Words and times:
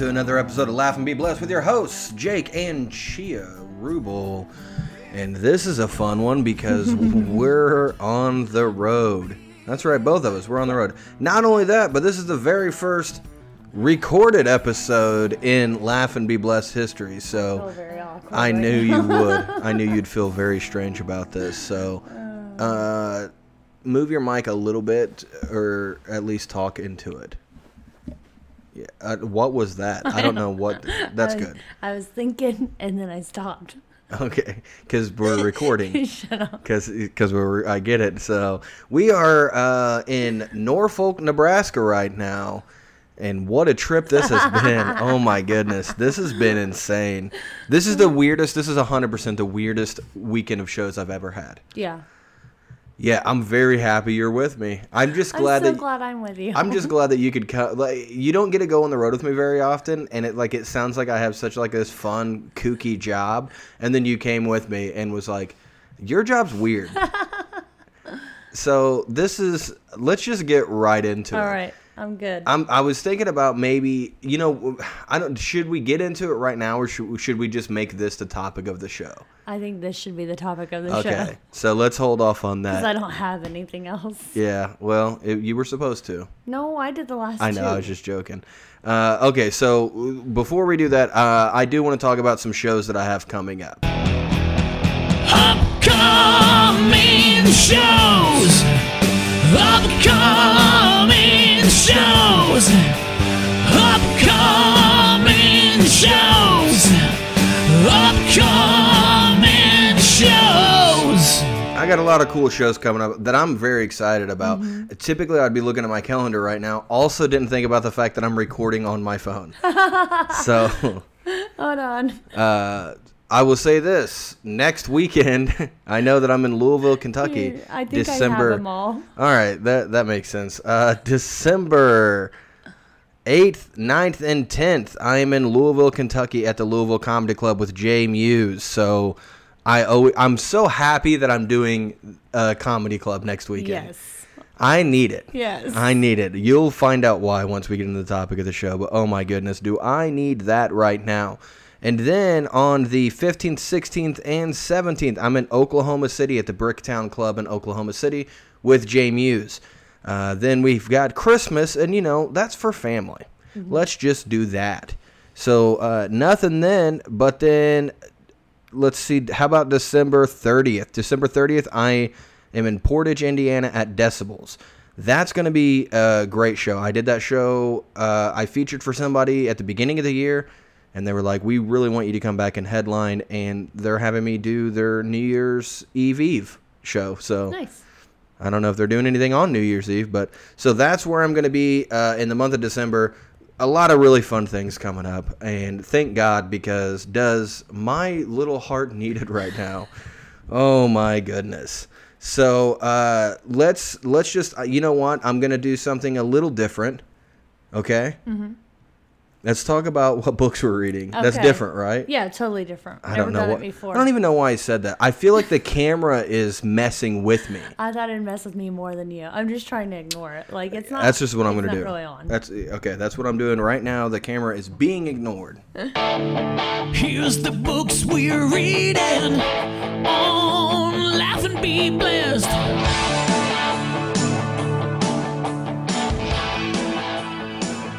to 0.00 0.08
another 0.08 0.38
episode 0.38 0.66
of 0.66 0.74
Laugh 0.74 0.96
and 0.96 1.04
Be 1.04 1.12
Blessed 1.12 1.42
with 1.42 1.50
your 1.50 1.60
hosts, 1.60 2.10
Jake 2.12 2.56
and 2.56 2.90
Chia 2.90 3.46
Rubel. 3.78 4.48
And 5.12 5.36
this 5.36 5.66
is 5.66 5.78
a 5.78 5.86
fun 5.86 6.22
one 6.22 6.42
because 6.42 6.94
we're 6.94 7.94
on 8.00 8.46
the 8.46 8.66
road. 8.66 9.36
That's 9.66 9.84
right, 9.84 10.02
both 10.02 10.24
of 10.24 10.32
us, 10.32 10.48
we're 10.48 10.58
on 10.58 10.68
the 10.68 10.74
road. 10.74 10.94
Not 11.18 11.44
only 11.44 11.64
that, 11.64 11.92
but 11.92 12.02
this 12.02 12.16
is 12.16 12.24
the 12.24 12.38
very 12.38 12.72
first 12.72 13.20
recorded 13.74 14.46
episode 14.46 15.34
in 15.44 15.82
Laugh 15.82 16.16
and 16.16 16.26
Be 16.26 16.38
Blessed 16.38 16.72
history. 16.72 17.20
So 17.20 17.68
awkward 17.68 18.32
I 18.32 18.52
knew 18.52 18.80
you 18.80 19.02
would. 19.06 19.50
I 19.62 19.74
knew 19.74 19.84
you'd 19.84 20.08
feel 20.08 20.30
very 20.30 20.60
strange 20.60 21.02
about 21.02 21.30
this. 21.30 21.58
So 21.58 22.02
uh, 22.58 23.28
move 23.84 24.10
your 24.10 24.20
mic 24.20 24.46
a 24.46 24.54
little 24.54 24.80
bit 24.80 25.26
or 25.50 26.00
at 26.08 26.24
least 26.24 26.48
talk 26.48 26.78
into 26.78 27.18
it. 27.18 27.36
Uh, 29.00 29.16
what 29.16 29.52
was 29.52 29.76
that? 29.76 30.06
I 30.06 30.22
don't 30.22 30.34
know 30.34 30.50
what. 30.50 30.82
That's 31.14 31.34
I 31.34 31.36
was, 31.36 31.46
good. 31.46 31.62
I 31.82 31.92
was 31.92 32.06
thinking, 32.06 32.74
and 32.78 32.98
then 32.98 33.08
I 33.08 33.20
stopped. 33.20 33.76
Okay, 34.20 34.62
because 34.82 35.12
we're 35.12 35.42
recording. 35.44 36.04
Shut 36.04 36.40
up. 36.40 36.62
Because 36.62 36.88
because 36.88 37.32
we're 37.32 37.66
I 37.66 37.78
get 37.80 38.00
it. 38.00 38.20
So 38.20 38.62
we 38.88 39.10
are 39.10 39.54
uh, 39.54 40.02
in 40.06 40.48
Norfolk, 40.52 41.20
Nebraska 41.20 41.80
right 41.80 42.16
now, 42.16 42.64
and 43.18 43.46
what 43.46 43.68
a 43.68 43.74
trip 43.74 44.08
this 44.08 44.28
has 44.28 44.62
been. 44.62 44.86
oh 44.98 45.18
my 45.18 45.42
goodness, 45.42 45.92
this 45.92 46.16
has 46.16 46.32
been 46.32 46.56
insane. 46.56 47.30
This 47.68 47.86
is 47.86 47.96
the 47.96 48.08
weirdest. 48.08 48.54
This 48.54 48.68
is 48.68 48.76
hundred 48.76 49.10
percent 49.10 49.36
the 49.36 49.44
weirdest 49.44 50.00
weekend 50.14 50.60
of 50.60 50.68
shows 50.68 50.98
I've 50.98 51.10
ever 51.10 51.30
had. 51.32 51.60
Yeah. 51.74 52.00
Yeah, 53.02 53.22
I'm 53.24 53.42
very 53.42 53.78
happy 53.78 54.12
you're 54.12 54.30
with 54.30 54.58
me. 54.58 54.82
I'm 54.92 55.14
just 55.14 55.32
glad 55.32 55.62
I'm 55.62 55.64
so 55.64 55.70
that. 55.72 55.78
glad 55.78 56.02
I'm 56.02 56.20
with 56.20 56.36
you. 56.38 56.52
I'm 56.54 56.70
just 56.70 56.86
glad 56.90 57.06
that 57.08 57.18
you 57.18 57.30
could 57.32 57.48
come. 57.48 57.78
Like, 57.78 58.10
you 58.10 58.30
don't 58.30 58.50
get 58.50 58.58
to 58.58 58.66
go 58.66 58.84
on 58.84 58.90
the 58.90 58.98
road 58.98 59.14
with 59.14 59.22
me 59.22 59.30
very 59.30 59.62
often, 59.62 60.06
and 60.12 60.26
it 60.26 60.36
like 60.36 60.52
it 60.52 60.66
sounds 60.66 60.98
like 60.98 61.08
I 61.08 61.18
have 61.18 61.34
such 61.34 61.56
like 61.56 61.70
this 61.70 61.90
fun, 61.90 62.52
kooky 62.54 62.98
job, 62.98 63.52
and 63.78 63.94
then 63.94 64.04
you 64.04 64.18
came 64.18 64.44
with 64.44 64.68
me 64.68 64.92
and 64.92 65.14
was 65.14 65.28
like, 65.28 65.56
"Your 65.98 66.22
job's 66.22 66.52
weird." 66.52 66.90
so 68.52 69.06
this 69.08 69.40
is. 69.40 69.72
Let's 69.96 70.20
just 70.22 70.44
get 70.44 70.68
right 70.68 71.02
into 71.02 71.38
All 71.38 71.46
it. 71.46 71.50
right. 71.50 71.74
I'm 72.00 72.16
good. 72.16 72.44
I'm, 72.46 72.64
I 72.70 72.80
was 72.80 73.02
thinking 73.02 73.28
about 73.28 73.58
maybe 73.58 74.14
you 74.22 74.38
know 74.38 74.78
I 75.06 75.18
don't 75.18 75.36
should 75.38 75.68
we 75.68 75.80
get 75.80 76.00
into 76.00 76.24
it 76.30 76.34
right 76.34 76.56
now 76.56 76.80
or 76.80 76.88
should, 76.88 77.20
should 77.20 77.36
we 77.38 77.46
just 77.46 77.68
make 77.68 77.98
this 77.98 78.16
the 78.16 78.24
topic 78.24 78.68
of 78.68 78.80
the 78.80 78.88
show? 78.88 79.12
I 79.46 79.58
think 79.58 79.82
this 79.82 79.96
should 79.96 80.16
be 80.16 80.24
the 80.24 80.34
topic 80.36 80.72
of 80.72 80.84
the 80.84 80.96
Okay, 80.98 81.10
show. 81.10 81.22
Okay, 81.24 81.38
so 81.50 81.74
let's 81.74 81.98
hold 81.98 82.20
off 82.22 82.42
on 82.44 82.62
Because 82.62 82.80
that. 82.82 82.96
I 82.96 82.98
don't 82.98 83.10
have 83.10 83.44
anything 83.44 83.86
else. 83.86 84.34
Yeah, 84.34 84.76
well, 84.80 85.20
it, 85.22 85.40
you 85.40 85.56
were 85.56 85.64
supposed 85.66 86.06
to. 86.06 86.26
No, 86.46 86.76
I 86.76 86.90
did 86.90 87.06
the 87.06 87.16
last 87.16 87.42
I 87.42 87.50
know, 87.50 87.60
two. 87.60 87.66
I 87.66 87.76
was 87.76 87.86
just 87.86 88.02
joking. 88.04 88.44
Uh, 88.82 89.18
okay, 89.20 89.50
so 89.50 89.88
before 90.32 90.64
we 90.64 90.78
do 90.78 90.88
that, 90.88 91.10
uh, 91.14 91.50
I 91.52 91.66
do 91.66 91.82
want 91.82 92.00
to 92.00 92.04
talk 92.06 92.18
about 92.18 92.40
some 92.40 92.52
shows 92.52 92.86
that 92.86 92.96
I 92.96 93.04
have 93.04 93.28
coming 93.28 93.62
up. 93.62 93.78
Upcoming 95.90 97.44
shows. 97.52 98.62
Upcoming 99.52 101.19
shows. 101.86 102.66
Upcoming 103.72 105.80
shows. 105.86 106.82
Upcoming 108.70 109.96
shows. 109.98 111.42
I 111.78 111.86
got 111.88 111.98
a 111.98 112.02
lot 112.02 112.20
of 112.20 112.28
cool 112.28 112.50
shows 112.50 112.76
coming 112.76 113.00
up 113.00 113.24
that 113.24 113.34
I'm 113.34 113.56
very 113.56 113.82
excited 113.84 114.28
about. 114.28 114.60
Mm-hmm. 114.60 114.94
Typically, 114.96 115.38
I'd 115.40 115.54
be 115.54 115.62
looking 115.62 115.84
at 115.84 115.88
my 115.90 116.02
calendar 116.02 116.42
right 116.42 116.60
now. 116.60 116.84
Also, 116.90 117.26
didn't 117.26 117.48
think 117.48 117.64
about 117.64 117.82
the 117.82 117.90
fact 117.92 118.14
that 118.16 118.24
I'm 118.24 118.36
recording 118.36 118.84
on 118.84 119.02
my 119.02 119.16
phone. 119.16 119.54
so, 120.44 120.68
Hold 121.58 121.78
on. 121.78 122.10
uh, 122.34 122.94
I 123.30 123.42
will 123.42 123.56
say 123.56 123.78
this: 123.78 124.36
next 124.42 124.88
weekend, 124.88 125.70
I 125.86 126.00
know 126.00 126.20
that 126.20 126.30
I'm 126.30 126.44
in 126.44 126.56
Louisville, 126.56 126.96
Kentucky. 126.96 127.60
I 127.70 127.84
think 127.84 128.04
December. 128.04 128.48
I 128.48 128.50
have 128.50 128.58
them 128.58 128.66
all. 128.66 129.02
All 129.18 129.24
right, 129.24 129.54
that 129.64 129.92
that 129.92 130.06
makes 130.06 130.28
sense. 130.28 130.60
Uh, 130.64 130.96
December 131.04 132.32
8th, 133.26 133.76
9th, 133.76 134.20
and 134.22 134.48
10th, 134.48 134.96
I 135.00 135.18
am 135.18 135.32
in 135.32 135.48
Louisville, 135.48 135.90
Kentucky 135.90 136.46
at 136.46 136.56
the 136.56 136.64
Louisville 136.64 136.98
Comedy 136.98 137.34
Club 137.34 137.60
with 137.60 137.74
Jay 137.74 138.06
Muse. 138.06 138.64
So 138.64 139.16
I 139.64 139.84
always, 139.84 140.14
I'm 140.16 140.36
so 140.36 140.66
happy 140.66 141.16
that 141.16 141.30
I'm 141.30 141.46
doing 141.46 142.18
a 142.32 142.54
comedy 142.54 142.98
club 142.98 143.24
next 143.24 143.48
weekend. 143.48 143.86
Yes. 143.88 144.26
I 144.58 144.82
need 144.82 145.12
it. 145.12 145.28
Yes. 145.32 145.74
I 145.74 145.94
need 145.94 146.18
it. 146.18 146.34
You'll 146.34 146.70
find 146.70 147.04
out 147.04 147.20
why 147.20 147.44
once 147.44 147.68
we 147.68 147.76
get 147.76 147.86
into 147.86 148.02
the 148.02 148.08
topic 148.08 148.38
of 148.38 148.44
the 148.44 148.52
show. 148.52 148.76
But 148.76 148.90
oh 148.92 149.06
my 149.06 149.24
goodness, 149.24 149.60
do 149.60 149.80
I 149.80 150.10
need 150.10 150.42
that 150.42 150.72
right 150.72 151.02
now? 151.02 151.38
And 151.82 152.00
then 152.00 152.46
on 152.48 152.84
the 152.84 153.10
15th, 153.10 153.54
16th, 153.54 154.20
and 154.24 154.52
17th, 154.52 155.18
I'm 155.18 155.36
in 155.36 155.48
Oklahoma 155.50 156.08
City 156.08 156.38
at 156.38 156.46
the 156.46 156.52
Bricktown 156.52 157.10
Club 157.10 157.38
in 157.38 157.48
Oklahoma 157.48 157.92
City 157.92 158.28
with 158.62 158.86
Jay 158.86 159.10
Muse. 159.10 159.60
Uh, 160.04 160.34
then 160.34 160.62
we've 160.62 160.88
got 160.88 161.14
Christmas, 161.14 161.76
and 161.76 161.94
you 161.94 162.02
know, 162.02 162.28
that's 162.28 162.54
for 162.54 162.72
family. 162.72 163.24
Let's 163.54 163.96
just 163.96 164.28
do 164.28 164.46
that. 164.46 164.94
So 165.34 165.76
uh, 165.76 166.08
nothing 166.10 166.60
then, 166.60 167.02
but 167.08 167.40
then 167.40 167.92
let's 168.72 168.98
see. 168.98 169.26
How 169.30 169.46
about 169.46 169.68
December 169.68 170.26
30th? 170.26 170.92
December 170.92 171.28
30th, 171.28 171.68
I 171.72 172.12
am 172.54 172.66
in 172.66 172.78
Portage, 172.80 173.22
Indiana 173.22 173.70
at 173.72 173.96
Decibels. 173.96 174.56
That's 174.98 175.32
going 175.32 175.44
to 175.44 175.50
be 175.50 175.88
a 175.92 176.26
great 176.26 176.58
show. 176.58 176.78
I 176.78 176.92
did 176.92 177.06
that 177.06 177.22
show. 177.22 177.84
Uh, 177.96 178.32
I 178.34 178.46
featured 178.46 178.82
for 178.82 178.92
somebody 178.92 179.48
at 179.48 179.56
the 179.56 179.64
beginning 179.64 179.98
of 179.98 180.04
the 180.04 180.12
year, 180.12 180.48
and 180.94 181.06
they 181.06 181.12
were 181.12 181.22
like, 181.22 181.44
"We 181.44 181.58
really 181.58 181.88
want 181.88 182.06
you 182.06 182.12
to 182.12 182.20
come 182.20 182.36
back 182.36 182.56
and 182.56 182.66
headline." 182.66 183.22
And 183.30 183.70
they're 183.74 183.98
having 183.98 184.24
me 184.24 184.38
do 184.38 184.70
their 184.70 185.02
New 185.02 185.18
Year's 185.18 185.84
Eve 185.94 186.20
Eve 186.20 186.58
show. 186.82 187.14
So 187.16 187.50
Nice. 187.50 187.82
I 188.40 188.48
don't 188.48 188.62
know 188.62 188.70
if 188.70 188.76
they're 188.76 188.86
doing 188.86 189.06
anything 189.06 189.34
on 189.34 189.52
New 189.52 189.60
Year's 189.60 189.90
Eve, 189.90 190.10
but 190.10 190.30
so 190.56 190.72
that's 190.72 191.04
where 191.06 191.22
I'm 191.22 191.34
going 191.34 191.44
to 191.44 191.50
be 191.50 191.86
uh, 191.90 192.16
in 192.16 192.28
the 192.28 192.34
month 192.34 192.54
of 192.54 192.60
December. 192.60 193.14
A 193.58 193.66
lot 193.66 193.90
of 193.90 194.00
really 194.00 194.22
fun 194.22 194.46
things 194.46 194.78
coming 194.78 195.04
up, 195.04 195.42
and 195.42 195.84
thank 195.84 196.14
God 196.14 196.50
because 196.50 197.04
does 197.04 197.62
my 197.70 198.12
little 198.26 198.58
heart 198.58 198.94
need 198.94 199.18
it 199.18 199.28
right 199.28 199.56
now? 199.58 199.86
Oh 200.48 200.88
my 200.88 201.20
goodness! 201.20 201.86
So 202.18 202.74
uh, 202.76 203.36
let's 203.44 204.02
let's 204.04 204.32
just 204.32 204.58
uh, 204.58 204.62
you 204.62 204.80
know 204.80 204.94
what 204.94 205.20
I'm 205.22 205.40
going 205.40 205.50
to 205.50 205.58
do 205.58 205.76
something 205.76 206.16
a 206.16 206.22
little 206.22 206.48
different. 206.50 207.02
Okay. 207.74 208.16
Mm-hmm. 208.26 208.52
Let's 209.42 209.64
talk 209.64 209.86
about 209.86 210.26
what 210.26 210.36
books 210.36 210.62
we're 210.62 210.78
reading. 210.78 211.12
That's 211.12 211.38
different, 211.38 211.74
right? 211.74 212.06
Yeah, 212.06 212.28
totally 212.28 212.66
different. 212.66 213.00
I 213.02 213.16
Never 213.16 213.22
don't 213.22 213.32
know 213.32 213.40
done 213.40 213.48
what. 213.48 213.58
it 213.58 213.62
before. 213.62 213.94
I 213.94 213.96
don't 213.98 214.08
even 214.08 214.20
know 214.20 214.34
why 214.34 214.50
I 214.50 214.56
said 214.56 214.82
that. 214.82 214.98
I 215.00 215.12
feel 215.12 215.32
like 215.32 215.48
the 215.48 215.58
camera 215.58 216.20
is 216.20 216.62
messing 216.62 217.22
with 217.22 217.48
me. 217.48 217.60
I 217.78 217.90
thought 217.90 218.10
it'd 218.10 218.22
mess 218.22 218.44
with 218.44 218.54
me 218.54 218.68
more 218.68 218.94
than 218.94 219.10
you. 219.10 219.24
I'm 219.24 219.48
just 219.48 219.66
trying 219.66 219.90
to 219.92 219.96
ignore 219.96 220.34
it. 220.34 220.52
Like 220.52 220.74
it's 220.74 220.90
not. 220.90 221.02
That's 221.02 221.18
just 221.18 221.34
what 221.34 221.46
I'm 221.46 221.54
gonna 221.54 221.72
do. 221.72 221.82
Really 221.84 222.04
on. 222.04 222.28
That's 222.28 222.50
okay. 222.50 222.96
That's 222.96 223.16
what 223.16 223.26
I'm 223.26 223.38
doing 223.38 223.58
right 223.60 223.82
now. 223.82 224.08
The 224.10 224.20
camera 224.20 224.54
is 224.58 224.68
being 224.68 225.06
ignored. 225.06 225.62
Here's 225.74 227.42
the 227.42 227.52
books 227.64 228.04
we're 228.04 228.46
reading 228.52 229.40
on 229.40 231.18
Laugh 231.18 231.44
and 231.44 231.62
Be 231.62 231.88
Blessed. 231.88 233.29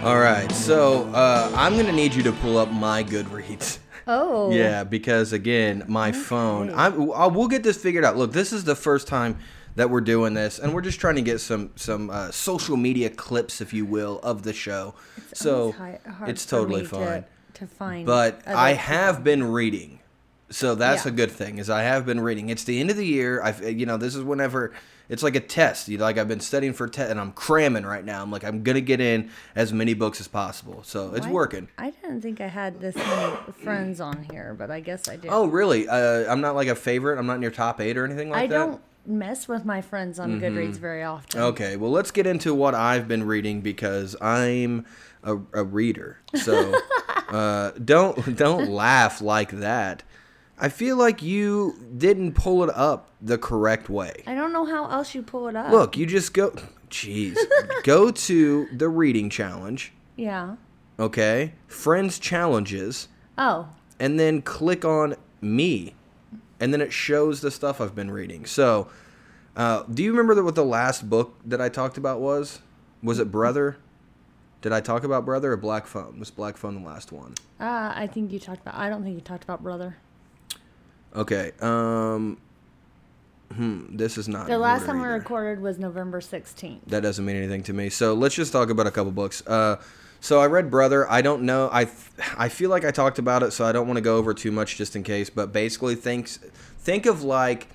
All 0.04 0.18
right, 0.20 0.52
so 0.52 1.04
uh, 1.14 1.52
I'm 1.56 1.78
gonna 1.78 1.92
need 1.92 2.16
you 2.16 2.24
to 2.24 2.32
pull 2.32 2.58
up 2.58 2.72
my 2.72 3.04
Goodreads. 3.04 3.78
oh. 4.08 4.52
Yeah, 4.54 4.84
because 4.84 5.32
again, 5.32 5.84
my 5.88 6.12
phone. 6.12 6.72
I, 6.72 6.88
I 6.88 7.28
we'll 7.28 7.48
get 7.48 7.62
this 7.62 7.78
figured 7.78 8.04
out. 8.04 8.18
Look, 8.18 8.32
this 8.32 8.52
is 8.52 8.64
the 8.64 8.76
first 8.76 9.08
time 9.08 9.38
that 9.76 9.92
we're 9.92 10.02
doing 10.02 10.34
this, 10.34 10.58
and 10.58 10.74
we're 10.74 10.82
just 10.82 11.00
trying 11.00 11.16
to 11.16 11.22
get 11.22 11.40
some 11.40 11.72
some 11.76 12.10
uh, 12.10 12.32
social 12.32 12.78
media 12.78 13.12
clips, 13.12 13.62
if 13.62 13.74
you 13.74 13.86
will, 13.86 14.20
of 14.24 14.42
the 14.42 14.54
show. 14.54 14.96
so 15.34 15.70
It's 15.70 15.78
hi- 15.78 16.00
hard 16.18 16.30
it's 16.32 16.46
totally 16.48 16.82
me 16.82 16.88
to- 16.88 16.96
fine. 16.96 17.26
To, 17.54 17.68
find. 17.68 18.06
but 18.08 18.42
I 18.48 18.72
people. 18.74 18.86
have 18.86 19.24
been 19.24 19.44
reading, 19.44 20.00
so 20.50 20.74
that's 20.74 21.06
Yeah. 21.06 21.12
a 21.12 21.14
good 21.16 21.30
thing. 21.32 21.60
Is 21.60 21.70
I 21.70 21.84
have 21.84 22.08
been 22.08 22.20
reading. 22.22 22.50
It's 22.50 22.64
the 22.64 22.80
end 22.80 22.90
of 22.90 22.98
the 22.98 23.06
year. 23.06 23.40
I, 23.44 23.52
you 23.68 23.86
know, 23.86 23.98
this 23.98 24.16
is 24.16 24.24
whenever 24.24 24.74
it's 25.12 25.22
like 25.22 25.36
a 25.36 25.40
test. 25.42 25.90
You 25.90 25.98
know, 25.98 26.06
like 26.06 26.18
I've 26.18 26.28
been 26.30 26.40
studying 26.40 26.74
for 26.74 26.88
test, 26.88 27.12
and 27.12 27.20
I'm 27.20 27.34
cramming 27.34 27.86
right 27.86 28.04
now. 28.04 28.24
I'm 28.24 28.32
like 28.32 28.44
I'm 28.44 28.64
gonna 28.64 28.82
get 28.82 29.02
in 29.02 29.30
as 29.56 29.72
many 29.74 29.94
books 29.94 30.20
as 30.22 30.28
possible. 30.28 30.82
So 30.84 31.14
it's 31.14 31.28
Why- 31.28 31.32
working. 31.34 31.68
I 31.78 31.92
didn't 31.92 32.22
think 32.22 32.42
I 32.42 32.48
had 32.48 32.80
this 32.80 32.96
many 32.96 33.36
friends 33.62 34.00
on 34.00 34.24
here, 34.32 34.56
but 34.58 34.72
I 34.72 34.80
guess 34.80 35.08
I 35.10 35.18
do. 35.18 35.28
Oh, 35.30 35.46
really? 35.46 35.88
Uh, 35.88 36.32
I'm 36.32 36.42
not 36.42 36.56
like 36.56 36.70
a 36.70 36.76
favorite. 36.76 37.20
I'm 37.20 37.28
not 37.28 37.36
in 37.36 37.42
your 37.42 37.52
top 37.52 37.80
eight 37.82 37.98
or 37.98 38.06
anything 38.06 38.30
like 38.30 38.44
I 38.44 38.48
that. 38.48 38.56
Mm-hmm. 38.56 38.72
don't 38.72 38.82
mess 39.06 39.48
with 39.48 39.66
my 39.66 39.82
friends 39.82 40.20
on 40.20 40.40
Goodreads 40.40 40.78
very 40.78 41.04
often. 41.04 41.42
Okay, 41.42 41.76
well, 41.76 41.92
let's 41.92 42.12
get 42.12 42.26
into 42.26 42.54
what 42.54 42.74
I've 42.74 43.08
been 43.08 43.24
reading 43.24 43.62
because 43.62 44.16
I'm 44.22 44.86
a, 45.24 45.38
a 45.54 45.64
reader. 45.64 46.20
So 46.36 46.80
uh, 47.30 47.72
don't 47.84 48.36
don't 48.38 48.70
laugh 48.70 49.22
like 49.22 49.52
that. 49.52 50.04
I 50.64 50.70
feel 50.70 50.96
like 50.96 51.22
you 51.24 51.76
didn't 51.98 52.34
pull 52.34 52.64
it 52.64 52.70
up 52.76 53.10
the 53.20 53.38
correct 53.38 53.90
way. 53.90 54.14
I 54.28 54.36
don't 54.36 54.54
know 54.54 54.64
how 54.66 54.88
else 54.90 55.16
you 55.16 55.24
pull 55.24 55.48
it 55.48 55.56
up. 55.56 55.72
Look, 55.72 55.98
you 55.98 56.06
just 56.06 56.34
go. 56.34 56.54
Jeez, 56.92 57.36
go 57.84 58.12
to 58.12 58.68
the 58.72 58.88
reading 58.88 59.30
challenge. 59.30 59.92
Yeah. 60.16 60.58
okay, 61.00 61.54
friends 61.68 62.20
challenges, 62.20 63.08
Oh, 63.38 63.70
and 64.00 64.20
then 64.20 64.42
click 64.44 64.86
on 64.86 65.16
me, 65.42 65.96
and 66.60 66.72
then 66.74 66.80
it 66.82 66.94
shows 66.94 67.42
the 67.42 67.50
stuff 67.50 67.82
I've 67.82 67.96
been 67.96 68.12
reading. 68.12 68.46
So, 68.46 68.88
uh, 69.56 69.84
do 69.92 70.04
you 70.04 70.12
remember 70.12 70.44
what 70.44 70.54
the 70.56 70.66
last 70.66 71.10
book 71.10 71.40
that 71.46 71.60
I 71.62 71.70
talked 71.70 71.98
about 71.98 72.20
was? 72.20 72.60
Was 73.02 73.18
it 73.20 73.32
Brother? 73.32 73.78
Did 74.62 74.74
I 74.74 74.80
talk 74.82 75.04
about 75.04 75.26
Brother 75.26 75.54
or 75.54 75.58
Black 75.58 75.88
Phone? 75.88 76.20
Was 76.20 76.30
Black 76.30 76.56
Phone 76.56 76.84
the 76.84 76.88
last 76.88 77.12
one? 77.12 77.34
uh, 77.60 77.94
I 77.96 78.08
think 78.12 78.32
you 78.32 78.38
talked 78.40 78.62
about. 78.62 78.76
I 78.76 78.90
don't 78.90 79.02
think 79.02 79.16
you 79.16 79.22
talked 79.22 79.44
about 79.44 79.64
brother. 79.64 79.98
Okay. 81.16 81.52
Um. 81.62 82.38
Hmm. 83.54 83.98
This 83.98 84.18
is 84.18 84.30
not 84.30 84.48
The 84.48 84.58
last 84.58 84.86
time 84.86 84.98
we 85.00 85.04
either. 85.04 85.14
recorded 85.16 85.62
was 85.62 85.78
November 85.78 86.22
sixteenth. 86.22 86.84
That 86.88 87.02
doesn't 87.02 87.26
mean 87.26 87.36
anything 87.36 87.64
to 87.64 87.74
me. 87.74 87.90
So 87.90 88.14
let's 88.14 88.36
just 88.36 88.54
talk 88.54 88.70
about 88.70 88.88
a 88.88 88.92
couple 88.92 89.12
books. 89.12 89.46
Uh, 89.46 89.76
so 90.22 90.40
I 90.40 90.46
read 90.46 90.72
Brother. 90.72 91.10
I 91.12 91.22
don't 91.22 91.44
know. 91.44 91.70
I 91.72 91.88
I 92.38 92.48
feel 92.48 92.70
like 92.70 92.86
I 92.86 92.92
talked 92.92 93.20
about 93.20 93.44
it, 93.44 93.52
so 93.52 93.66
I 93.66 93.74
don't 93.74 93.88
want 93.88 93.98
to 93.98 94.02
go 94.02 94.16
over 94.16 94.34
too 94.34 94.52
much 94.52 94.78
just 94.78 94.96
in 94.96 95.04
case. 95.04 95.30
But 95.30 95.52
basically, 95.52 95.96
thinks 95.96 96.38
think 96.38 97.06
of 97.06 97.24
like 97.24 97.68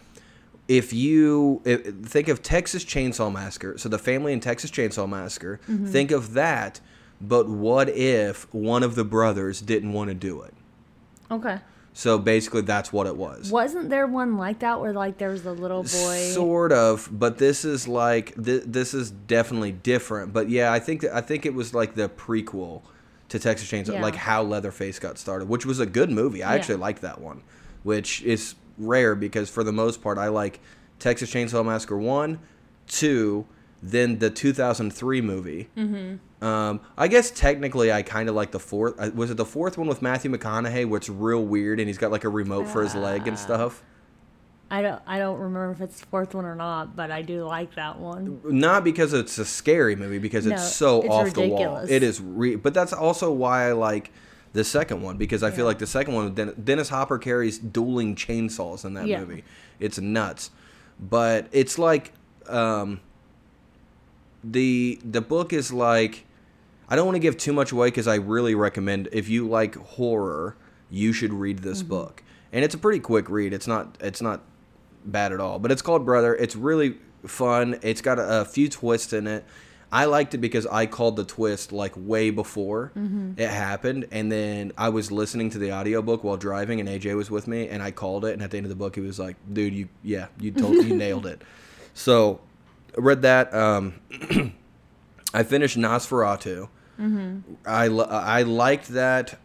if 0.67 0.95
you 0.95 1.61
if, 1.67 1.95
think 2.07 2.29
of 2.29 2.43
Texas 2.43 2.83
Chainsaw 2.83 3.31
Massacre. 3.31 3.77
So 3.77 3.91
the 3.91 3.99
family 3.99 4.33
in 4.33 4.41
Texas 4.41 4.71
Chainsaw 4.71 5.07
Massacre. 5.07 5.61
Think 5.67 6.11
of 6.11 6.33
that. 6.33 6.81
But 7.21 7.49
what 7.49 7.89
if 7.89 8.53
one 8.55 8.83
of 8.83 8.95
the 8.95 9.05
brothers 9.05 9.61
didn't 9.61 9.93
want 9.93 10.09
to 10.09 10.15
do 10.15 10.43
it? 10.43 10.55
Okay. 11.31 11.59
So 11.99 12.19
basically, 12.19 12.61
that's 12.61 12.93
what 12.93 13.07
it 13.07 13.17
was. 13.17 13.51
Wasn't 13.51 13.89
there 13.89 14.07
one 14.07 14.37
like 14.37 14.59
that 14.59 14.83
where 14.83 14.93
like 14.93 15.17
there 15.17 15.31
was 15.31 15.47
a 15.47 15.53
little 15.53 15.83
boy? 15.83 16.31
Sort 16.35 16.71
of, 16.71 17.09
but 17.11 17.39
this 17.39 17.65
is 17.65 17.89
like 17.89 18.35
th- 18.35 18.65
this 18.67 18.93
is 18.93 19.11
definitely 19.11 19.73
different. 19.73 20.31
But 20.35 20.51
yeah, 20.51 20.71
I 20.71 20.79
think 20.79 21.05
I 21.07 21.23
think 21.23 21.47
it 21.47 21.55
was 21.55 21.73
like 21.73 21.95
the 21.95 22.11
prequel 22.11 22.83
to 23.31 23.39
Texas 23.39 23.71
Chainsaw, 23.71 23.95
Yeah. 23.95 24.03
like 24.03 24.15
how 24.15 24.43
Leatherface 24.43 24.99
got 24.99 25.17
started, 25.17 25.49
which 25.49 25.65
was 25.65 25.81
a 25.81 25.87
good 25.87 26.11
movie. 26.11 26.43
I 26.43 26.53
Yeah. 26.53 26.59
actually 26.61 26.77
liked 26.77 27.01
that 27.01 27.19
one, 27.19 27.41
which 27.83 28.21
is 28.25 28.57
rare 28.77 29.15
because 29.15 29.49
for 29.49 29.65
the 29.65 29.73
most 29.73 30.03
part 30.03 30.19
I 30.19 30.29
like 30.29 30.61
Texas 30.99 31.33
Chainsaw 31.33 31.65
Massacre 31.65 31.97
one, 31.97 32.41
two, 32.87 33.47
then 33.83 34.19
the 34.19 34.29
2003 34.29 35.23
movie. 35.23 35.71
Mm-hmm. 35.79 36.17
Um, 36.47 36.81
I 36.97 37.09
guess 37.09 37.31
technically 37.31 37.91
I 37.93 38.03
kind 38.03 38.29
of 38.29 38.35
like 38.35 38.51
the 38.51 38.61
fourth. 38.61 38.95
uh, 39.01 39.11
Was 39.15 39.31
it 39.31 39.37
the 39.37 39.45
fourth 39.45 39.77
one 39.79 39.89
with 39.89 40.03
Matthew 40.03 40.31
McConaughey, 40.31 40.87
where 40.89 40.99
it's 40.99 41.09
real 41.09 41.45
weird 41.45 41.81
and 41.81 41.89
he's 41.89 41.99
got 41.99 42.11
like 42.13 42.25
a 42.25 42.29
remote 42.29 42.69
for 42.69 42.83
his 42.83 42.95
leg 42.95 43.27
and 43.27 43.39
stuff? 43.39 43.83
I 44.71 44.83
don't. 44.83 45.01
I 45.07 45.19
don't 45.19 45.39
remember 45.39 45.71
if 45.73 45.81
it's 45.81 46.01
the 46.01 46.07
fourth 46.07 46.35
one 46.35 46.45
or 46.45 46.57
not, 46.57 46.97
but 46.97 47.11
I 47.13 47.23
do 47.23 47.45
like 47.45 47.75
that 47.77 47.99
one. 47.99 48.41
not 48.45 48.83
because 48.85 49.13
it's 49.13 49.39
a 49.39 49.45
scary 49.45 49.95
movie 49.97 50.19
because 50.19 50.45
it's 50.47 50.73
so 50.75 51.01
it's 51.03 51.09
off 51.11 51.33
the 51.35 51.49
wall 51.49 51.77
it 51.89 52.03
is 52.03 52.21
re- 52.21 52.57
but 52.57 52.75
that's 52.75 52.93
also 52.93 53.31
why 53.33 53.69
i 53.69 53.73
like 53.73 54.11
the 54.55 54.65
second 54.65 55.03
one 55.03 55.17
because 55.17 55.43
i 55.45 55.51
feel 55.53 55.67
like 55.67 55.79
the 55.79 55.87
second 55.87 56.15
one 56.15 56.35
dennis 56.65 56.89
hopper 56.89 57.17
carries 57.19 57.59
dueling 57.59 58.17
chainsaws 58.17 58.85
in 58.85 58.95
that 58.95 59.07
Yeah. 59.07 59.21
movie 59.21 59.45
it's 59.79 59.99
nuts 60.01 60.51
but 60.99 61.47
it's 61.53 61.79
like 61.79 62.13
um 62.49 63.01
the 64.43 64.99
the 65.05 65.21
book 65.21 65.53
is 65.53 65.73
like 65.73 66.25
i 66.89 66.97
don't 66.97 67.07
want 67.07 67.17
to 67.17 67.21
give 67.21 67.37
too 67.37 67.53
much 67.53 67.73
away 67.73 67.89
because 67.89 68.07
i 68.07 68.15
really 68.17 68.55
recommend 68.55 69.09
if 69.13 69.29
you 69.29 69.49
like 69.49 69.75
horror 69.77 70.57
you 70.91 71.13
should 71.13 71.33
read 71.33 71.59
this 71.61 71.81
Mm-hmm. 71.81 71.89
book 71.89 72.23
and 72.53 72.65
it's 72.65 72.75
a 72.75 72.79
pretty 72.79 73.01
quick 73.01 73.29
read 73.29 73.53
it's 73.53 73.67
not 73.67 73.97
it's 74.01 74.23
not 74.23 74.43
bad 75.05 75.33
at 75.33 75.39
all. 75.39 75.61
But 75.61 75.71
it's 75.71 75.83
called 75.83 76.05
Brother. 76.05 76.35
It's 76.35 76.57
really 76.57 76.97
fun. 77.25 77.79
It's 77.83 78.01
got 78.01 78.19
a, 78.19 78.41
a 78.41 78.45
few 78.45 78.69
twists 78.69 79.13
in 79.13 79.29
it. 79.29 79.45
I 79.93 80.07
liked 80.07 80.35
it 80.35 80.39
because 80.39 80.67
I 80.67 80.87
called 80.87 81.15
the 81.15 81.23
twist 81.25 81.71
like 81.71 81.93
way 81.97 82.31
before 82.31 82.91
it 83.37 83.49
happened, 83.49 84.09
and 84.11 84.33
then 84.33 84.73
I 84.77 84.89
was 84.89 85.13
listening 85.13 85.51
to 85.51 85.59
the 85.59 85.71
audiobook 85.73 86.25
while 86.25 86.37
driving, 86.37 86.81
and 86.81 86.89
AJ 86.89 87.15
was 87.17 87.31
with 87.31 87.47
me, 87.47 87.69
and 87.69 87.81
I 87.85 87.93
called 87.93 88.25
it, 88.25 88.33
and 88.33 88.43
at 88.43 88.51
the 88.51 88.57
end 88.57 88.67
of 88.67 88.71
the 88.71 88.75
book, 88.75 88.97
he 88.97 89.01
was 89.01 89.21
like, 89.21 89.37
"Dude, 89.53 89.75
you 89.75 89.89
yeah, 90.03 90.27
you 90.41 90.51
told 90.51 90.75
you 90.75 90.97
nailed 90.97 91.25
it." 91.27 91.41
So, 91.95 92.41
I 92.99 93.01
read 93.01 93.23
that. 93.23 93.55
Um, 93.55 93.95
I 95.33 95.45
finished 95.45 95.79
Nosferatu. 95.79 96.69
I 96.99 97.89
li- 97.89 98.07
I 98.09 98.43
liked 98.43 98.89
that. 98.89 99.39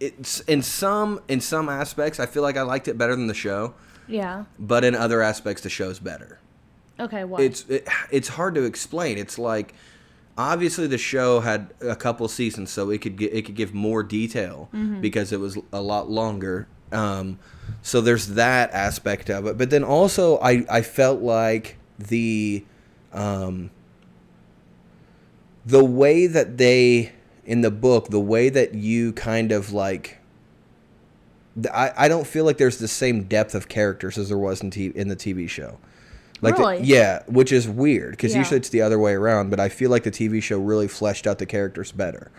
It's 0.00 0.40
in 0.40 0.62
some 0.62 1.20
in 1.28 1.40
some 1.40 1.68
aspects, 1.68 2.20
I 2.20 2.26
feel 2.26 2.42
like 2.42 2.56
I 2.56 2.62
liked 2.62 2.86
it 2.88 2.96
better 2.98 3.16
than 3.16 3.26
the 3.26 3.34
show 3.34 3.74
Yeah. 4.06 4.44
but 4.58 4.84
in 4.84 4.94
other 4.94 5.22
aspects 5.22 5.62
the 5.62 5.68
show's 5.70 5.98
better 5.98 6.38
Okay. 7.00 7.24
What? 7.24 7.40
it's 7.42 7.64
it, 7.68 7.86
it's 8.10 8.28
hard 8.28 8.54
to 8.54 8.62
explain 8.64 9.18
it's 9.18 9.38
like 9.38 9.74
obviously 10.36 10.86
the 10.86 10.98
show 10.98 11.40
had 11.40 11.72
a 11.80 11.96
couple 11.96 12.28
seasons 12.28 12.70
so 12.70 12.90
it 12.90 12.98
could 13.00 13.16
get, 13.16 13.32
it 13.32 13.44
could 13.44 13.56
give 13.56 13.74
more 13.74 14.02
detail 14.04 14.68
because 15.00 15.32
it 15.32 15.40
was 15.40 15.58
a 15.72 15.80
lot 15.82 16.08
longer 16.08 16.68
um, 16.92 17.38
so 17.82 18.00
there's 18.00 18.28
that 18.28 18.70
aspect 18.72 19.28
of 19.30 19.46
it 19.46 19.58
but 19.58 19.70
then 19.70 19.82
also 19.84 20.38
i 20.38 20.64
i 20.70 20.80
felt 20.80 21.20
like 21.20 21.76
the 21.98 22.64
um, 23.12 23.70
the 25.68 25.84
way 25.84 26.26
that 26.26 26.56
they 26.58 27.12
in 27.44 27.60
the 27.62 27.70
book 27.70 28.08
the 28.08 28.20
way 28.20 28.48
that 28.48 28.74
you 28.74 29.12
kind 29.12 29.52
of 29.52 29.72
like 29.72 30.18
I, 31.72 31.92
I 31.96 32.08
don't 32.08 32.26
feel 32.26 32.44
like 32.44 32.58
there's 32.58 32.78
the 32.78 32.88
same 32.88 33.24
depth 33.24 33.54
of 33.54 33.68
characters 33.68 34.16
as 34.16 34.28
there 34.28 34.38
was 34.38 34.62
in, 34.62 34.70
t- 34.70 34.92
in 34.94 35.08
the 35.08 35.16
TV 35.16 35.48
show. 35.48 35.78
Like 36.40 36.56
the- 36.56 36.78
yeah, 36.84 37.22
which 37.26 37.50
is 37.50 37.66
weird 37.68 38.12
because 38.12 38.32
Yeah. 38.32 38.38
usually 38.38 38.58
it's 38.58 38.68
the 38.68 38.80
other 38.82 38.98
way 38.98 39.14
around. 39.14 39.50
But 39.50 39.58
I 39.58 39.68
feel 39.68 39.90
like 39.90 40.04
the 40.04 40.12
TV 40.12 40.40
show 40.40 40.58
really 40.58 40.86
fleshed 40.86 41.26
out 41.26 41.38
the 41.38 41.46
characters 41.46 41.90
better. 41.90 42.30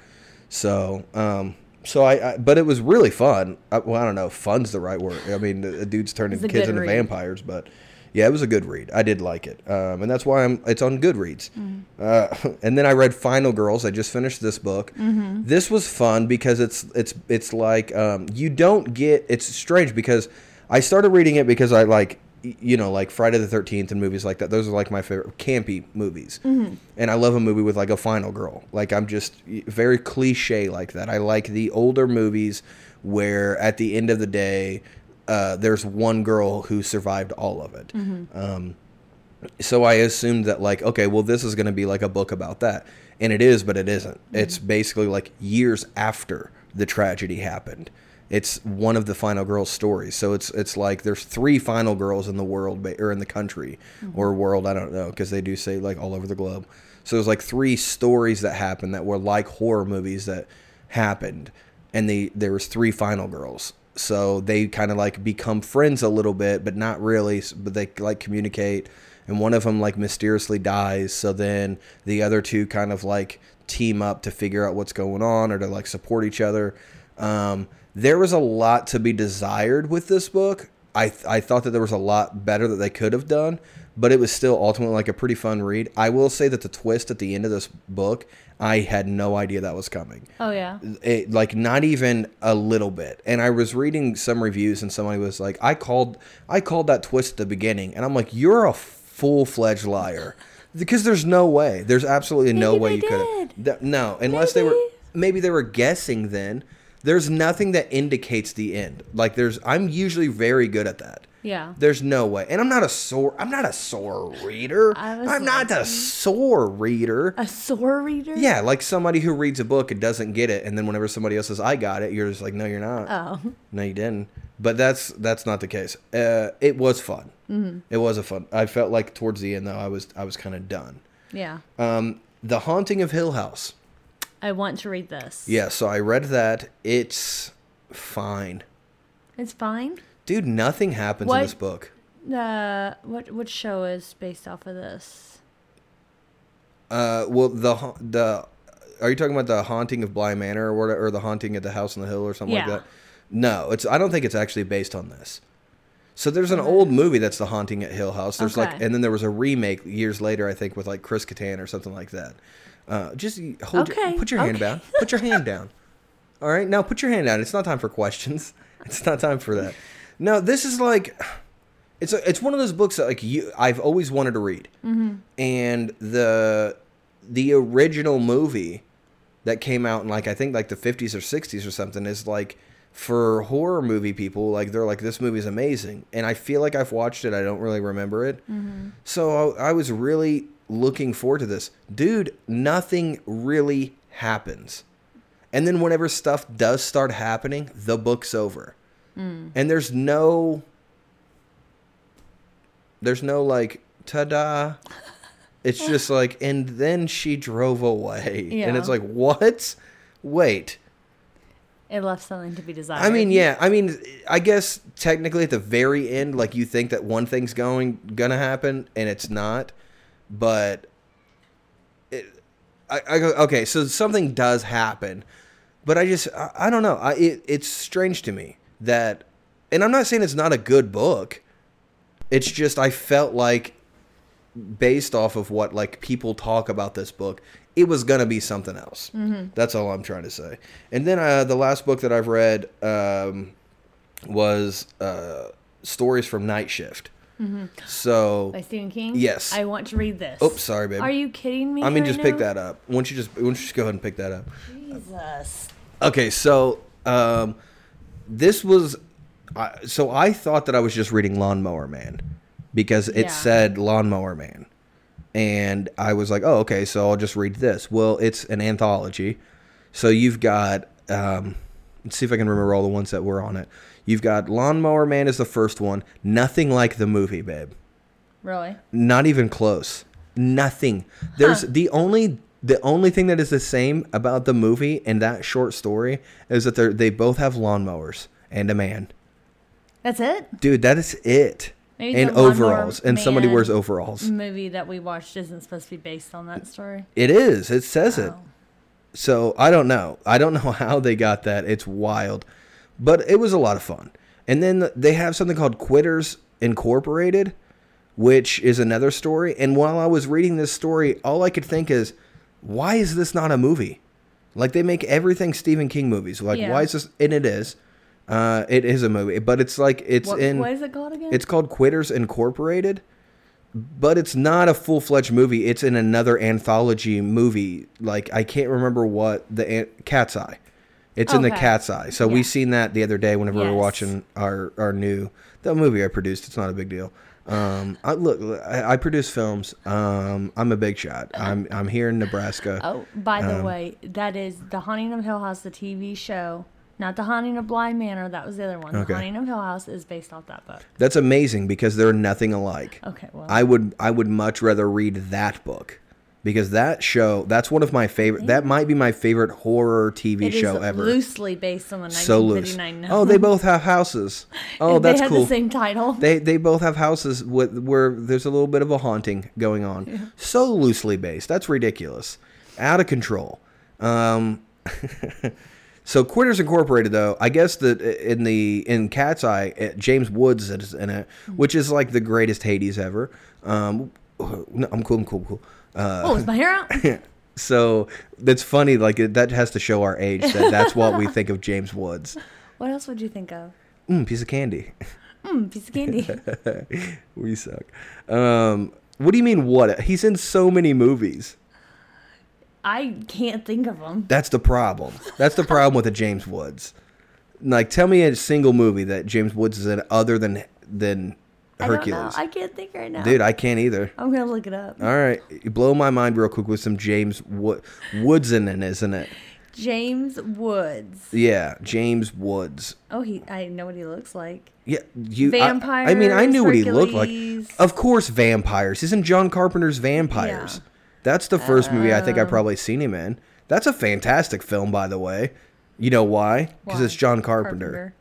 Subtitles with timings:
[0.48, 3.58] So, um, so I, I but it was really fun.
[3.74, 5.20] I, well, I don't know, fun's the right word.
[5.30, 6.88] I mean, the, the dude's turning kids into read.
[6.88, 7.68] vampires, but
[8.14, 8.90] yeah, it was a good read.
[8.92, 10.62] I did like it, um, and that's why I'm.
[10.66, 11.50] It's on Goodreads.
[11.52, 11.84] Mm.
[12.00, 13.86] Uh, and then I read Final Girls.
[13.86, 14.92] I just finished this book.
[14.98, 15.44] Mm-hmm.
[15.46, 19.26] This was fun because it's it's it's like um, you don't get.
[19.30, 20.28] It's strange because
[20.70, 24.24] I started reading it because I like you know like Friday the Thirteenth and movies
[24.26, 24.50] like that.
[24.50, 26.76] Those are like my favorite campy movies, Mm-hmm.
[26.98, 28.64] and I love a movie with like a final girl.
[28.72, 31.10] Like I'm just very cliche like that.
[31.10, 32.64] I like the older movies
[33.04, 34.82] where at the end of the day.
[35.30, 37.94] Uh, there's one girl who survived all of it.
[38.34, 38.76] Um,
[39.62, 42.32] so I assumed that like okay, well this is going to be like a book
[42.32, 42.86] about that,
[43.20, 44.20] and it is, but it isn't.
[44.34, 47.90] It's basically like years after the tragedy happened.
[48.30, 50.16] It's one of the final girls' stories.
[50.16, 53.80] So it's it's like there's three final girls in the world or in the country
[54.14, 54.68] or world.
[54.68, 56.68] I don't know because they do say like all over the globe.
[57.04, 60.48] So there's like three stories that happened that were like horror movies that
[60.90, 61.52] happened,
[61.94, 63.74] and they there was three final girls.
[64.00, 67.44] So they kind of like become friends a little bit, but not really.
[67.56, 68.90] But they like communicate,
[69.28, 71.14] and one of them like mysteriously dies.
[71.14, 75.22] So then the other two kind of like team up to figure out what's going
[75.22, 76.76] on or to like support each other.
[77.18, 80.70] Um, there was a lot to be desired with this book.
[80.96, 83.60] I th- I thought that there was a lot better that they could have done,
[84.00, 85.92] but it was still ultimately like a pretty fun read.
[85.98, 88.26] I will say that the twist at the end of this book,
[88.60, 90.80] I had no idea that was coming oh yeah.
[91.02, 93.22] it, like not even a little bit.
[93.26, 97.04] And I was reading some reviews, and somebody was like, "I called, I called that
[97.04, 100.36] twist at the beginning," and I'm like, "You're a full fledged liar,"
[100.78, 103.64] because there's no way, there's absolutely no Maybe way you could.
[103.64, 103.82] did.
[103.82, 104.90] No, unless they were, Maybe.
[105.14, 106.30] maybe they were guessing.
[106.30, 106.64] Then
[107.04, 109.04] there's nothing that indicates the end.
[109.14, 111.26] Like there's, I'm usually very good at that.
[111.42, 111.74] Yeah.
[111.78, 112.46] There's no way.
[112.50, 113.34] And I'm not a sore.
[113.40, 114.94] I'm not a sore reader.
[114.98, 117.34] I'm not a sore reader.
[117.38, 118.36] A sore reader?
[118.36, 121.38] Yeah, like somebody who reads a book and doesn't get it, and then whenever somebody
[121.38, 123.08] else says, "I got it," you're just like, "No, you're not.
[123.10, 123.52] Oh.
[123.72, 124.28] No, you didn't."
[124.60, 125.96] But that's that's not the case.
[126.14, 127.32] Uh, it was fun.
[127.50, 127.80] Mm-hmm.
[127.90, 128.46] It was a fun.
[128.52, 131.00] I felt like towards the end though, I was I was kind of done.
[131.32, 131.60] Yeah.
[131.78, 133.74] Um, the Haunting of Hill House.
[134.42, 135.48] I want to read this.
[135.48, 136.70] Yeah, so I read that.
[136.84, 137.52] It's
[137.92, 138.64] fine,
[139.38, 140.00] It's fine.
[140.30, 140.46] Dude.
[140.46, 141.92] Nothing happens in this book.
[142.32, 145.40] Uh, what what show is based off of this?
[146.92, 148.48] Uh, well, the the
[149.02, 151.64] are you talking about the haunting of Bly Manor or what, or the haunting at
[151.64, 152.68] the house on the hill or something Yeah.
[152.68, 152.90] like that?
[153.32, 153.86] No, it's.
[153.86, 155.42] I don't think it's actually based on this.
[156.16, 158.38] So there's an old movie that's the haunting at Hill House.
[158.38, 161.26] There's like, and then there was a remake years later, I think, with like Chris
[161.26, 162.34] Kattan or something like that.
[162.90, 164.60] Uh, just hold, your, Okay, put your hand okay.
[164.60, 164.82] down.
[165.00, 165.70] Put your hand down.
[166.42, 167.40] All right, now put your hand down.
[167.40, 168.54] It's not time for questions.
[168.86, 169.74] It's not time for that.
[170.20, 171.18] No, this is like,
[172.02, 174.68] it's a, it's one of those books that like you I've always wanted to read,
[174.86, 175.16] Mm-hmm.
[175.38, 176.78] and the
[177.28, 178.84] the original movie
[179.46, 182.28] that came out in like I think like the 50s or 60s or something is
[182.28, 182.58] like
[182.92, 186.06] for horror movie people like they're like this movie's amazing.
[186.12, 187.34] And I feel like I've watched it.
[187.34, 188.44] I don't really remember it.
[189.04, 191.72] So I, I was really looking forward to this.
[191.94, 194.84] Dude nothing really happens.
[195.54, 198.76] And then whenever stuff does start happening the book's over
[199.20, 199.52] Mm.
[199.54, 200.64] and there's no
[203.02, 204.76] there's no like ta-da.
[205.64, 208.50] It's just like and then she drove away.
[208.64, 209.76] And it's like what?
[210.24, 210.78] Wait.
[211.90, 213.04] It left something to be desired.
[213.04, 213.58] i mean yeah.
[213.60, 213.98] I mean
[214.30, 218.38] i guess technically at the very end like you think that one thing's going gonna
[218.38, 219.72] happen and it's not
[220.30, 220.86] but
[222.12, 222.28] it,
[222.92, 225.24] I, I go okay so something does happen
[225.84, 226.98] but i just i, I don't know.
[226.98, 229.24] I, it, it's strange to me that
[229.72, 231.42] and i'm not saying it's not a good book
[232.32, 233.74] it's just i felt like
[234.78, 237.42] based off of what like people talk about this book
[237.76, 239.12] it was gonna be something else
[239.56, 240.58] that's all i'm trying to say
[240.92, 243.52] and then uh, the last book that i've read um,
[244.28, 245.50] was uh,
[245.84, 247.10] stories from night shift
[247.86, 249.14] so By Stephen King?
[249.16, 249.54] Yes.
[249.54, 250.42] I want to read this.
[250.44, 251.84] oops sorry babe Are you kidding me?
[251.84, 253.76] i mean right just pick that up why don't you just why don't you just
[253.76, 255.70] go ahead and pick that up Jesus.
[256.02, 257.56] Okay, so um,
[258.30, 258.96] this was
[259.56, 262.22] I so I thought that I was just reading Lawnmower Man
[262.74, 263.28] because it Yeah.
[263.28, 264.66] said Lawnmower Man,
[265.34, 267.90] and I was like, oh, okay, so I'll just read this.
[267.92, 269.38] Well, it's an anthology,
[269.92, 271.56] so you've got um,
[272.06, 273.68] let's see if I can remember all the ones that were on it.
[274.06, 276.04] You've got Lawnmower Man is the first one.
[276.24, 277.72] Nothing like the movie, babe.
[278.44, 278.76] Really?
[278.92, 280.06] Not even close.
[280.36, 281.06] Nothing.
[281.38, 281.68] There's Huh.
[281.72, 285.74] the only the only thing that is the same about the movie and that short
[285.74, 289.10] story is that they they both have lawnmowers and a man.
[290.04, 290.60] That's it?
[290.60, 291.74] Dude, that is it.
[291.98, 294.30] Maybe and overalls, and somebody wears overalls.
[294.30, 297.06] Movie that we watched isn't supposed to be based on that story.
[297.14, 297.70] It is.
[297.70, 298.32] It says it.
[298.34, 298.40] Oh.
[299.14, 300.18] So I don't know.
[300.26, 301.66] I don't know how they got that.
[301.66, 302.46] It's wild,
[302.98, 304.12] but it was a lot of fun.
[304.48, 307.54] And then they have something called Quitters Incorporated,
[308.16, 309.54] which is another story.
[309.60, 312.14] And while I was reading this story, all I could think is,
[312.62, 314.02] why is this not a movie?
[314.56, 316.42] Like they make everything Stephen King movies.
[316.42, 316.72] Like Yeah.
[316.72, 317.10] why is this?
[317.20, 317.76] And it is.
[318.28, 320.60] Uh, it is a movie, but it's like it's What, in.
[320.60, 321.30] what is it called again?
[321.34, 323.02] It's called Quitters Incorporated,
[323.74, 325.66] but it's not a full fledged movie.
[325.66, 327.88] It's in another anthology movie.
[328.00, 330.60] Like I can't remember what the an- Cat's Eye.
[331.16, 332.12] It's in the Cat's Eye.
[332.12, 335.30] So we seen that the other day whenever we were watching our our new
[335.64, 336.46] the movie I produced.
[336.48, 337.12] It's not a big deal.
[337.50, 339.74] Um, I, look, I, I produce films.
[339.86, 341.32] Um, I'm a big shot.
[341.34, 342.80] I'm I'm here in Nebraska.
[342.84, 346.66] Oh, by the Um, way, that is The Haunting of Hill House, the TV show.
[347.00, 348.28] Not The Haunting of Bly Manor.
[348.30, 348.94] That was the other one.
[348.96, 349.06] Okay.
[349.08, 350.86] The Haunting of Hill House is based off that book.
[350.98, 353.00] That's amazing because they're nothing alike.
[353.06, 353.46] Okay, well.
[353.50, 356.00] I would I would much rather read that book
[356.44, 358.48] because that show that's one of my favorite.
[358.48, 361.04] That might be my favorite horror TV it show ever.
[361.04, 362.76] loosely based on the so loose.
[362.78, 364.46] 1959 Oh, they both have houses.
[364.82, 365.42] Oh, they that's have cool.
[365.42, 366.14] the same title.
[366.14, 369.84] They they both have houses with where there's a little bit of a haunting going
[369.84, 370.32] on.
[370.38, 371.48] So loosely based.
[371.50, 372.38] That's ridiculous.
[372.78, 373.60] Out of control.
[374.00, 374.62] Um
[376.06, 380.72] So Quitters Incorporated, though, I guess that in the in Cat's Eye, uh, James Woods
[380.72, 383.30] is in it, which is like the greatest Hades ever.
[383.64, 385.62] Um, no, I'm cool, I'm cool, I'm cool.
[386.00, 387.22] Uh, oh, is my hair out?
[387.58, 388.96] so that's funny.
[388.98, 390.42] Like it, that has to show our age.
[390.54, 392.38] That that's what we think of James Woods.
[392.78, 393.74] what else would you think of?
[394.10, 394.92] Mm, piece of candy.
[395.44, 397.18] Mm, piece of candy.
[397.36, 397.84] we suck.
[398.30, 399.66] Um, what do you mean?
[399.66, 400.02] What?
[400.02, 401.58] He's in so many movies.
[402.84, 404.26] I can't think of them.
[404.30, 405.14] That's the problem.
[405.38, 406.94] That's the problem with the James Woods.
[407.62, 411.36] Like, tell me a single movie that James Woods is in other than than I
[411.36, 411.49] don't know.
[411.80, 412.34] Hercules.
[412.36, 413.24] I can't think right now.
[413.24, 414.12] Dude, I can't either.
[414.18, 415.02] I'm gonna look it up.
[415.02, 417.82] All right, you blow my mind real quick with some James Wo-
[418.16, 419.30] Woodson, isn't it?
[419.74, 421.28] James Woods.
[421.32, 422.96] Yeah, James Woods.
[423.12, 423.44] Oh, he.
[423.50, 424.72] I know what he looks like.
[424.86, 425.52] Yeah, you.
[425.52, 426.10] Vampires.
[426.10, 427.30] I- I, mean, I knew what he looked like.
[427.80, 429.02] Of course, vampires.
[429.02, 430.76] He's in John Carpenter's Vampires.
[430.84, 430.90] Yeah.
[431.24, 432.42] That's the first movie I think Oh.
[432.42, 433.40] I've um, probably seen him in.
[433.68, 435.52] That's a fantastic film, by the way.
[435.98, 436.74] You know why?
[436.86, 438.14] Because it's John Carpenter.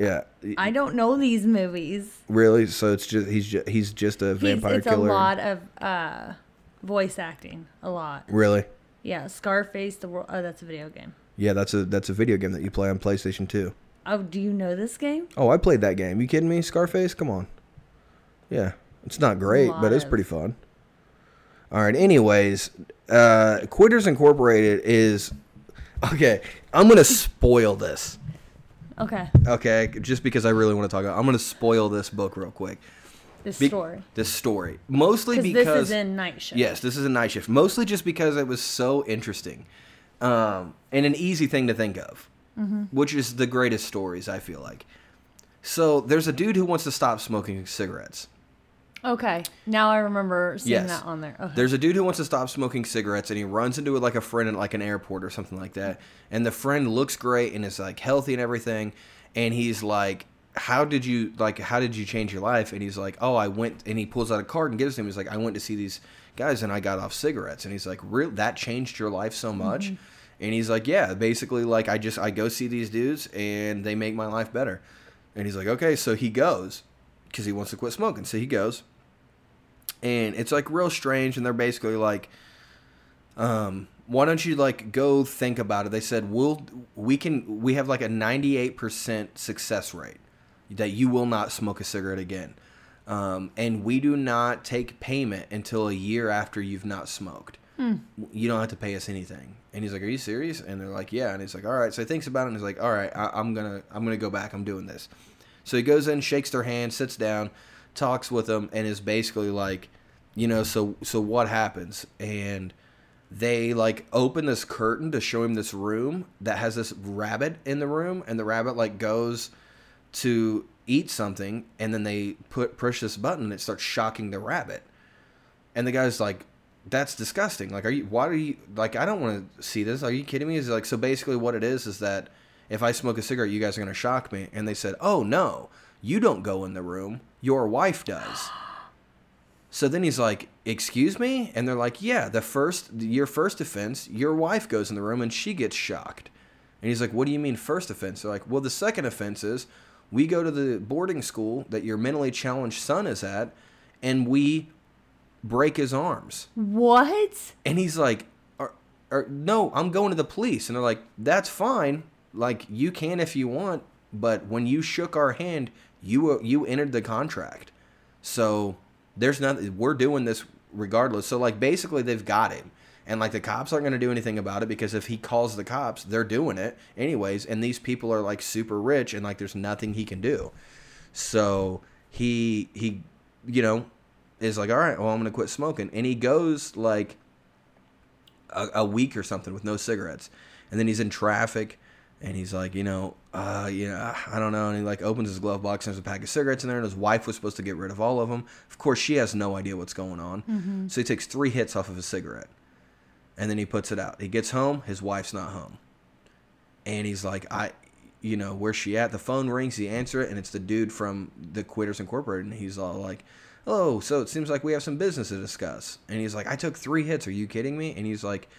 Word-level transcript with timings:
Yeah, 0.00 0.22
I 0.56 0.70
don't 0.70 0.94
know 0.94 1.16
these 1.18 1.44
movies. 1.46 2.18
really. 2.28 2.66
So 2.66 2.92
it's 2.94 3.06
just 3.06 3.28
he's 3.28 3.46
just, 3.46 3.68
he's 3.68 3.92
just 3.92 4.22
a 4.22 4.32
He's, 4.32 4.40
vampire 4.40 4.76
it's 4.76 4.86
killer. 4.86 5.08
a 5.08 5.12
lot 5.12 5.38
of 5.38 5.60
uh, 5.80 6.32
voice 6.82 7.18
acting. 7.18 7.66
A 7.82 7.90
lot. 7.90 8.24
Really? 8.28 8.64
Yeah, 9.02 9.26
Scarface. 9.26 9.96
The 9.96 10.08
world. 10.08 10.26
Oh, 10.30 10.40
that's 10.40 10.62
a 10.62 10.64
video 10.64 10.88
game. 10.88 11.14
Yeah, 11.36 11.52
that's 11.52 11.74
a 11.74 11.84
that's 11.84 12.08
a 12.08 12.14
video 12.14 12.38
game 12.38 12.52
that 12.52 12.62
you 12.62 12.70
play 12.70 12.88
on 12.88 12.98
PlayStation 12.98 13.46
2. 13.46 13.74
Oh, 14.06 14.22
do 14.22 14.40
you 14.40 14.52
know 14.54 14.74
this 14.74 14.96
game? 14.96 15.28
Oh, 15.36 15.50
I 15.50 15.58
played 15.58 15.82
that 15.82 15.96
game. 15.98 16.20
You 16.20 16.26
kidding 16.26 16.48
me? 16.48 16.62
Scarface? 16.62 17.12
Come 17.12 17.28
on. 17.30 17.46
Yeah. 18.48 18.72
It's 19.04 19.20
not 19.20 19.38
great, 19.38 19.70
but 19.80 19.92
it's 19.92 20.04
pretty 20.04 20.24
fun. 20.24 20.54
All 21.70 21.82
right. 21.82 21.94
Anyways, 21.94 22.70
uh, 23.10 23.60
Quitters 23.68 24.06
Incorporated 24.06 24.80
is 24.84 25.32
okay. 26.12 26.40
I'm 26.72 26.88
gonna 26.88 27.04
spoil 27.04 27.76
this. 27.76 28.18
Okay, 29.00 29.28
Okay, 29.46 29.90
just 30.00 30.22
because 30.22 30.44
I 30.44 30.50
really 30.50 30.74
want 30.74 30.90
to 30.90 30.94
talk 30.94 31.04
about. 31.04 31.18
I'm 31.18 31.24
gonna 31.24 31.38
spoil 31.38 31.88
this 31.88 32.10
book 32.10 32.36
real 32.36 32.50
quick. 32.50 32.78
this 33.44 33.58
Be- 33.58 33.68
story. 33.68 34.02
This 34.14 34.28
story, 34.28 34.78
mostly 34.88 35.40
Because 35.40 35.64
this 35.64 35.82
is 35.82 35.90
in 35.90 36.16
night 36.16 36.42
shift. 36.42 36.58
Yes, 36.58 36.80
this 36.80 36.96
is 36.96 37.04
a 37.06 37.08
night 37.08 37.30
shift. 37.30 37.48
Mostly 37.48 37.84
just 37.84 38.04
because 38.04 38.36
it 38.36 38.46
was 38.46 38.60
so 38.60 39.04
interesting, 39.06 39.66
um, 40.20 40.74
and 40.92 41.06
an 41.06 41.14
easy 41.14 41.46
thing 41.46 41.66
to 41.66 41.74
think 41.74 41.96
of, 41.96 42.28
which 42.90 43.14
is 43.14 43.36
the 43.36 43.46
greatest 43.46 43.86
stories. 43.86 44.28
I 44.28 44.38
feel 44.38 44.60
like. 44.60 44.84
So 45.62 46.00
there's 46.00 46.28
a 46.28 46.32
dude 46.32 46.56
who 46.56 46.64
wants 46.64 46.84
to 46.84 46.90
stop 46.90 47.20
smoking 47.20 47.66
cigarettes. 47.66 48.28
Okay, 49.04 49.42
now 49.66 49.90
I 49.90 49.98
remember 49.98 50.56
seeing 50.58 50.72
Yes. 50.82 50.88
that 50.88 51.06
on 51.06 51.20
there. 51.20 51.36
Okay. 51.40 51.52
There's 51.56 51.72
a 51.72 51.78
dude 51.78 51.96
who 51.96 52.04
wants 52.04 52.18
to 52.18 52.24
stop 52.24 52.50
smoking 52.50 52.84
cigarettes, 52.84 53.30
and 53.30 53.38
he 53.38 53.44
runs 53.44 53.78
into 53.78 53.96
like 53.98 54.14
a 54.14 54.20
friend 54.20 54.48
at 54.48 54.54
like 54.54 54.74
an 54.74 54.82
airport 54.82 55.24
or 55.24 55.30
something 55.30 55.58
like 55.58 55.72
that. 55.74 56.00
And 56.30 56.44
the 56.44 56.50
friend 56.50 56.88
looks 56.88 57.16
great 57.16 57.54
and 57.54 57.64
is 57.64 57.78
like 57.78 57.98
healthy 58.00 58.34
and 58.34 58.42
everything. 58.42 58.92
And 59.34 59.54
he's 59.54 59.82
like, 59.82 60.26
"How 60.54 60.84
did 60.84 61.06
you 61.06 61.32
like? 61.38 61.58
How 61.58 61.80
did 61.80 61.96
you 61.96 62.04
change 62.04 62.32
your 62.32 62.42
life?" 62.42 62.72
And 62.72 62.82
he's 62.82 62.98
like, 62.98 63.16
"Oh, 63.20 63.36
I 63.36 63.48
went." 63.48 63.82
And 63.86 63.98
he 63.98 64.04
pulls 64.06 64.30
out 64.30 64.40
a 64.40 64.44
card 64.44 64.72
and 64.72 64.78
gives 64.78 64.98
him. 64.98 65.06
He's 65.06 65.16
like, 65.16 65.28
"I 65.28 65.36
went 65.38 65.54
to 65.54 65.60
see 65.60 65.76
these 65.76 66.00
guys 66.36 66.62
and 66.62 66.70
I 66.72 66.80
got 66.80 66.98
off 66.98 67.12
cigarettes." 67.14 67.64
And 67.64 67.72
he's 67.72 67.86
like, 67.86 68.00
"Real? 68.02 68.30
That 68.32 68.56
changed 68.56 68.98
your 68.98 69.08
life 69.10 69.32
so 69.34 69.52
much?" 69.52 69.86
Mm-hmm. 69.86 69.94
And 70.42 70.52
he's 70.54 70.68
like, 70.68 70.86
"Yeah, 70.86 71.14
basically, 71.14 71.64
like 71.64 71.88
I 71.88 71.96
just 71.96 72.18
I 72.18 72.30
go 72.30 72.48
see 72.48 72.66
these 72.66 72.90
dudes 72.90 73.28
and 73.34 73.82
they 73.84 73.94
make 73.94 74.14
my 74.14 74.26
life 74.26 74.52
better." 74.52 74.82
And 75.34 75.46
he's 75.46 75.56
like, 75.56 75.68
"Okay," 75.68 75.96
so 75.96 76.14
he 76.14 76.28
goes 76.28 76.82
because 77.28 77.44
he 77.46 77.52
wants 77.52 77.70
to 77.70 77.76
quit 77.76 77.92
smoking. 77.92 78.24
So 78.24 78.36
he 78.36 78.46
goes 78.46 78.82
and 80.02 80.34
it's 80.34 80.52
like 80.52 80.70
real 80.70 80.90
strange 80.90 81.36
and 81.36 81.44
they're 81.44 81.52
basically 81.52 81.96
like 81.96 82.28
um 83.36 83.88
why 84.10 84.24
don't 84.24 84.44
you 84.44 84.56
like 84.56 84.90
go 84.90 85.22
think 85.22 85.60
about 85.60 85.86
it? 85.86 85.90
They 85.92 86.00
said 86.00 86.32
we'll 86.32 86.66
we 86.96 87.16
can 87.16 87.60
we 87.60 87.74
have 87.74 87.88
like 87.88 88.02
a 88.02 88.08
98% 88.08 89.38
success 89.38 89.94
rate 89.94 90.16
that 90.68 90.88
you 90.88 91.08
will 91.08 91.26
not 91.26 91.52
smoke 91.52 91.80
a 91.80 91.84
cigarette 91.84 92.18
again. 92.18 92.54
Um, 93.06 93.52
and 93.56 93.84
we 93.84 94.00
do 94.00 94.16
not 94.16 94.64
take 94.64 94.98
payment 94.98 95.46
until 95.52 95.88
a 95.88 95.92
year 95.92 96.28
after 96.28 96.60
you've 96.60 96.84
not 96.84 97.08
smoked. 97.08 97.58
You 98.32 98.48
don't 98.48 98.60
have 98.60 98.68
to 98.70 98.76
pay 98.76 98.96
us 98.96 99.08
anything. 99.08 99.56
And 99.72 99.84
he's 99.84 99.92
like 99.92 100.02
are 100.02 100.06
you 100.06 100.18
serious? 100.18 100.60
And 100.60 100.80
they're 100.80 100.88
like 100.88 101.12
yeah. 101.12 101.32
And 101.32 101.40
he's 101.40 101.54
like 101.54 101.64
all 101.64 101.78
right. 101.78 101.94
So 101.94 102.02
he 102.02 102.06
thinks 102.06 102.26
about 102.26 102.42
it 102.42 102.48
and 102.48 102.56
he's 102.56 102.64
like 102.64 102.82
all 102.82 102.92
right 102.92 103.12
I, 103.14 103.30
i'm 103.32 103.54
gonna 103.54 103.82
i'm 103.92 104.02
gonna 104.02 104.16
go 104.16 104.28
back. 104.30 104.54
I'm 104.54 104.64
doing 104.64 104.86
this. 104.86 105.08
So 105.62 105.76
he 105.76 105.84
goes 105.84 106.08
in, 106.08 106.20
shakes 106.20 106.50
their 106.50 106.64
hand, 106.64 106.92
sits 106.92 107.16
down, 107.16 107.50
talks 107.94 108.30
with 108.30 108.46
them, 108.46 108.70
and 108.72 108.86
is 108.86 109.00
basically 109.00 109.50
like, 109.50 109.88
you 110.34 110.46
know, 110.46 110.62
so 110.62 110.96
so 111.02 111.20
what 111.20 111.48
happens? 111.48 112.06
And 112.18 112.72
they 113.30 113.74
like 113.74 114.06
open 114.12 114.46
this 114.46 114.64
curtain 114.64 115.12
to 115.12 115.20
show 115.20 115.44
him 115.44 115.54
this 115.54 115.72
room 115.72 116.26
that 116.40 116.58
has 116.58 116.74
this 116.74 116.92
rabbit 116.92 117.56
in 117.64 117.78
the 117.78 117.86
room, 117.86 118.24
and 118.26 118.38
the 118.38 118.44
rabbit 118.44 118.76
like 118.76 118.98
goes 118.98 119.50
to 120.12 120.66
eat 120.86 121.10
something, 121.10 121.64
and 121.78 121.94
then 121.94 122.02
they 122.02 122.32
put 122.48 122.76
push 122.76 123.00
this 123.00 123.16
button, 123.16 123.44
and 123.44 123.52
it 123.52 123.60
starts 123.60 123.82
shocking 123.82 124.30
the 124.30 124.38
rabbit. 124.38 124.82
And 125.74 125.86
the 125.86 125.92
guy's 125.92 126.18
like, 126.18 126.46
"That's 126.88 127.14
disgusting. 127.14 127.70
Like, 127.70 127.84
are 127.84 127.90
you? 127.90 128.06
Why 128.06 128.26
are 128.26 128.34
you? 128.34 128.56
Like, 128.74 128.96
I 128.96 129.06
don't 129.06 129.20
want 129.20 129.56
to 129.56 129.62
see 129.62 129.84
this. 129.84 130.02
Are 130.02 130.10
you 130.10 130.24
kidding 130.24 130.48
me?" 130.48 130.56
Is 130.56 130.68
like, 130.68 130.84
so 130.84 130.96
basically, 130.96 131.36
what 131.36 131.54
it 131.54 131.62
is 131.62 131.86
is 131.86 132.00
that 132.00 132.28
if 132.68 132.82
I 132.82 132.92
smoke 132.92 133.18
a 133.18 133.22
cigarette, 133.22 133.50
you 133.50 133.60
guys 133.60 133.78
are 133.78 133.80
gonna 133.80 133.94
shock 133.94 134.32
me. 134.32 134.48
And 134.52 134.66
they 134.66 134.74
said, 134.74 134.96
"Oh 135.00 135.22
no, 135.22 135.70
you 136.02 136.20
don't 136.20 136.42
go 136.42 136.64
in 136.64 136.74
the 136.74 136.82
room. 136.82 137.20
Your 137.40 137.66
wife 137.68 138.04
does." 138.04 138.50
So 139.70 139.86
then 139.86 140.02
he's 140.02 140.18
like, 140.18 140.48
"Excuse 140.64 141.18
me?" 141.18 141.52
And 141.54 141.66
they're 141.66 141.76
like, 141.76 142.02
"Yeah, 142.02 142.28
the 142.28 142.42
first 142.42 142.90
your 142.98 143.26
first 143.26 143.60
offense, 143.60 144.08
your 144.08 144.34
wife 144.34 144.68
goes 144.68 144.90
in 144.90 144.96
the 144.96 145.02
room 145.02 145.22
and 145.22 145.32
she 145.32 145.54
gets 145.54 145.76
shocked." 145.76 146.30
And 146.82 146.88
he's 146.88 147.00
like, 147.00 147.12
"What 147.12 147.26
do 147.26 147.32
you 147.32 147.38
mean 147.38 147.56
first 147.56 147.90
offense?" 147.90 148.22
They're 148.22 148.30
like, 148.30 148.48
"Well, 148.50 148.60
the 148.60 148.70
second 148.70 149.04
offense 149.04 149.44
is 149.44 149.66
we 150.10 150.26
go 150.26 150.42
to 150.42 150.50
the 150.50 150.78
boarding 150.78 151.22
school 151.22 151.66
that 151.70 151.84
your 151.84 151.96
mentally 151.96 152.30
challenged 152.32 152.80
son 152.80 153.06
is 153.06 153.22
at, 153.22 153.52
and 154.02 154.26
we 154.26 154.68
break 155.44 155.76
his 155.76 155.94
arms." 155.94 156.48
what? 156.54 157.52
And 157.64 157.78
he's 157.78 157.96
like, 157.96 158.26
or, 158.58 158.72
or, 159.10 159.26
"No, 159.28 159.70
I'm 159.74 159.90
going 159.90 160.10
to 160.10 160.16
the 160.16 160.24
police." 160.24 160.68
And 160.68 160.76
they're 160.76 160.82
like, 160.82 161.02
"That's 161.16 161.48
fine. 161.48 162.02
Like 162.34 162.66
you 162.68 162.90
can 162.90 163.20
if 163.20 163.36
you 163.36 163.46
want, 163.46 163.82
but 164.12 164.46
when 164.46 164.66
you 164.66 164.82
shook 164.82 165.16
our 165.16 165.32
hand, 165.32 165.70
you 166.02 166.32
uh, 166.32 166.38
you 166.42 166.66
entered 166.66 166.92
the 166.92 167.02
contract. 167.02 167.72
So 168.22 168.76
there's 169.16 169.40
nothing. 169.40 169.76
We're 169.76 169.94
doing 169.94 170.24
this 170.24 170.44
regardless. 170.72 171.26
So 171.26 171.38
like 171.38 171.60
basically, 171.60 172.02
they've 172.02 172.24
got 172.24 172.52
him." 172.52 172.70
And 173.06 173.18
like 173.18 173.32
the 173.32 173.40
cops 173.40 173.72
aren't 173.72 173.82
going 173.82 173.92
to 173.92 173.98
do 173.98 174.12
anything 174.12 174.38
about 174.38 174.62
it 174.62 174.68
because 174.68 174.94
if 174.94 175.06
he 175.06 175.16
calls 175.16 175.56
the 175.56 175.64
cops, 175.64 176.04
they're 176.04 176.22
doing 176.22 176.58
it 176.58 176.78
anyways. 176.96 177.44
And 177.44 177.64
these 177.64 177.80
people 177.80 178.12
are 178.12 178.20
like 178.20 178.40
super 178.40 178.80
rich 178.80 179.14
and 179.14 179.24
like 179.24 179.38
there's 179.38 179.56
nothing 179.56 179.94
he 179.94 180.04
can 180.04 180.20
do. 180.20 180.52
So 181.12 181.80
he 182.08 182.68
he 182.72 183.02
you 183.46 183.62
know 183.62 183.86
is 184.38 184.56
like, 184.56 184.70
all 184.70 184.76
right, 184.76 184.98
well 184.98 185.08
I'm 185.08 185.18
gonna 185.18 185.32
quit 185.32 185.48
smoking, 185.48 185.90
and 185.92 186.06
he 186.06 186.14
goes 186.14 186.76
like 186.76 187.16
a, 188.50 188.68
a 188.76 188.84
week 188.84 189.16
or 189.16 189.24
something 189.24 189.52
with 189.52 189.64
no 189.64 189.76
cigarettes, 189.76 190.30
and 190.70 190.78
then 190.78 190.86
he's 190.86 191.00
in 191.00 191.10
traffic, 191.10 191.79
and 192.22 192.36
he's 192.36 192.52
like, 192.52 192.74
you 192.74 192.84
know, 192.84 193.16
uh, 193.32 193.68
you 193.72 193.88
know, 193.88 194.14
I 194.30 194.38
don't 194.38 194.52
know, 194.52 194.68
and 194.68 194.78
he 194.78 194.84
like 194.84 195.02
opens 195.02 195.28
his 195.28 195.38
glove 195.38 195.62
box 195.62 195.86
and 195.86 195.94
there's 195.94 196.00
a 196.00 196.02
pack 196.02 196.22
of 196.22 196.28
cigarettes 196.28 196.64
in 196.64 196.68
there, 196.68 196.78
and 196.78 196.84
his 196.84 196.94
wife 196.94 197.26
was 197.26 197.36
supposed 197.36 197.56
to 197.56 197.62
get 197.62 197.76
rid 197.76 197.90
of 197.90 198.00
all 198.00 198.20
of 198.20 198.28
them. 198.28 198.44
Of 198.70 198.78
course, 198.78 198.98
she 198.98 199.14
has 199.14 199.34
no 199.34 199.56
idea 199.56 199.76
what's 199.76 199.94
going 199.94 200.20
on, 200.20 200.42
so 200.88 201.00
he 201.00 201.04
takes 201.04 201.26
three 201.26 201.50
hits 201.50 201.76
off 201.76 201.88
of 201.88 201.96
a 201.96 202.02
cigarette, 202.02 202.48
and 203.38 203.50
then 203.50 203.58
he 203.58 203.64
puts 203.66 203.90
it 203.90 203.98
out. 203.98 204.20
He 204.20 204.28
gets 204.28 204.50
home, 204.50 204.82
his 204.86 205.00
wife's 205.00 205.32
not 205.32 205.50
home, 205.50 205.78
and 206.86 207.06
he's 207.06 207.24
like, 207.24 207.46
I. 207.50 207.72
You 208.22 208.36
know 208.36 208.54
where's 208.54 208.76
she 208.76 208.98
at? 208.98 209.12
The 209.12 209.18
phone 209.18 209.48
rings. 209.48 209.76
He 209.76 209.88
answers 209.88 210.26
it, 210.26 210.28
and 210.28 210.38
it's 210.38 210.50
the 210.50 210.58
dude 210.58 210.92
from 210.92 211.30
the 211.40 211.64
Quitters 211.64 212.00
Incorporated. 212.00 212.52
And 212.52 212.54
he's 212.60 212.76
all 212.76 212.96
like, 213.00 213.24
"Hello, 213.64 213.98
so 214.00 214.20
it 214.20 214.28
seems 214.28 214.50
like 214.50 214.62
we 214.62 214.74
have 214.74 214.82
some 214.82 214.98
business 214.98 215.30
to 215.30 215.38
discuss." 215.40 215.96
And 216.06 216.20
he's 216.20 216.34
like, 216.34 216.46
"I 216.46 216.54
took 216.54 216.76
three 216.76 217.04
hits. 217.04 217.26
Are 217.26 217.30
you 217.30 217.46
kidding 217.46 217.78
me?" 217.78 217.94
And 217.96 218.04
he's 218.04 218.22
like, 218.22 218.50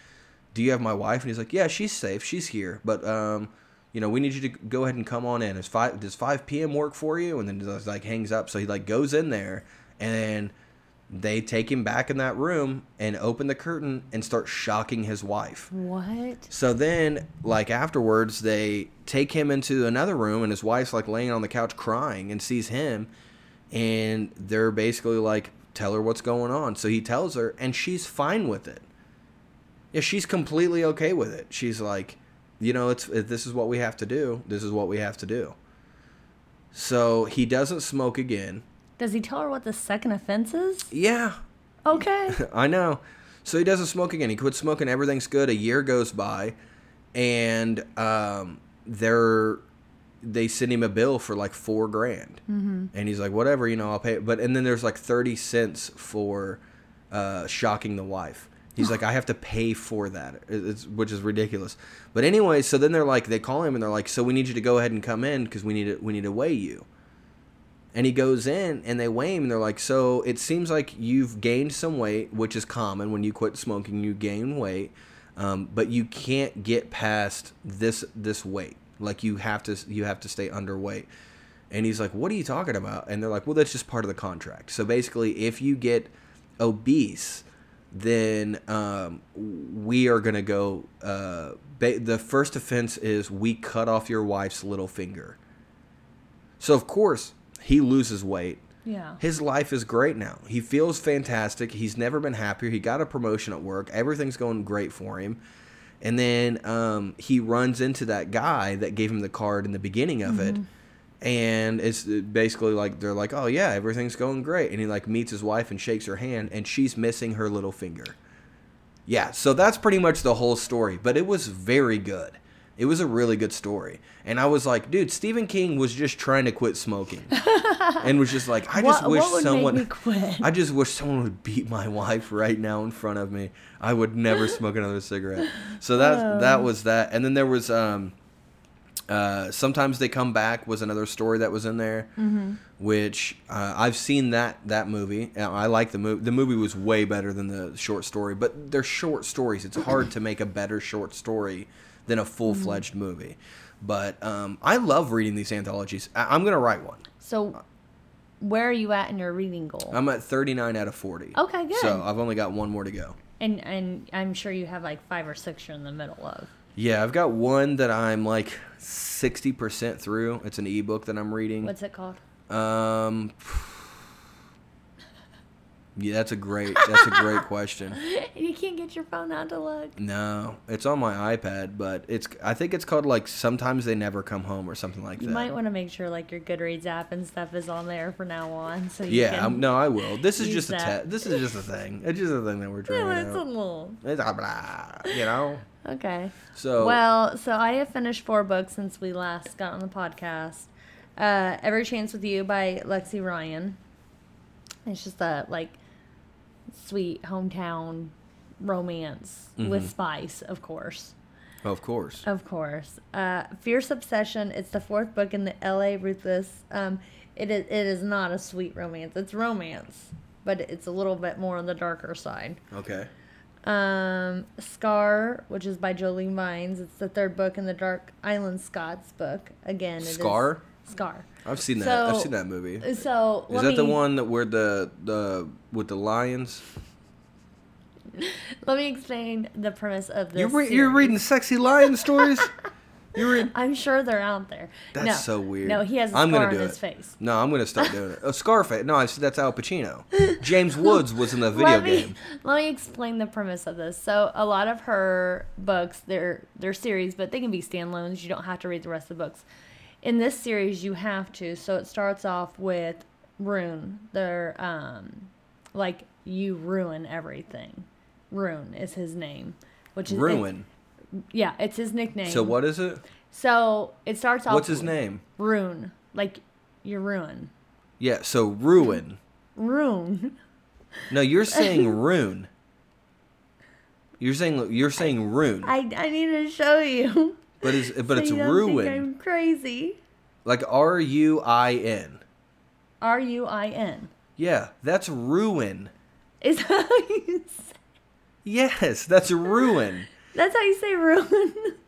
do 0.54 0.64
you 0.64 0.72
have 0.72 0.82
my 0.82 0.94
wife? 0.94 1.22
And 1.22 1.30
he's 1.30 1.38
like, 1.38 1.54
yeah, 1.54 1.68
she's 1.68 1.92
safe. 1.92 2.24
She's 2.24 2.48
here. 2.48 2.82
But, 2.84 3.06
um, 3.06 3.50
you 3.94 4.02
know, 4.02 4.10
we 4.10 4.20
need 4.20 4.34
you 4.34 4.42
to 4.42 4.50
go 4.50 4.84
ahead 4.84 4.96
and 4.96 5.06
come 5.06 5.26
on 5.26 5.42
in. 5.42 5.58
Is 5.58 5.68
five, 5.68 6.00
does 6.00 6.16
5 6.16 6.46
p.m. 6.46 6.74
work 6.74 6.94
for 6.94 7.20
you? 7.20 7.40
And 7.40 7.48
then 7.48 7.60
he 7.60 7.66
like 7.66 8.04
hangs 8.04 8.32
up. 8.32 8.50
So 8.50 8.60
he 8.60 8.66
like 8.66 8.86
goes 8.86 9.14
in 9.14 9.30
there 9.30 9.64
and 10.00 10.52
they 11.12 11.42
take 11.42 11.70
him 11.70 11.84
back 11.84 12.10
in 12.10 12.18
that 12.18 12.38
room 12.38 12.84
and 12.98 13.18
open 13.18 13.48
the 13.48 13.56
curtain 13.56 14.04
and 14.14 14.24
start 14.24 14.48
shocking 14.48 15.04
his 15.04 15.24
wife. 15.24 15.72
What? 15.72 16.48
So 16.50 16.72
then, 16.72 17.28
like 17.44 17.70
afterwards, 17.70 18.42
they 18.42 18.90
take 19.06 19.34
him 19.34 19.52
into 19.52 19.86
another 19.86 20.16
room, 20.16 20.42
and 20.44 20.52
his 20.52 20.64
wife's 20.64 20.94
like 20.94 21.10
laying 21.10 21.32
on 21.32 21.42
the 21.42 21.50
couch 21.50 21.76
crying 21.76 22.32
and 22.32 22.42
sees 22.42 22.70
him, 22.70 23.08
and 23.74 24.32
they're 24.38 24.72
basically 24.72 25.18
like, 25.18 25.52
"Tell 25.74 25.94
her 25.94 26.02
what's 26.02 26.22
going 26.22 26.52
on." 26.52 26.78
So 26.78 26.88
he 26.88 27.02
tells 27.02 27.36
her, 27.36 27.56
and 27.60 27.76
she's 27.76 28.08
fine 28.08 28.48
with 28.48 28.68
it. 28.68 28.82
Yeah, 29.92 30.02
she's 30.02 30.26
completely 30.26 30.84
okay 30.84 31.14
with 31.14 31.34
it. 31.34 31.48
She's 31.50 31.82
like, 31.82 32.18
you 32.60 32.74
know, 32.74 32.90
it's 32.90 33.10
if 33.10 33.28
this 33.28 33.46
is 33.46 33.54
what 33.54 33.68
we 33.68 33.80
have 33.80 33.98
to 33.98 34.06
do. 34.06 34.44
This 34.48 34.64
is 34.64 34.72
what 34.72 34.88
we 34.88 35.00
have 35.00 35.18
to 35.18 35.26
do. 35.26 35.56
So 36.72 37.26
he 37.26 37.46
doesn't 37.46 37.82
smoke 37.82 38.18
again. 38.18 38.64
Does 38.98 39.14
he 39.14 39.20
tell 39.20 39.42
her 39.42 39.50
what 39.50 39.64
the 39.64 39.74
second 39.74 40.12
offense 40.12 40.54
is? 40.54 40.86
Yeah, 40.92 41.34
Okay. 41.86 42.32
I 42.54 42.68
know. 42.68 43.00
So 43.44 43.58
he 43.58 43.64
doesn't 43.64 43.88
smoke 43.88 44.14
again. 44.14 44.30
He 44.30 44.36
quits 44.36 44.58
smoking. 44.58 44.88
Everything's 44.88 45.28
good. 45.28 45.50
A 45.50 45.56
year 45.56 45.82
goes 45.82 46.12
by, 46.12 46.54
and 47.16 47.84
um, 47.98 48.60
they're 48.86 49.60
they 50.24 50.48
send 50.48 50.72
him 50.72 50.84
a 50.84 50.90
bill 50.90 51.18
for 51.18 51.36
like 51.36 51.54
four 51.54 51.88
grand, 51.88 52.40
mm-hmm. 52.50 52.86
and 52.94 53.08
he's 53.08 53.20
like, 53.20 53.32
whatever, 53.32 53.68
you 53.68 53.76
know, 53.76 53.92
I'll 53.92 54.00
pay. 54.00 54.14
it." 54.14 54.26
But 54.26 54.40
and 54.40 54.56
then 54.56 54.64
there's 54.64 54.84
like 54.84 54.98
thirty 54.98 55.36
cents 55.36 55.92
for 55.96 56.60
uh, 57.12 57.48
shocking 57.48 57.96
the 57.96 58.04
wife. 58.04 58.48
He's 58.76 58.90
like, 58.90 59.04
I 59.04 59.12
have 59.12 59.26
to 59.26 59.34
pay 59.34 59.74
for 59.74 60.08
that, 60.10 60.44
it's, 60.48 60.88
which 60.88 61.12
is 61.12 61.22
ridiculous. 61.22 61.76
But 62.14 62.24
anyway, 62.24 62.62
so 62.62 62.78
then 62.78 62.94
they're 62.94 63.04
like, 63.04 63.28
they 63.28 63.40
call 63.40 63.64
him 63.64 63.76
and 63.76 63.84
they're 63.84 63.90
like, 63.90 64.08
so 64.08 64.24
we 64.24 64.34
need 64.34 64.48
you 64.48 64.54
to 64.54 64.62
go 64.62 64.78
ahead 64.78 64.92
and 64.92 65.04
come 65.04 65.26
in 65.26 65.44
because 65.44 65.64
we 65.64 65.74
need 65.74 65.86
to 65.86 65.98
we 66.02 66.14
need 66.14 66.24
to 66.24 66.32
weigh 66.32 66.54
you. 66.54 66.86
And 67.94 68.06
he 68.06 68.14
goes 68.14 68.48
in 68.48 68.82
and 68.86 68.98
they 68.98 69.10
weigh 69.10 69.36
him 69.36 69.44
and 69.44 69.52
they're 69.52 69.60
like, 69.60 69.80
so 69.80 70.22
it 70.22 70.40
seems 70.40 70.72
like 70.72 70.98
you've 70.98 71.42
gained 71.42 71.74
some 71.74 71.98
weight, 71.98 72.34
which 72.34 72.56
is 72.56 72.64
common 72.64 73.12
when 73.12 73.24
you 73.24 73.34
quit 73.34 73.58
smoking, 73.58 74.04
you 74.04 74.14
gain 74.14 74.58
weight, 74.58 74.92
um, 75.36 75.68
but 75.74 75.90
you 75.90 76.06
can't 76.06 76.64
get 76.64 76.90
past 76.90 77.52
this 77.66 78.06
this 78.16 78.46
weight. 78.46 78.78
Like 79.00 79.24
you 79.24 79.38
have 79.38 79.64
to 79.64 79.76
you 79.90 80.06
have 80.06 80.22
to 80.22 80.30
stay 80.30 80.48
underweight. 80.48 81.06
And 81.72 81.86
he's 81.86 82.00
like, 82.00 82.14
what 82.14 82.32
are 82.32 82.36
you 82.36 82.44
talking 82.44 82.76
about? 82.76 83.10
And 83.10 83.22
they're 83.22 83.30
like, 83.30 83.48
well, 83.48 83.54
that's 83.54 83.72
just 83.72 83.88
part 83.88 84.04
of 84.04 84.10
the 84.10 84.14
contract. 84.14 84.72
So 84.72 84.84
basically, 84.84 85.46
if 85.46 85.62
you 85.62 85.76
get 85.76 86.08
obese, 86.60 87.46
then 87.92 88.60
um, 88.68 89.22
we 89.36 90.08
are 90.08 90.20
gonna 90.20 90.42
go. 90.42 90.86
Uh, 91.02 91.52
ba- 91.80 92.00
the 92.00 92.18
first 92.18 92.56
offense 92.56 92.98
is 92.98 93.30
we 93.30 93.54
cut 93.54 93.90
off 93.90 94.10
your 94.10 94.24
wife's 94.24 94.64
little 94.64 94.88
finger. 94.88 95.38
So 96.60 96.74
of 96.74 96.88
course 96.88 97.34
he 97.62 97.82
loses 97.82 98.24
weight. 98.24 98.60
Yeah. 98.86 99.16
His 99.20 99.42
life 99.42 99.74
is 99.74 99.84
great 99.84 100.18
now. 100.18 100.40
He 100.48 100.60
feels 100.60 101.00
fantastic. 101.00 101.74
He's 101.74 101.98
never 101.98 102.20
been 102.20 102.34
happier. 102.34 102.70
He 102.70 102.80
got 102.80 103.00
a 103.02 103.06
promotion 103.06 103.54
at 103.54 103.62
work. 103.62 103.90
Everything's 103.92 104.38
going 104.38 104.64
great 104.64 104.92
for 104.92 105.20
him. 105.20 105.40
And 106.02 106.18
then 106.18 106.60
um, 106.66 107.14
he 107.20 107.40
runs 107.40 107.80
into 107.80 108.06
that 108.06 108.32
guy 108.32 108.76
that 108.78 108.96
gave 108.96 109.12
him 109.12 109.20
the 109.20 109.30
card 109.30 109.66
in 109.66 109.72
the 109.72 109.80
beginning 109.80 110.24
of 110.24 110.40
it. 110.40 110.56
And 111.22 111.80
it's 111.80 112.04
basically 112.04 112.74
like 112.74 113.00
they're 113.00 113.14
like, 113.14 113.32
"Oh 113.32 113.46
yeah, 113.46 113.70
everything's 113.70 114.16
going 114.16 114.42
great." 114.42 114.72
And 114.72 114.80
he 114.80 114.88
like 114.88 115.08
meets 115.08 115.32
his 115.32 115.44
wife 115.44 115.70
and 115.70 115.80
shakes 115.80 116.08
her 116.08 116.16
hand, 116.16 116.50
and 116.52 116.68
she's 116.68 116.98
missing 116.98 117.36
her 117.36 117.50
little 117.50 117.72
finger. 117.72 118.06
Yeah, 119.06 119.32
so 119.32 119.54
that's 119.54 119.78
pretty 119.78 120.00
much 120.00 120.22
the 120.24 120.36
whole 120.36 120.56
story. 120.56 121.00
But 121.02 121.18
it 121.18 121.28
was 121.28 121.48
very 121.48 121.98
good. 121.98 122.38
It 122.78 122.86
was 122.86 123.00
a 123.00 123.06
really 123.06 123.36
good 123.36 123.54
story. 123.54 124.00
And 124.26 124.40
I 124.40 124.48
was 124.48 124.66
like, 124.66 124.90
dude, 124.90 125.12
Stephen 125.12 125.46
King 125.46 125.78
was 125.78 125.94
just 125.94 126.18
trying 126.18 126.46
to 126.46 126.52
quit 126.52 126.78
smoking. 126.78 127.24
and 128.04 128.20
was 128.20 128.32
just 128.32 128.48
like, 128.48 128.76
I 128.76 128.82
just 128.82 129.04
what, 129.04 129.12
wish 129.12 129.22
what 129.22 129.44
someone 129.44 129.76
make 129.76 129.84
me 129.84 129.90
quit? 129.90 130.42
I 130.42 130.50
just 130.50 130.74
wish 130.74 130.90
someone 130.90 131.24
would 131.24 131.44
beat 131.44 131.70
my 131.70 131.88
wife 131.88 132.32
right 132.32 132.58
now 132.58 132.84
in 132.84 132.92
front 132.92 133.20
of 133.20 133.32
me. 133.32 133.52
I 133.80 133.94
would 133.94 134.16
never 134.16 134.48
smoke 134.48 134.76
another 134.76 135.02
cigarette. 135.02 135.48
So 135.80 135.98
that 135.98 136.40
that 136.40 136.64
was 136.64 136.84
that. 136.84 137.10
And 137.12 137.24
then 137.24 137.34
there 137.34 137.46
was 137.46 137.70
um 137.70 138.14
uh, 139.10 139.52
sometimes 139.52 140.00
they 140.00 140.08
come 140.08 140.32
back 140.34 140.66
was 140.68 140.82
another 140.82 141.06
story 141.06 141.40
that 141.40 141.52
was 141.52 141.66
in 141.66 141.78
there, 141.78 142.08
which 142.80 143.36
uh, 143.50 143.74
I've 143.78 143.96
seen 143.98 144.30
that 144.32 144.58
that 144.66 144.88
movie. 144.88 145.32
Uh, 145.38 145.52
I 145.52 145.66
like 145.68 145.92
the 145.92 145.98
movie. 145.98 146.24
The 146.24 146.32
movie 146.32 146.56
was 146.56 146.76
way 146.76 147.04
better 147.06 147.34
than 147.34 147.48
the 147.48 147.76
short 147.78 148.06
story, 148.06 148.36
but 148.36 148.72
they're 148.72 148.84
short 148.84 149.26
stories. 149.26 149.66
It's 149.66 149.78
hard 149.78 150.12
to 150.12 150.20
make 150.20 150.40
a 150.40 150.46
better 150.46 150.80
short 150.80 151.14
story 151.14 151.68
than 152.08 152.20
a 152.20 152.26
full 152.26 152.54
fledged 152.54 152.96
movie. 152.96 153.38
But 153.82 154.22
um, 154.24 154.58
I 154.62 154.78
love 154.78 155.12
reading 155.12 155.36
these 155.36 155.52
anthologies. 155.52 156.10
I- 156.16 156.34
I'm 156.36 156.44
gonna 156.44 156.60
write 156.60 156.84
one. 156.84 157.00
so, 157.20 157.64
where 158.40 158.68
are 158.70 158.72
you 158.74 158.92
at 158.92 159.10
in 159.10 159.20
your 159.20 159.34
reading 159.34 159.68
goal? 159.68 159.92
I'm 159.94 160.08
at 160.10 160.24
39 160.24 160.76
out 160.76 160.88
of 160.88 160.96
40. 160.96 161.34
Okay, 161.38 161.66
good. 161.68 161.78
So 161.78 162.02
I've 162.04 162.18
only 162.18 162.34
got 162.36 162.52
one 162.54 162.70
more 162.70 162.84
to 162.84 162.92
go. 162.92 163.16
and 163.40 163.64
and 163.66 164.10
I'm 164.14 164.34
sure 164.34 164.52
you 164.52 164.66
have 164.68 164.84
like 164.84 165.06
five 165.08 165.28
or 165.28 165.36
six 165.36 165.68
you're 165.68 165.76
in 165.76 165.84
the 165.84 165.92
middle 165.92 166.26
of. 166.26 166.48
Yeah, 166.76 167.04
I've 167.04 167.12
got 167.12 167.32
one 167.32 167.76
that 167.78 167.92
I'm 167.92 168.24
like 168.26 168.58
60% 168.82 170.00
through. 170.00 170.42
It's 170.44 170.60
an 170.60 170.68
ebook 170.68 171.06
that 171.06 171.18
I'm 171.18 171.34
reading. 171.34 171.66
What's 171.66 171.84
it 171.84 171.94
called? 171.94 172.16
Um 172.50 173.32
Yeah, 175.98 176.14
that's 176.14 176.32
a 176.32 176.38
great 176.38 176.76
that's 176.88 177.06
a 177.06 177.12
great 177.12 177.42
question. 177.44 177.92
And 177.94 178.28
You 178.36 178.54
can't 178.54 178.78
get 178.78 178.96
your 178.96 179.04
phone 179.04 179.32
out 179.32 179.50
to 179.50 179.60
look. 179.60 180.00
No, 180.00 180.56
it's 180.70 180.86
on 180.86 181.00
my 181.00 181.36
iPad, 181.36 181.78
but 181.78 182.06
it's 182.08 182.28
I 182.42 182.54
think 182.54 182.74
it's 182.74 182.86
called 182.86 183.06
like 183.06 183.28
sometimes 183.28 183.84
they 183.86 183.94
never 183.94 184.24
come 184.24 184.46
home 184.46 184.70
or 184.70 184.76
something 184.76 185.04
like 185.04 185.22
You 185.22 185.28
that. 185.28 185.32
You 185.32 185.36
might 185.36 185.54
want 185.54 185.68
to 185.68 185.72
make 185.72 185.92
sure 185.92 186.10
like 186.10 186.32
your 186.32 186.40
Goodreads 186.40 186.86
app 186.86 187.12
and 187.12 187.28
stuff 187.28 187.54
is 187.54 187.68
on 187.68 187.88
there 187.88 188.14
from 188.14 188.30
now 188.30 188.52
on, 188.52 188.90
so 188.90 189.04
you 189.04 189.22
yeah, 189.22 189.46
um, 189.46 189.60
no, 189.60 189.76
I 189.76 189.90
will. 189.90 190.18
This 190.18 190.40
is 190.40 190.48
just 190.48 190.70
a 190.70 190.74
that. 190.74 191.04
te- 191.04 191.10
this 191.10 191.26
is 191.26 191.40
just 191.42 191.56
a 191.56 191.62
thing. 191.62 192.02
It's 192.06 192.18
just 192.18 192.32
a 192.32 192.42
thing 192.42 192.62
that 192.62 192.72
we're 192.72 192.84
trying 192.84 193.06
Yeah, 193.06 193.22
it's 193.22 193.36
a 193.36 193.44
little. 193.44 193.94
It's 194.04 194.22
a 194.22 194.34
blah, 194.34 195.14
you 195.14 195.26
know. 195.26 195.60
Okay. 195.86 196.32
So 196.56 196.86
Well, 196.86 197.38
so 197.38 197.54
I 197.54 197.74
have 197.74 197.90
finished 197.90 198.24
four 198.26 198.44
books 198.44 198.74
since 198.74 199.02
we 199.02 199.12
last 199.12 199.58
got 199.58 199.74
on 199.74 199.80
the 199.80 199.88
podcast. 199.88 200.64
Uh, 201.18 201.58
Every 201.62 201.84
Chance 201.84 202.14
with 202.14 202.24
You 202.24 202.44
by 202.44 202.82
Lexi 202.86 203.24
Ryan. 203.24 203.76
It's 204.86 205.04
just 205.04 205.20
a 205.22 205.46
like 205.50 205.70
sweet 206.74 207.22
hometown 207.24 208.10
romance 208.60 209.50
with 209.58 209.90
spice, 209.90 210.42
of 210.42 210.62
course. 210.62 211.14
of 211.64 211.82
course. 211.82 212.24
Of 212.26 212.46
course. 212.46 213.00
Uh, 213.14 213.44
Fierce 213.60 213.92
Obsession. 213.92 214.52
It's 214.52 214.70
the 214.72 214.80
fourth 214.82 215.14
book 215.16 215.34
in 215.34 215.46
the 215.46 215.54
L.A. 215.64 215.98
Ruthless. 215.98 216.64
Um, 216.72 217.00
it 217.36 217.50
is. 217.52 217.66
It 217.68 217.86
is 217.88 218.04
not 218.04 218.32
a 218.32 218.38
sweet 218.40 218.76
romance. 218.76 219.16
It's 219.16 219.34
romance, 219.34 220.10
but 220.44 220.60
it's 220.62 220.88
a 220.88 220.92
little 220.92 221.16
bit 221.16 221.38
more 221.40 221.58
on 221.58 221.66
the 221.66 221.74
darker 221.76 222.14
side. 222.16 222.58
Okay. 222.74 223.08
Um, 223.64 224.46
Scar, 224.58 225.44
which 225.48 225.66
is 225.68 225.78
by 225.78 225.94
Jolene 225.94 226.34
Vines. 226.34 226.80
It's 226.80 226.96
the 226.96 227.08
third 227.10 227.36
book 227.36 227.58
in 227.60 227.66
the 227.68 227.74
Dark 227.76 228.12
Island 228.24 228.60
Scots 228.60 229.12
book. 229.12 229.52
Again, 229.66 229.98
it 229.98 230.08
is- 230.08 230.18
Scar? 230.92 231.26
I've 231.46 231.60
seen 231.60 231.80
that. 231.80 232.10
I've 232.10 232.22
seen 232.22 232.32
that 232.34 232.48
movie. 232.48 232.94
So 232.94 233.46
Is 233.50 233.62
that 233.62 233.76
the 233.76 233.86
one 233.86 234.16
that 234.18 234.26
where 234.26 234.46
the 234.46 234.92
the 235.04 235.48
with 235.72 235.88
the 235.88 235.96
lions? 235.96 236.62
Let 238.66 238.78
me 238.78 238.88
explain 238.88 239.50
the 239.56 239.72
premise 239.72 240.10
of 240.10 240.34
this. 240.34 240.40
You're 240.40 240.50
re- 240.50 240.70
you're 240.70 240.90
reading 240.90 241.18
sexy 241.18 241.58
lion 241.58 241.98
stories. 241.98 242.40
You're. 243.16 243.50
I'm 243.56 243.74
sure 243.74 244.04
they're 244.04 244.22
out 244.22 244.50
there. 244.50 244.70
That's 244.94 245.06
no, 245.06 245.14
so 245.14 245.40
weird. 245.42 245.68
No, 245.68 245.84
he 245.84 245.98
has 245.98 246.14
a 246.14 246.18
I'm 246.18 246.30
scar 246.30 246.46
gonna 246.46 246.52
on 246.52 246.54
do 246.54 246.60
his 246.62 246.78
it. 246.78 246.80
face. 246.80 247.18
No, 247.20 247.38
I'm 247.40 247.52
gonna 247.52 247.66
start 247.66 247.92
doing 247.92 248.12
it. 248.12 248.20
Oh, 248.24 248.32
Scarface. 248.32 248.86
No, 248.86 248.96
I 248.96 249.06
said 249.06 249.22
that's 249.22 249.38
Al 249.38 249.52
Pacino. 249.52 250.06
James 250.42 250.78
Woods 250.78 251.14
was 251.14 251.34
in 251.34 251.42
the 251.42 251.52
video 251.52 251.68
let 251.72 251.84
me, 251.84 252.02
game. 252.04 252.16
Let 252.44 252.56
me 252.56 252.70
explain 252.70 253.18
the 253.18 253.26
premise 253.28 253.68
of 253.68 253.76
this. 253.76 254.02
So 254.02 254.32
a 254.34 254.46
lot 254.46 254.70
of 254.70 254.82
her 254.82 255.46
books, 255.58 256.02
they're 256.08 256.46
they're 256.58 256.74
series, 256.74 257.14
but 257.14 257.32
they 257.32 257.42
can 257.42 257.52
be 257.52 257.62
standalones. 257.62 258.24
You 258.24 258.30
don't 258.30 258.46
have 258.46 258.60
to 258.60 258.70
read 258.70 258.84
the 258.84 258.90
rest 258.90 259.12
of 259.12 259.18
the 259.18 259.26
books. 259.26 259.44
In 260.02 260.18
this 260.18 260.40
series, 260.40 260.84
you 260.84 260.94
have 260.94 261.32
to. 261.34 261.56
So 261.56 261.76
it 261.76 261.86
starts 261.88 262.26
off 262.26 262.58
with 262.58 263.06
Rune. 263.40 264.00
They're 264.14 264.56
um, 264.60 265.28
like 265.74 266.02
you 266.26 266.56
ruin 266.56 267.06
everything. 267.06 267.84
Rune 268.32 268.74
is 268.74 268.94
his 268.96 269.14
name, 269.16 269.56
which 269.94 270.12
is 270.12 270.18
it- 270.18 270.66
yeah, 271.34 271.54
it's 271.60 271.76
his 271.78 271.94
nickname. 271.94 272.32
So 272.32 272.42
what 272.42 272.64
is 272.64 272.80
it? 272.80 272.98
So 273.32 273.92
it 274.06 274.18
starts 274.18 274.48
off. 274.48 274.54
What's 274.54 274.68
his 274.68 274.80
with 274.80 274.86
name? 274.90 275.22
Rune, 275.38 275.92
like 276.14 276.40
you 276.84 277.00
ruin. 277.00 277.50
Yeah. 278.00 278.20
So 278.22 278.46
ruin. 278.48 279.18
Rune. 279.56 280.38
No, 281.12 281.22
you're 281.22 281.46
saying 281.60 281.88
rune. 281.90 282.48
You're 284.20 284.34
saying 284.36 284.72
you're 284.72 284.92
saying 284.92 285.32
rune, 285.32 285.64
I, 285.66 285.80
I 285.96 286.10
need 286.10 286.28
to 286.28 286.50
show 286.50 286.80
you. 286.80 287.36
But 287.62 287.76
it's 287.76 287.92
but 287.92 288.18
so 288.18 288.22
it's 288.24 288.32
ruin. 288.32 288.86
Think 288.86 289.02
I'm 289.02 289.14
crazy. 289.16 289.96
Like 290.46 290.64
R 290.68 291.00
U 291.00 291.42
I 291.42 291.74
N. 291.74 292.20
R 293.02 293.20
U 293.20 293.46
I 293.46 293.68
N. 293.68 294.10
Yeah, 294.38 294.70
that's 294.84 295.10
ruin. 295.10 295.90
Is 296.42 296.58
that 296.58 296.68
how 296.68 297.16
you 297.16 297.44
say? 297.48 297.74
Yes, 298.44 299.06
that's 299.06 299.30
ruin. 299.32 300.08
That's 300.34 300.56
how 300.56 300.62
you 300.62 300.76
say 300.76 300.96
ruin. 300.96 301.54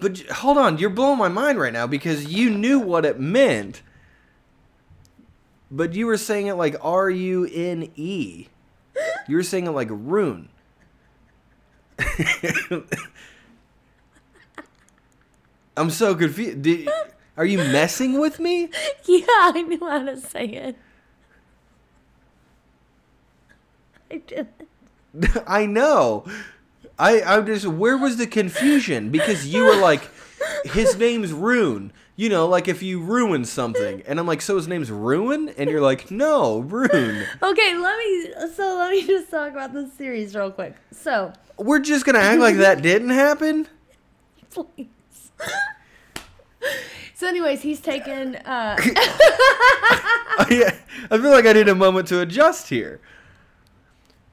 But 0.00 0.20
hold 0.28 0.58
on, 0.58 0.78
you're 0.78 0.90
blowing 0.90 1.18
my 1.18 1.28
mind 1.28 1.58
right 1.58 1.72
now 1.72 1.86
because 1.86 2.26
you 2.26 2.50
knew 2.50 2.78
what 2.78 3.04
it 3.04 3.18
meant. 3.18 3.82
But 5.70 5.94
you 5.94 6.06
were 6.06 6.16
saying 6.16 6.46
it 6.46 6.54
like 6.54 6.76
R 6.80 7.10
U 7.10 7.48
N 7.52 7.90
E. 7.96 8.46
You 9.26 9.36
were 9.36 9.42
saying 9.42 9.66
it 9.66 9.72
like 9.72 9.88
rune. 9.90 10.48
I'm 15.78 15.90
so 15.90 16.14
confused. 16.14 16.62
Did, 16.62 16.88
are 17.36 17.44
you 17.44 17.58
messing 17.58 18.18
with 18.20 18.40
me? 18.40 18.68
yeah, 19.04 19.24
I 19.28 19.62
knew 19.62 19.80
how 19.80 20.04
to 20.04 20.20
say 20.20 20.44
it. 20.44 20.76
I 24.10 24.16
did. 24.26 24.48
I 25.46 25.66
know. 25.66 26.24
I 26.98 27.22
I'm 27.22 27.46
just 27.46 27.66
where 27.66 27.96
was 27.96 28.16
the 28.16 28.26
confusion? 28.26 29.10
Because 29.10 29.46
you 29.46 29.64
were 29.64 29.76
like, 29.76 30.10
his 30.64 30.96
name's 30.96 31.32
Rune. 31.32 31.92
You 32.16 32.28
know, 32.28 32.48
like 32.48 32.66
if 32.66 32.82
you 32.82 33.00
ruin 33.00 33.44
something, 33.44 34.02
and 34.04 34.18
I'm 34.18 34.26
like, 34.26 34.42
so 34.42 34.56
his 34.56 34.66
name's 34.66 34.90
Ruin, 34.90 35.50
and 35.50 35.70
you're 35.70 35.80
like, 35.80 36.10
no, 36.10 36.58
Rune. 36.58 37.24
Okay, 37.40 37.76
let 37.76 37.98
me. 37.98 38.32
So 38.54 38.76
let 38.76 38.90
me 38.90 39.06
just 39.06 39.30
talk 39.30 39.52
about 39.52 39.72
this 39.72 39.92
series 39.92 40.34
real 40.34 40.50
quick. 40.50 40.74
So, 40.90 41.32
We're 41.56 41.78
just 41.78 42.04
gonna 42.04 42.18
act 42.18 42.40
like 42.40 42.56
that 42.56 42.82
didn't 42.82 43.10
happen. 43.10 43.68
please. 44.50 44.88
So, 47.18 47.26
anyways, 47.26 47.62
he's 47.62 47.80
taken. 47.80 48.36
Uh, 48.36 48.76
yeah, 50.48 50.72
I 51.10 51.18
feel 51.20 51.32
like 51.32 51.46
I 51.46 51.52
need 51.52 51.68
a 51.68 51.74
moment 51.74 52.06
to 52.08 52.20
adjust 52.20 52.68
here. 52.68 53.00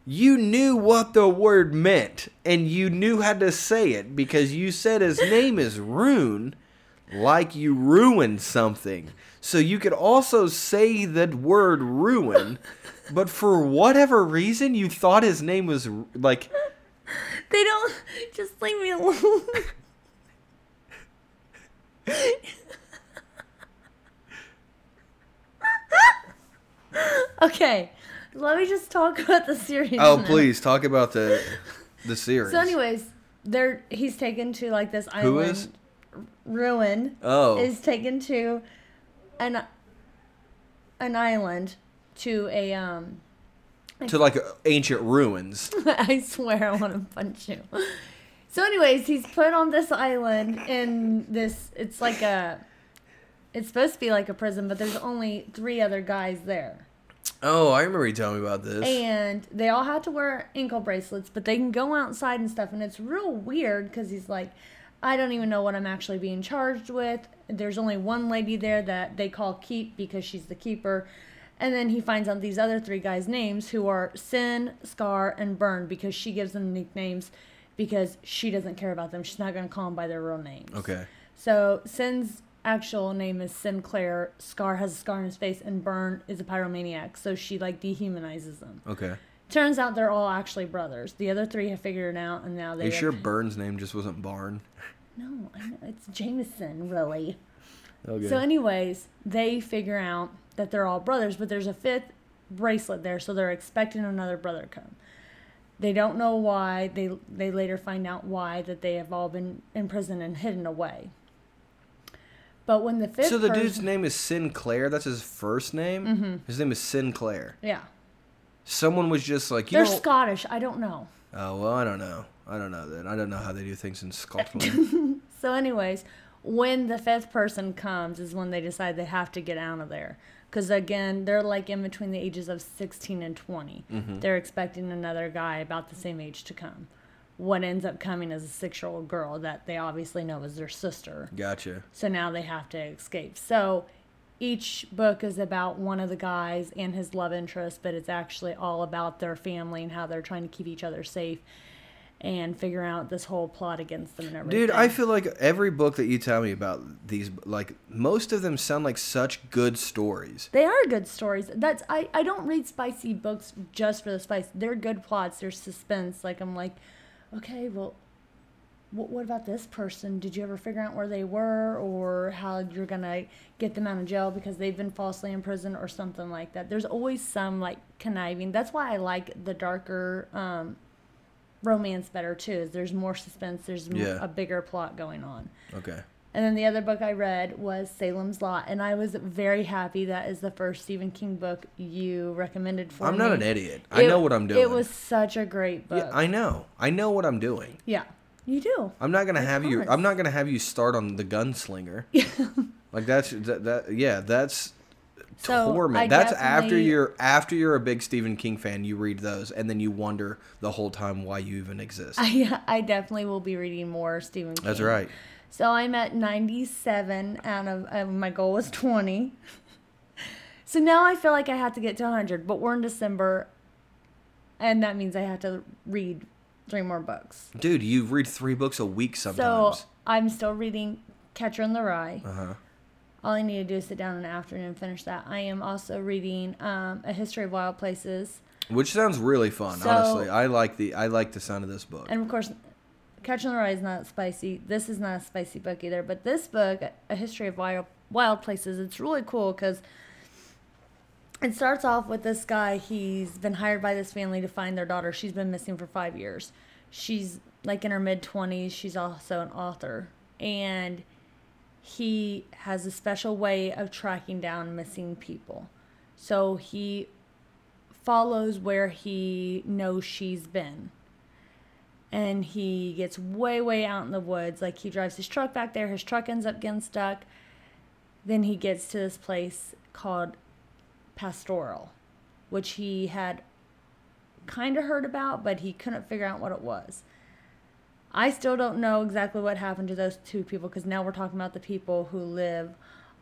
You 0.05 0.37
knew 0.37 0.75
what 0.75 1.15
the 1.15 1.27
word 1.27 1.73
meant, 1.73 2.27
and 2.45 2.67
you 2.67 2.91
knew 2.91 3.21
how 3.21 3.33
to 3.33 3.51
say 3.51 3.93
it 3.93 4.15
because 4.15 4.53
you 4.53 4.71
said 4.71 5.01
his 5.01 5.19
name 5.19 5.57
is 5.57 5.79
Rune, 5.79 6.53
like 7.11 7.55
you 7.55 7.73
ruined 7.73 8.41
something. 8.41 9.09
So 9.41 9.57
you 9.57 9.79
could 9.79 9.93
also 9.93 10.45
say 10.45 11.05
the 11.05 11.35
word 11.35 11.81
ruin, 11.81 12.59
but 13.11 13.31
for 13.31 13.65
whatever 13.65 14.23
reason, 14.23 14.75
you 14.75 14.89
thought 14.89 15.23
his 15.23 15.41
name 15.41 15.65
was 15.65 15.89
like. 16.13 16.51
they 17.49 17.63
don't. 17.63 17.93
Just 18.31 18.61
leave 18.61 18.79
me 18.79 18.91
alone. 18.91 19.41
Okay, 27.41 27.91
let 28.33 28.57
me 28.57 28.65
just 28.67 28.91
talk 28.91 29.19
about 29.19 29.45
the 29.45 29.55
series. 29.55 29.93
Oh, 29.99 30.17
now. 30.17 30.23
please 30.25 30.59
talk 30.61 30.83
about 30.83 31.11
the 31.13 31.41
the 32.05 32.15
series. 32.27 32.51
So, 32.51 32.59
anyways, 32.59 33.05
they're 33.43 33.83
he's 33.89 34.17
taken 34.17 34.53
to 34.53 34.71
like 34.71 34.91
this 34.91 35.07
island. 35.11 35.25
Who 35.25 35.39
is? 35.39 35.67
Ruin 36.45 37.17
Oh, 37.21 37.57
is 37.57 37.81
taken 37.81 38.19
to 38.21 38.61
an 39.39 39.63
an 40.99 41.15
island 41.15 41.75
to 42.17 42.47
a 42.51 42.73
um. 42.73 43.19
to 44.07 44.17
like 44.17 44.37
ancient 44.65 45.01
ruins. 45.01 45.71
I 45.85 46.21
swear 46.21 46.71
I 46.71 46.75
want 46.75 46.93
to 46.93 46.99
punch 47.15 47.49
you. 47.49 47.61
So, 48.55 48.63
anyways, 48.63 49.05
he's 49.05 49.27
put 49.27 49.51
on 49.51 49.69
this 49.69 49.91
island 49.91 50.61
in 50.69 51.25
this. 51.27 51.71
It's 51.75 51.99
like 51.99 52.21
a. 52.21 52.57
It's 53.53 53.67
supposed 53.67 53.95
to 53.95 53.99
be 53.99 54.11
like 54.11 54.29
a 54.29 54.33
prison, 54.33 54.69
but 54.69 54.77
there's 54.77 54.95
only 54.95 55.47
three 55.51 55.81
other 55.81 55.99
guys 55.99 56.39
there. 56.45 56.87
Oh, 57.43 57.73
I 57.73 57.81
remember 57.81 58.07
you 58.07 58.13
telling 58.13 58.39
me 58.39 58.47
about 58.47 58.63
this. 58.63 58.87
And 58.87 59.45
they 59.51 59.67
all 59.67 59.83
have 59.83 60.03
to 60.03 60.11
wear 60.11 60.49
ankle 60.55 60.79
bracelets, 60.79 61.29
but 61.29 61.43
they 61.43 61.57
can 61.57 61.71
go 61.71 61.95
outside 61.95 62.39
and 62.39 62.49
stuff. 62.49 62.71
And 62.71 62.81
it's 62.81 62.97
real 62.97 63.29
weird 63.29 63.89
because 63.89 64.09
he's 64.09 64.29
like, 64.29 64.53
I 65.03 65.17
don't 65.17 65.33
even 65.33 65.49
know 65.49 65.61
what 65.61 65.75
I'm 65.75 65.85
actually 65.85 66.19
being 66.19 66.41
charged 66.41 66.89
with. 66.89 67.27
There's 67.49 67.77
only 67.77 67.97
one 67.97 68.29
lady 68.29 68.55
there 68.55 68.81
that 68.83 69.17
they 69.17 69.27
call 69.27 69.55
Keep 69.55 69.97
because 69.97 70.23
she's 70.23 70.45
the 70.45 70.55
keeper. 70.55 71.09
And 71.59 71.73
then 71.73 71.89
he 71.89 71.99
finds 71.99 72.29
out 72.29 72.39
these 72.39 72.57
other 72.57 72.79
three 72.79 72.99
guys' 72.99 73.27
names 73.27 73.71
who 73.71 73.85
are 73.87 74.13
Sin, 74.15 74.75
Scar, 74.81 75.35
and 75.37 75.59
Burn 75.59 75.87
because 75.87 76.15
she 76.15 76.31
gives 76.31 76.53
them 76.53 76.73
nicknames 76.73 77.31
because 77.77 78.17
she 78.23 78.51
doesn't 78.51 78.75
care 78.75 78.91
about 78.91 79.11
them. 79.11 79.23
She's 79.23 79.39
not 79.39 79.53
going 79.53 79.67
to 79.67 79.73
call 79.73 79.85
them 79.85 79.95
by 79.95 80.07
their 80.07 80.21
real 80.21 80.37
names. 80.37 80.73
okay. 80.75 81.05
So 81.37 81.81
Sin's 81.85 82.41
actual 82.63 83.13
name 83.13 83.41
is 83.41 83.51
Sinclair. 83.51 84.31
Scar 84.39 84.77
has 84.77 84.93
a 84.93 84.95
scar 84.95 85.17
on 85.17 85.25
his 85.25 85.35
face, 85.35 85.61
and 85.61 85.83
Burn 85.83 86.23
is 86.27 86.39
a 86.39 86.43
pyromaniac. 86.43 87.17
So 87.17 87.35
she 87.35 87.59
like 87.59 87.81
dehumanizes 87.81 88.59
them. 88.59 88.81
Okay. 88.87 89.15
Turns 89.49 89.77
out 89.77 89.95
they're 89.95 90.09
all 90.09 90.29
actually 90.29 90.65
brothers. 90.65 91.13
The 91.13 91.29
other 91.29 91.45
three 91.45 91.69
have 91.69 91.81
figured 91.81 92.15
it 92.15 92.17
out, 92.17 92.43
and 92.43 92.55
now 92.55 92.75
they. 92.75 92.83
Are 92.83 92.87
you 92.87 92.91
sure 92.91 93.11
Burns' 93.11 93.57
name 93.57 93.77
just 93.77 93.93
wasn't 93.93 94.21
Barn? 94.21 94.61
No, 95.17 95.49
it's 95.81 96.07
Jameson, 96.07 96.89
really. 96.89 97.37
Okay. 98.07 98.27
So, 98.27 98.37
anyways, 98.37 99.07
they 99.25 99.59
figure 99.59 99.97
out 99.97 100.31
that 100.55 100.71
they're 100.71 100.85
all 100.85 100.99
brothers, 100.99 101.37
but 101.37 101.47
there's 101.49 101.67
a 101.67 101.73
fifth 101.73 102.11
bracelet 102.51 103.03
there, 103.03 103.19
so 103.19 103.33
they're 103.33 103.51
expecting 103.51 104.03
another 104.03 104.37
brother 104.37 104.61
to 104.63 104.67
come. 104.67 104.95
They 105.79 105.91
don't 105.93 106.17
know 106.17 106.35
why. 106.35 106.89
They 106.93 107.09
they 107.29 107.51
later 107.51 107.77
find 107.77 108.07
out 108.07 108.23
why 108.23 108.61
that 108.63 108.81
they 108.81 108.95
have 108.95 109.11
all 109.11 109.29
been 109.29 109.61
imprisoned 109.73 110.21
and 110.21 110.37
hidden 110.37 110.65
away. 110.65 111.09
But 112.65 112.83
when 112.83 112.99
the 112.99 113.07
fifth 113.07 113.27
so 113.27 113.37
the 113.37 113.49
person, 113.49 113.63
dude's 113.63 113.81
name 113.81 114.05
is 114.05 114.15
Sinclair. 114.15 114.89
That's 114.89 115.05
his 115.05 115.21
first 115.21 115.73
name. 115.73 116.05
Mm-hmm. 116.05 116.35
His 116.47 116.57
name 116.59 116.71
is 116.71 116.79
Sinclair. 116.79 117.57
yeah, 117.61 117.81
Someone 118.63 119.09
was 119.09 119.23
just 119.23 119.51
like, 119.51 119.71
you 119.71 119.77
they're 119.77 119.85
know. 119.85 119.91
Scottish. 119.97 120.45
I 120.49 120.57
don't 120.59 120.79
know. 120.79 121.07
oh 121.33 121.57
well, 121.57 121.73
I 121.73 121.83
don't 121.83 121.99
know. 121.99 122.25
I 122.47 122.57
don't 122.57 122.71
know 122.71 122.87
then. 122.89 123.07
I 123.07 123.15
don't 123.15 123.29
know 123.29 123.37
how 123.37 123.51
they 123.51 123.63
do 123.63 123.75
things 123.75 124.01
in 124.03 124.11
Scotland. 124.11 125.21
So, 125.41 125.53
anyways, 125.53 126.03
when 126.41 126.87
the 126.87 126.97
fifth 126.97 127.31
person 127.31 127.73
comes, 127.73 128.19
is 128.19 128.33
when 128.33 128.49
they 128.49 128.61
decide 128.61 128.95
they 128.95 129.05
have 129.05 129.31
to 129.33 129.41
get 129.41 129.59
out 129.59 129.79
of 129.79 129.89
there. 129.89 130.17
Because 130.55 130.69
again, 130.69 131.25
they're 131.25 131.43
like 131.43 131.69
in 131.69 131.83
between 131.83 132.11
the 132.11 132.17
ages 132.17 132.47
of 132.47 132.61
16 132.61 133.21
and 133.21 133.35
20. 133.35 133.83
Mm-hmm. 133.91 134.19
They're 134.21 134.37
expecting 134.37 134.89
another 134.89 135.27
guy 135.27 135.57
about 135.57 135.89
the 135.89 135.97
same 135.97 136.21
age 136.21 136.45
to 136.45 136.53
come. 136.53 136.87
What 137.35 137.65
ends 137.65 137.83
up 137.83 137.99
coming 137.99 138.31
is 138.31 138.45
a 138.45 138.47
six 138.47 138.81
year 138.81 138.89
old 138.89 139.09
girl 139.09 139.37
that 139.39 139.65
they 139.65 139.75
obviously 139.75 140.23
know 140.23 140.41
is 140.43 140.55
their 140.55 140.69
sister. 140.69 141.29
gotcha. 141.35 141.83
So 141.91 142.07
now 142.07 142.31
they 142.31 142.43
have 142.43 142.69
to 142.69 142.77
escape. 142.77 143.37
So 143.37 143.83
each 144.39 144.87
book 144.93 145.25
is 145.25 145.39
about 145.39 145.77
one 145.77 145.99
of 145.99 146.07
the 146.07 146.15
guys 146.15 146.71
and 146.77 146.95
his 146.95 147.13
love 147.13 147.33
interest, 147.33 147.81
but 147.83 147.93
it's 147.93 148.07
actually 148.07 148.53
all 148.53 148.81
about 148.81 149.19
their 149.19 149.35
family 149.35 149.83
and 149.83 149.91
how 149.91 150.07
they're 150.07 150.21
trying 150.21 150.43
to 150.43 150.57
keep 150.57 150.67
each 150.67 150.85
other 150.85 151.03
safe 151.03 151.39
and 152.25 152.57
figure 152.57 152.81
out 152.81 153.07
this 153.11 153.25
whole 153.25 153.47
plot 153.47 153.79
against 153.79 154.17
them 154.17 154.25
and 154.25 154.35
everything. 154.35 154.61
Dude, 154.61 154.71
I 154.71 154.87
feel 154.87 155.05
like 155.05 155.27
every 155.39 155.69
book 155.69 155.97
that 155.97 156.07
you 156.07 156.17
tell 156.17 156.41
me 156.41 156.51
about 156.51 156.81
these, 157.07 157.29
like 157.45 157.75
most 157.87 158.33
of 158.33 158.41
them 158.41 158.57
sound 158.57 158.83
like 158.83 158.97
such 158.97 159.47
good 159.51 159.77
stories. 159.77 160.49
They 160.51 160.65
are 160.65 160.85
good 160.89 161.07
stories. 161.07 161.51
That's 161.53 161.83
I, 161.87 162.09
I 162.15 162.23
don't 162.23 162.47
read 162.47 162.65
spicy 162.65 163.13
books 163.13 163.53
just 163.71 164.03
for 164.03 164.09
the 164.09 164.19
spice. 164.19 164.47
They're 164.55 164.73
good 164.73 165.03
plots. 165.03 165.39
There's 165.39 165.59
suspense. 165.59 166.23
Like 166.23 166.41
I'm 166.41 166.55
like, 166.55 166.75
okay, 167.37 167.69
well, 167.69 167.93
what, 168.89 169.11
what 169.11 169.23
about 169.23 169.45
this 169.45 169.67
person? 169.67 170.17
Did 170.17 170.35
you 170.35 170.41
ever 170.41 170.57
figure 170.57 170.81
out 170.81 170.95
where 170.95 171.07
they 171.07 171.23
were 171.23 171.77
or 171.77 172.31
how 172.31 172.57
you're 172.57 172.87
gonna 172.87 173.25
get 173.59 173.75
them 173.75 173.85
out 173.85 173.99
of 173.99 174.05
jail 174.05 174.31
because 174.31 174.57
they've 174.57 174.75
been 174.75 174.89
falsely 174.89 175.31
imprisoned 175.31 175.77
or 175.77 175.87
something 175.87 176.31
like 176.31 176.53
that? 176.53 176.71
There's 176.71 176.85
always 176.85 177.21
some 177.21 177.59
like 177.59 177.77
conniving. 177.99 178.51
That's 178.51 178.73
why 178.73 178.95
I 178.95 178.97
like 178.97 179.43
the 179.45 179.53
darker 179.53 180.27
um, 180.33 180.75
romance 181.65 182.07
better 182.09 182.35
too. 182.35 182.51
Is 182.53 182.71
there's 182.71 182.93
more 182.93 183.15
suspense. 183.15 183.65
There's 183.65 183.87
Yeah. 183.87 184.17
a 184.21 184.27
bigger 184.27 184.61
plot 184.61 184.95
going 184.95 185.23
on. 185.23 185.49
Okay. 185.73 185.99
And 186.33 186.43
then 186.43 186.53
the 186.55 186.65
other 186.65 186.81
book 186.81 187.01
I 187.01 187.13
read 187.13 187.57
was 187.57 187.89
Salem's 187.89 188.41
Lot, 188.41 188.65
and 188.67 188.81
I 188.83 188.95
was 188.95 189.11
very 189.15 189.63
happy 189.63 190.03
that 190.05 190.27
is 190.29 190.41
the 190.41 190.51
first 190.51 190.83
Stephen 190.83 191.09
King 191.09 191.35
book 191.37 191.65
you 191.77 192.33
recommended 192.33 192.91
for 192.91 193.07
I'm 193.07 193.13
me. 193.13 193.19
not 193.19 193.31
an 193.31 193.41
idiot. 193.41 193.83
I 193.89 194.01
It- 194.03 194.09
know 194.09 194.19
what 194.19 194.33
I'm 194.33 194.45
doing. 194.47 194.59
It 194.61 194.69
was 194.69 194.89
such 194.89 195.37
a 195.37 195.45
great 195.45 195.87
book. 195.87 195.99
Yeah, 196.05 196.11
I 196.13 196.27
know. 196.27 196.65
I 196.77 196.89
know 196.89 197.09
what 197.09 197.25
I'm 197.25 197.39
doing. 197.39 197.77
yeah, 197.85 198.03
you 198.45 198.59
do. 198.59 198.91
I'm 198.99 199.11
not 199.11 199.25
gonna 199.25 199.41
have 199.41 199.63
you. 199.63 199.85
I'm 199.87 200.01
not 200.01 200.17
gonna 200.17 200.29
have 200.29 200.49
you 200.49 200.59
start 200.59 200.93
on 200.93 201.15
the 201.15 201.23
gunslinger. 201.23 202.03
like 202.91 203.05
that's 203.05 203.29
that, 203.31 203.63
that. 203.63 203.93
Yeah, 203.93 204.19
that's 204.19 204.73
So, 205.37 205.73
torment. 205.73 206.03
I 206.03 206.07
That's 206.07 206.33
after 206.33 206.77
you're 206.77 207.13
after 207.19 207.55
you're 207.55 207.75
a 207.75 207.79
big 207.79 208.01
Stephen 208.01 208.35
King 208.37 208.57
fan. 208.57 208.83
You 208.83 208.95
read 208.95 209.19
those, 209.19 209.51
and 209.51 209.69
then 209.69 209.79
you 209.79 209.91
wonder 209.91 210.39
the 210.59 210.71
whole 210.71 210.89
time 210.89 211.23
why 211.23 211.39
you 211.39 211.57
even 211.57 211.79
exist. 211.79 212.17
I 212.21 212.61
I 212.67 212.81
definitely 212.81 213.25
will 213.25 213.39
be 213.39 213.55
reading 213.55 213.89
more 213.89 214.21
Stephen 214.21 214.55
King. 214.55 214.65
That's 214.65 214.81
right. 214.81 215.09
So 215.49 215.71
I'm 215.71 215.95
at 215.95 216.13
97 216.13 217.39
out 217.45 217.67
of 217.67 217.87
uh, 217.89 218.05
my 218.05 218.29
goal 218.29 218.53
was 218.53 218.69
20. 218.71 219.31
so 220.65 220.79
now 220.79 221.05
I 221.05 221.15
feel 221.15 221.31
like 221.31 221.47
I 221.47 221.55
have 221.55 221.73
to 221.75 221.79
get 221.79 221.95
to 221.97 222.03
100, 222.03 222.45
but 222.45 222.59
we're 222.59 222.73
in 222.73 222.81
December, 222.81 223.47
and 224.59 224.83
that 224.83 224.97
means 224.97 225.15
I 225.15 225.21
have 225.21 225.39
to 225.41 225.63
read 225.85 226.25
three 226.67 226.81
more 226.81 226.99
books. 226.99 227.51
Dude, 227.57 227.83
you 227.83 228.03
read 228.03 228.27
three 228.27 228.55
books 228.55 228.79
a 228.79 228.85
week 228.85 229.15
sometimes. 229.15 229.77
So 229.79 229.85
I'm 230.05 230.27
still 230.29 230.53
reading 230.53 230.99
Catcher 231.35 231.61
in 231.61 231.73
the 231.73 231.83
Rye. 231.83 232.21
uh 232.25 232.33
huh. 232.33 232.53
All 233.25 233.33
I 233.33 233.41
need 233.41 233.57
to 233.57 233.63
do 233.63 233.77
is 233.77 233.87
sit 233.87 233.97
down 233.97 234.17
in 234.17 234.21
the 234.21 234.29
afternoon 234.29 234.65
and 234.65 234.77
finish 234.77 235.01
that. 235.03 235.25
I 235.27 235.39
am 235.39 235.63
also 235.63 235.99
reading 235.99 236.55
um, 236.59 237.01
A 237.05 237.11
History 237.11 237.43
of 237.43 237.51
Wild 237.51 237.79
Places. 237.79 238.39
Which 238.69 238.93
sounds 238.93 239.17
really 239.17 239.49
fun. 239.49 239.79
So- 239.79 239.89
honestly, 239.89 240.29
I 240.29 240.45
like 240.45 240.77
the 240.77 240.93
I 240.93 241.07
like 241.07 241.31
the 241.31 241.39
sound 241.39 241.63
of 241.63 241.69
this 241.71 241.85
book. 241.85 242.05
And 242.11 242.21
of 242.21 242.27
course, 242.27 242.51
Catcher 243.23 243.47
in 243.47 243.55
the 243.55 243.59
Rye 243.59 243.71
is 243.71 243.81
not 243.81 244.05
spicy. 244.05 244.61
This 244.67 244.89
is 244.89 244.99
not 244.99 245.21
a 245.21 245.25
spicy 245.25 245.57
book 245.57 245.83
either. 245.83 246.03
But 246.03 246.23
this 246.23 246.45
book, 246.45 246.83
A 247.09 247.15
History 247.15 247.47
of 247.47 247.57
Wild, 247.57 247.87
Wild 248.11 248.43
Places, 248.43 248.77
it's 248.77 248.99
really 248.99 249.23
cool 249.25 249.53
because 249.53 249.81
it 251.41 251.55
starts 251.55 251.83
off 251.83 252.05
with 252.07 252.21
this 252.21 252.45
guy. 252.45 252.77
He's 252.77 253.39
been 253.39 253.55
hired 253.55 253.81
by 253.81 253.95
this 253.95 254.13
family 254.13 254.39
to 254.39 254.47
find 254.47 254.77
their 254.77 254.85
daughter. 254.85 255.11
She's 255.11 255.33
been 255.33 255.49
missing 255.49 255.77
for 255.77 255.87
five 255.87 256.15
years. 256.15 256.51
She's 256.91 257.39
like 257.63 257.83
in 257.83 257.89
her 257.89 257.99
mid 257.99 258.21
20s. 258.21 258.71
She's 258.71 258.95
also 258.95 259.41
an 259.41 259.49
author. 259.49 260.09
And 260.39 261.01
he 261.85 262.45
has 262.61 262.87
a 262.87 262.91
special 262.91 263.37
way 263.37 263.71
of 263.71 263.91
tracking 263.91 264.41
down 264.41 264.75
missing 264.75 265.15
people. 265.15 265.69
So 266.15 266.55
he 266.55 267.09
follows 268.03 268.57
where 268.57 268.87
he 268.87 269.61
knows 269.67 270.03
she's 270.03 270.47
been. 270.47 270.89
And 272.11 272.43
he 272.43 272.93
gets 272.93 273.19
way, 273.19 273.61
way 273.61 273.85
out 273.85 274.03
in 274.03 274.11
the 274.11 274.19
woods. 274.19 274.63
Like 274.63 274.79
he 274.79 274.89
drives 274.89 275.17
his 275.17 275.27
truck 275.27 275.53
back 275.53 275.75
there. 275.75 275.87
His 275.87 276.01
truck 276.01 276.27
ends 276.27 276.47
up 276.47 276.59
getting 276.59 276.81
stuck. 276.81 277.23
Then 278.25 278.41
he 278.43 278.55
gets 278.55 278.87
to 278.87 278.97
this 278.97 279.17
place 279.17 279.75
called 279.93 280.37
Pastoral, 281.15 281.91
which 282.49 282.71
he 282.71 283.07
had 283.07 283.43
kind 284.47 284.75
of 284.75 284.85
heard 284.85 285.05
about, 285.05 285.43
but 285.43 285.59
he 285.59 285.71
couldn't 285.71 286.09
figure 286.09 286.25
out 286.25 286.39
what 286.39 286.51
it 286.51 286.61
was. 286.61 287.03
I 288.17 288.29
still 288.29 288.55
don't 288.55 288.79
know 288.79 289.01
exactly 289.01 289.41
what 289.41 289.57
happened 289.57 289.89
to 289.89 289.95
those 289.95 290.19
two 290.25 290.43
people 290.45 290.69
because 290.69 290.85
now 290.85 291.03
we're 291.03 291.11
talking 291.11 291.37
about 291.37 291.53
the 291.53 291.59
people 291.59 292.07
who 292.11 292.19
live 292.19 292.73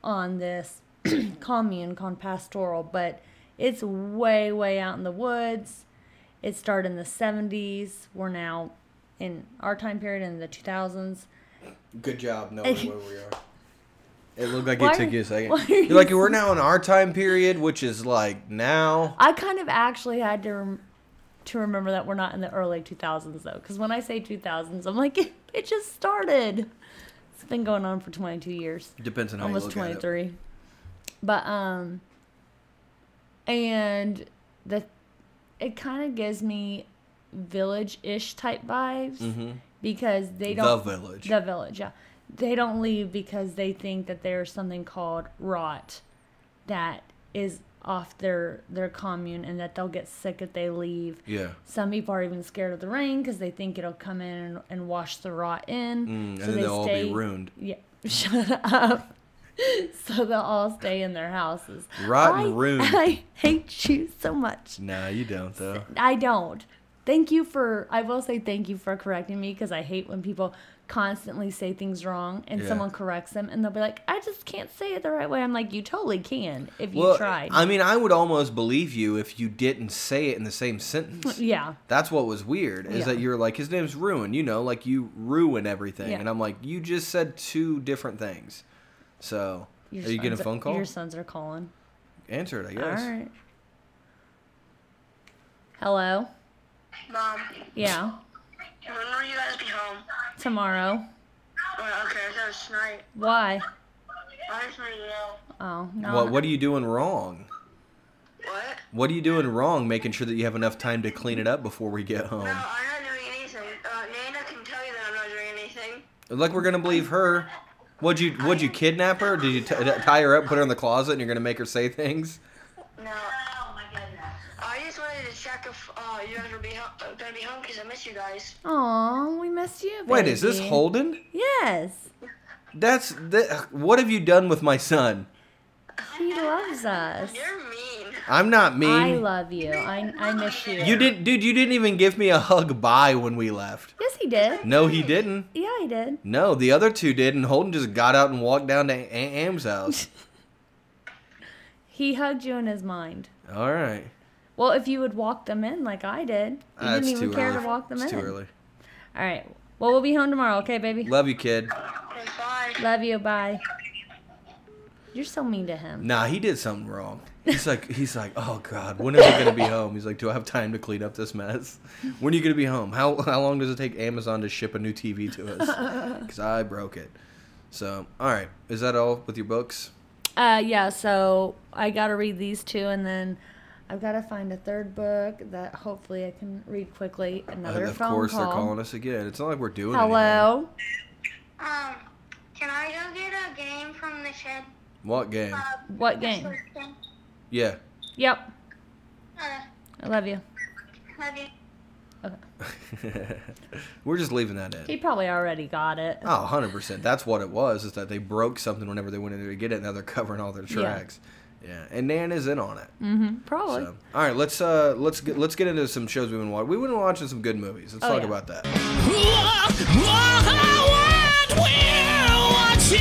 on 0.04 0.38
this 0.38 0.82
commune 1.40 1.96
called 1.96 2.20
Pastoral, 2.20 2.84
but 2.84 3.20
it's 3.58 3.82
way, 3.82 4.52
way 4.52 4.80
out 4.80 4.96
in 4.96 5.04
the 5.04 5.12
woods. 5.12 5.86
It 6.44 6.56
started 6.56 6.92
in 6.92 6.96
the 6.96 7.04
70s. 7.04 8.06
We're 8.14 8.30
now 8.30 8.70
in 9.20 9.48
our 9.62 9.76
time 9.76 10.00
period 10.00 10.24
in 10.24 10.40
the 10.40 10.48
2000s. 10.48 11.26
Good 12.00 12.20
job 12.20 12.52
knowing 12.52 12.76
where 12.88 12.98
we 12.98 13.18
are. 13.18 13.30
It 14.38 14.48
looked 14.48 14.68
like 14.68 14.80
Why 14.80 14.94
it 14.94 14.98
took 14.98 15.12
you 15.12 15.22
a 15.22 15.26
second. 15.26 15.52
are 15.52 15.66
You're 15.66 15.98
like, 15.98 16.12
we're 16.12 16.30
now 16.30 16.52
in 16.52 16.60
our 16.60 16.78
time 16.78 17.14
period, 17.14 17.58
which 17.58 17.82
is 17.82 18.06
like 18.06 18.48
now. 18.48 19.16
I 19.18 19.34
kind 19.34 19.60
of 19.60 19.68
actually 19.70 20.20
had 20.20 20.44
to 20.44 20.78
to 21.46 21.60
remember 21.60 21.92
that 21.92 22.06
we're 22.06 22.14
not 22.16 22.34
in 22.34 22.42
the 22.42 22.52
early 22.52 22.82
2000s 22.82 23.44
though, 23.44 23.54
because 23.54 23.78
when 23.80 23.92
I 23.92 24.00
say 24.00 24.20
2000s, 24.20 24.86
I'm 24.86 24.96
like 24.96 25.18
it, 25.54 25.66
just 25.66 25.94
started. 25.94 26.70
It's 27.36 27.44
been 27.44 27.64
going 27.64 27.86
on 27.86 28.00
for 28.00 28.12
22 28.12 28.52
years, 28.52 28.92
Depends 29.02 29.34
on 29.34 29.40
how 29.40 29.46
almost 29.48 29.76
you 29.76 29.82
look 29.82 29.92
at 29.92 29.98
it. 29.98 30.02
23. 30.02 30.36
But 31.22 31.46
um, 31.46 32.02
and 33.48 34.26
the 34.66 34.84
it 35.60 35.76
kind 35.76 36.04
of 36.04 36.16
gives 36.16 36.42
me 36.42 36.86
village-ish 37.32 38.34
type 38.36 38.66
vibes 38.66 39.18
Mhm. 39.20 39.56
because 39.82 40.30
they 40.38 40.54
don't 40.54 40.84
The 40.84 40.98
village. 40.98 41.28
the 41.30 41.40
village, 41.42 41.80
yeah. 41.80 41.92
They 42.36 42.56
don't 42.56 42.82
leave 42.82 43.12
because 43.12 43.56
they 43.56 43.74
think 43.74 44.08
that 44.08 44.24
there's 44.24 44.52
something 44.52 44.84
called 44.86 45.26
rot 45.40 46.02
that 46.68 47.04
is 47.34 47.60
off 47.86 48.18
their 48.18 48.62
their 48.70 48.90
commune 48.90 49.44
and 49.44 49.60
that 49.60 49.76
they'll 49.76 49.88
get 49.88 50.08
sick 50.08 50.42
if 50.42 50.54
they 50.54 50.70
leave. 50.70 51.22
yeah. 51.26 51.50
Some 51.66 51.92
people 51.92 52.14
are 52.14 52.24
even 52.24 52.44
scared 52.44 52.74
of 52.74 52.80
the 52.80 52.88
rain 52.88 53.22
because 53.22 53.38
they 53.38 53.52
think 53.52 53.78
it'll 53.78 53.94
come 53.94 54.22
in 54.22 54.38
and, 54.46 54.62
and 54.70 54.88
wash 54.88 55.18
the 55.18 55.32
rot 55.32 55.68
in. 55.68 56.08
Mm, 56.08 56.10
and 56.10 56.40
so 56.40 56.46
then 56.46 56.56
they 56.56 56.62
they'll 56.62 56.74
all 56.74 56.88
be 56.88 57.14
ruined. 57.14 57.52
Yeah, 57.58 57.76
shut 58.06 58.62
up. 58.72 59.16
so 60.06 60.26
they'll 60.26 60.40
all 60.40 60.72
stay 60.72 61.02
in 61.02 61.14
their 61.14 61.30
houses. 61.30 61.88
Rot 62.06 62.36
I, 62.36 62.44
and 62.44 62.58
ruined. 62.58 62.84
I 62.94 63.24
hate 63.34 63.88
you 63.90 64.10
so 64.20 64.34
much. 64.34 64.80
Nah, 64.80 65.08
you 65.08 65.26
don't 65.26 65.56
though. 65.56 65.84
I 65.98 66.16
don't. 66.16 66.66
Thank 67.06 67.32
you 67.32 67.44
for. 67.44 67.88
I 67.90 68.02
will 68.02 68.22
say 68.22 68.40
thank 68.40 68.70
you 68.70 68.78
for 68.78 68.96
correcting 68.96 69.40
me 69.40 69.54
because 69.54 69.72
I 69.72 69.82
hate 69.82 70.08
when 70.08 70.22
people 70.22 70.54
constantly 70.94 71.50
say 71.50 71.74
things 71.74 72.06
wrong 72.06 72.44
and 72.48 72.62
Yeah. 72.62 72.68
someone 72.68 72.92
corrects 72.92 73.32
them 73.32 73.50
and 73.52 73.64
they'll 73.64 73.72
be 73.72 73.80
like, 73.80 74.02
"I 74.08 74.20
just 74.20 74.46
can't 74.46 74.70
say 74.78 74.94
it 74.94 75.02
the 75.02 75.10
right 75.10 75.28
way." 75.28 75.42
I'm 75.42 75.52
like, 75.52 75.74
"You 75.74 75.82
totally 75.82 76.20
can 76.20 76.70
if 76.78 76.94
you 76.94 77.02
Well, 77.02 77.18
tried." 77.18 77.50
I 77.52 77.66
mean, 77.66 77.82
I 77.82 77.98
would 77.98 78.12
almost 78.12 78.54
believe 78.54 78.94
you 78.94 79.18
if 79.18 79.40
you 79.40 79.50
didn't 79.50 79.90
say 79.90 80.30
it 80.30 80.38
in 80.38 80.44
the 80.44 80.52
same 80.52 80.80
sentence. 80.80 81.40
yeah, 81.54 81.74
That's 81.88 82.12
what 82.12 82.28
was 82.28 82.46
weird 82.46 82.86
is 82.86 83.00
Yeah. 83.00 83.06
that 83.06 83.20
you're 83.20 83.38
like 83.38 83.58
his 83.58 83.72
name's 83.72 83.96
Ruin, 83.96 84.36
you 84.36 84.44
know, 84.44 84.62
like 84.62 84.86
you 84.86 85.10
ruin 85.16 85.66
everything, 85.66 86.12
Yeah. 86.12 86.20
and 86.20 86.30
I'm 86.30 86.40
like 86.40 86.58
you 86.62 86.80
just 86.80 87.10
said 87.10 87.38
two 87.38 87.80
different 87.80 88.20
things. 88.20 88.64
So 89.20 89.66
Your 89.90 90.06
are 90.06 90.10
you 90.12 90.18
getting 90.20 90.40
a 90.40 90.44
phone 90.44 90.60
call? 90.60 90.76
Your 90.76 90.86
sons 90.86 91.16
are 91.16 91.24
calling. 91.24 91.72
Answer 92.30 92.62
it, 92.62 92.68
I 92.68 92.74
guess. 92.76 93.02
right. 93.02 93.32
Hello. 95.80 96.28
Mom, 97.12 97.40
Yeah. 97.76 98.12
When 98.88 98.96
will 98.96 99.24
you 99.28 99.36
guys 99.36 99.58
be 99.58 99.66
home? 99.66 99.98
Tomorrow. 100.40 101.04
Well, 101.78 102.06
okay, 102.06 102.20
so 102.36 102.50
it's 102.50 102.68
tonight. 102.68 103.02
Why? 103.16 103.60
I 104.52 104.66
just 104.66 104.78
wanted 104.78 104.96
to 104.98 105.08
know. 105.08 105.30
Oh 105.62 105.90
no. 105.96 106.14
What 106.16 106.32
What 106.32 106.44
are 106.44 106.48
you 106.48 106.58
doing 106.58 106.86
wrong? 106.86 107.46
What? 108.44 108.64
What 108.92 109.10
are 109.10 109.14
you 109.14 109.22
doing 109.22 109.48
wrong? 109.48 109.88
Making 109.88 110.12
sure 110.12 110.28
that 110.28 110.36
you 110.36 110.44
have 110.44 110.56
enough 110.56 110.78
time 110.78 111.02
to 111.04 111.12
clean 111.12 111.40
it 111.40 111.48
up 111.48 111.64
before 111.64 111.90
we 111.90 112.04
get 112.04 112.26
home. 112.26 112.44
No, 112.44 112.52
I'm 112.52 112.56
not 112.56 113.10
doing 113.10 113.26
anything. 113.40 113.62
Uh, 113.86 114.02
Nana 114.02 114.44
can 114.46 114.64
tell 114.66 114.86
you 114.86 114.92
that 114.94 115.02
I'm 115.08 115.16
not 115.16 115.28
doing 115.30 115.48
anything. 115.58 116.04
Like 116.30 116.52
we're 116.54 116.62
gonna 116.62 116.80
believe 116.80 117.08
her. 117.08 117.48
Would 118.02 118.20
you 118.20 118.36
Would 118.44 118.62
you 118.62 118.70
kidnap 118.70 119.22
her? 119.22 119.38
Did 119.38 119.54
you 119.54 119.62
t- 119.62 119.76
tie 120.02 120.22
her 120.22 120.36
up, 120.36 120.46
put 120.46 120.58
her 120.58 120.62
in 120.62 120.68
the 120.68 120.76
closet, 120.76 121.14
and 121.14 121.22
you're 121.22 121.28
gonna 121.28 121.40
make 121.40 121.58
her 121.58 121.66
say 121.66 121.88
things? 121.90 122.40
No. 123.02 123.12
If 125.74 125.90
uh, 125.98 126.20
you 126.30 126.38
guys 126.38 126.52
were 126.52 126.60
be 126.60 126.70
ho- 126.70 126.92
uh, 127.02 127.16
gonna 127.18 127.34
be 127.34 127.42
home 127.42 127.62
because 127.62 127.80
I 127.80 127.84
miss 127.84 128.06
you 128.06 128.14
guys. 128.14 128.56
Aw, 128.64 129.40
we 129.40 129.50
missed 129.50 129.84
you. 129.84 130.04
Wait, 130.06 130.28
is 130.28 130.42
this 130.42 130.58
baby. 130.58 130.70
Holden? 130.70 131.20
Yes. 131.32 132.10
That's 132.76 133.16
that. 133.20 133.74
What 133.74 133.98
have 134.00 134.12
you 134.12 134.20
done 134.20 134.50
with 134.50 134.62
my 134.62 134.78
son? 134.78 135.28
He 136.18 136.34
loves 136.34 136.86
us. 136.86 137.34
You're 137.34 137.58
mean. 137.70 138.14
I'm 138.28 138.50
not 138.50 138.78
mean. 138.78 138.90
I 138.90 139.14
love 139.16 139.52
you. 139.52 139.72
I 139.72 140.14
I 140.18 140.34
miss 140.34 140.66
you. 140.68 140.84
You 140.84 140.96
didn't, 140.96 141.24
dude. 141.24 141.44
You 141.44 141.54
didn't 141.54 141.74
even 141.74 141.98
give 141.98 142.18
me 142.18 142.30
a 142.30 142.40
hug 142.40 142.80
bye 142.80 143.16
when 143.16 143.36
we 143.36 143.52
left. 143.52 143.94
Yes, 144.00 144.16
he 144.22 144.28
did. 144.28 144.66
No, 144.66 144.88
he 144.88 145.02
didn't. 145.04 145.48
Yeah, 145.54 145.70
he 145.82 145.88
did. 145.88 146.18
No, 146.24 146.56
the 146.56 146.72
other 146.72 146.90
two 146.92 147.14
did, 147.14 147.36
and 147.36 147.46
Holden 147.46 147.74
just 147.74 147.94
got 147.94 148.16
out 148.16 148.30
and 148.30 148.42
walked 148.42 148.68
down 148.68 148.88
to 148.88 148.94
Aunt 148.94 149.34
Am's 149.34 149.64
house. 149.66 150.08
He 151.96 152.16
hugged 152.16 152.44
you 152.44 152.56
in 152.56 152.66
his 152.66 152.82
mind. 152.82 153.30
All 153.54 153.72
right. 153.72 154.08
Well, 154.56 154.72
if 154.72 154.88
you 154.88 155.00
would 155.00 155.14
walk 155.16 155.46
them 155.48 155.64
in 155.64 155.84
like 155.84 156.04
I 156.04 156.26
did, 156.26 156.54
you 156.82 156.88
Uh, 156.88 156.94
didn't 157.00 157.10
even 157.10 157.34
care 157.34 157.50
early. 157.50 157.62
to 157.62 157.68
walk 157.68 157.90
them 157.90 158.02
it's 158.02 158.12
in. 158.12 158.20
too 158.20 158.26
early. 158.26 158.46
All 159.16 159.24
right. 159.24 159.46
Well, 159.80 159.92
we'll 159.92 160.02
be 160.02 160.14
home 160.14 160.30
tomorrow, 160.30 160.58
okay, 160.60 160.78
baby? 160.78 161.04
Love 161.04 161.28
you, 161.28 161.36
kid. 161.36 161.70
Bye. 161.70 162.74
Love 162.82 163.04
you. 163.04 163.20
Bye. 163.20 163.60
You're 165.14 165.26
so 165.26 165.44
mean 165.44 165.68
to 165.68 165.76
him. 165.78 166.08
Nah, 166.08 166.26
he 166.26 166.40
did 166.40 166.58
something 166.58 166.88
wrong. 166.88 167.22
He's 167.46 167.68
like, 167.68 167.92
he's 167.92 168.16
like, 168.16 168.32
oh 168.36 168.60
god, 168.64 168.98
when 169.00 169.16
are 169.16 169.22
you 169.22 169.32
gonna 169.46 169.54
be 169.54 169.62
home? 169.64 169.94
He's 169.94 170.06
like, 170.06 170.18
do 170.18 170.30
I 170.30 170.34
have 170.34 170.46
time 170.46 170.72
to 170.72 170.80
clean 170.80 171.04
up 171.04 171.14
this 171.14 171.36
mess? 171.36 171.78
When 172.20 172.34
are 172.34 172.38
you 172.38 172.42
gonna 172.42 172.56
be 172.56 172.66
home? 172.66 172.92
How 172.94 173.22
how 173.22 173.42
long 173.42 173.60
does 173.60 173.70
it 173.70 173.78
take 173.78 174.00
Amazon 174.00 174.42
to 174.42 174.50
ship 174.50 174.74
a 174.76 174.80
new 174.80 174.94
TV 174.94 175.32
to 175.34 175.60
us? 175.62 176.20
Because 176.22 176.40
I 176.40 176.64
broke 176.64 176.98
it. 176.98 177.12
So, 177.70 178.08
all 178.20 178.32
right, 178.32 178.50
is 178.70 178.82
that 178.82 178.96
all 178.96 179.22
with 179.28 179.36
your 179.36 179.46
books? 179.46 179.92
Uh, 180.38 180.62
yeah. 180.66 180.90
So 180.90 181.56
I 181.74 181.90
got 181.92 182.08
to 182.08 182.16
read 182.16 182.38
these 182.40 182.64
two, 182.64 182.88
and 182.88 183.06
then 183.06 183.38
I've 183.90 184.02
got 184.02 184.14
to 184.14 184.22
find 184.24 184.52
a 184.52 184.58
third 184.58 184.96
book 184.96 185.42
that 185.52 185.76
hopefully 185.76 186.26
I 186.26 186.32
can 186.32 186.64
read 186.68 186.94
quickly. 186.96 187.44
Another 187.48 187.86
Uh, 187.86 187.90
of 187.90 187.98
phone 187.98 188.12
course, 188.12 188.32
call. 188.32 188.40
they're 188.46 188.54
calling 188.54 188.80
us 188.80 188.94
again. 188.94 189.28
It's 189.28 189.40
not 189.40 189.50
like 189.50 189.60
we're 189.60 189.70
doing 189.70 189.96
anything. 189.96 190.10
Hello. 190.10 190.70
Um, 191.60 191.96
can 192.56 192.70
I 192.70 192.88
go 192.92 193.14
get 193.20 193.34
a 193.34 193.56
game 193.56 193.94
from 193.94 194.24
the 194.24 194.32
shed? 194.32 194.64
What 195.04 195.30
game? 195.32 195.56
What 195.98 196.20
game? 196.22 196.48
Yeah. 197.50 197.76
Yep. 198.16 198.52
Uh, 199.40 199.44
I 200.02 200.08
love 200.08 200.26
you. 200.28 200.40
love 201.20 201.38
you. 201.38 201.46
we're 204.06 204.18
just 204.18 204.32
leaving 204.32 204.56
that 204.56 204.74
in. 204.74 204.86
He 204.86 204.96
probably 204.98 205.28
already 205.28 205.68
got 205.68 206.00
it. 206.00 206.20
Oh, 206.24 206.48
100%. 206.50 207.02
That's 207.02 207.26
what 207.26 207.42
it 207.42 207.50
was, 207.50 207.84
is 207.84 207.92
that 207.94 208.08
they 208.08 208.18
broke 208.18 208.60
something 208.60 208.88
whenever 208.88 209.12
they 209.12 209.18
went 209.18 209.36
in 209.36 209.42
there 209.42 209.50
to 209.50 209.56
get 209.58 209.72
it, 209.74 209.76
and 209.76 209.84
now 209.84 209.92
they're 209.92 210.04
covering 210.04 210.40
all 210.40 210.54
their 210.54 210.64
tracks. 210.64 211.20
Yeah. 211.22 211.30
Yeah, 211.64 211.86
and 211.92 212.08
Nan 212.08 212.32
is 212.34 212.48
in 212.48 212.60
on 212.60 212.78
it. 212.78 212.88
Mm-hmm. 213.02 213.36
Probably. 213.46 213.86
So, 213.86 213.96
all 214.14 214.22
right, 214.22 214.36
let's 214.36 214.60
uh 214.60 214.96
let's 214.98 215.22
get 215.22 215.38
let's 215.38 215.56
get 215.56 215.68
into 215.68 215.88
some 215.88 216.08
shows 216.08 216.30
we've 216.30 216.40
been 216.40 216.52
watching. 216.52 216.68
We've 216.70 216.82
been 216.82 216.98
watching 217.00 217.28
some 217.28 217.42
good 217.42 217.58
movies. 217.58 217.94
Let's 217.94 218.06
Oh, 218.06 218.10
talk 218.10 218.22
yeah. 218.22 218.28
about 218.28 218.48
that. 218.48 218.66
What 218.66 219.14
we're 219.16 219.44
watching, 219.44 219.88
what 219.98 221.70
we're 221.70 222.54
watching. 222.54 223.00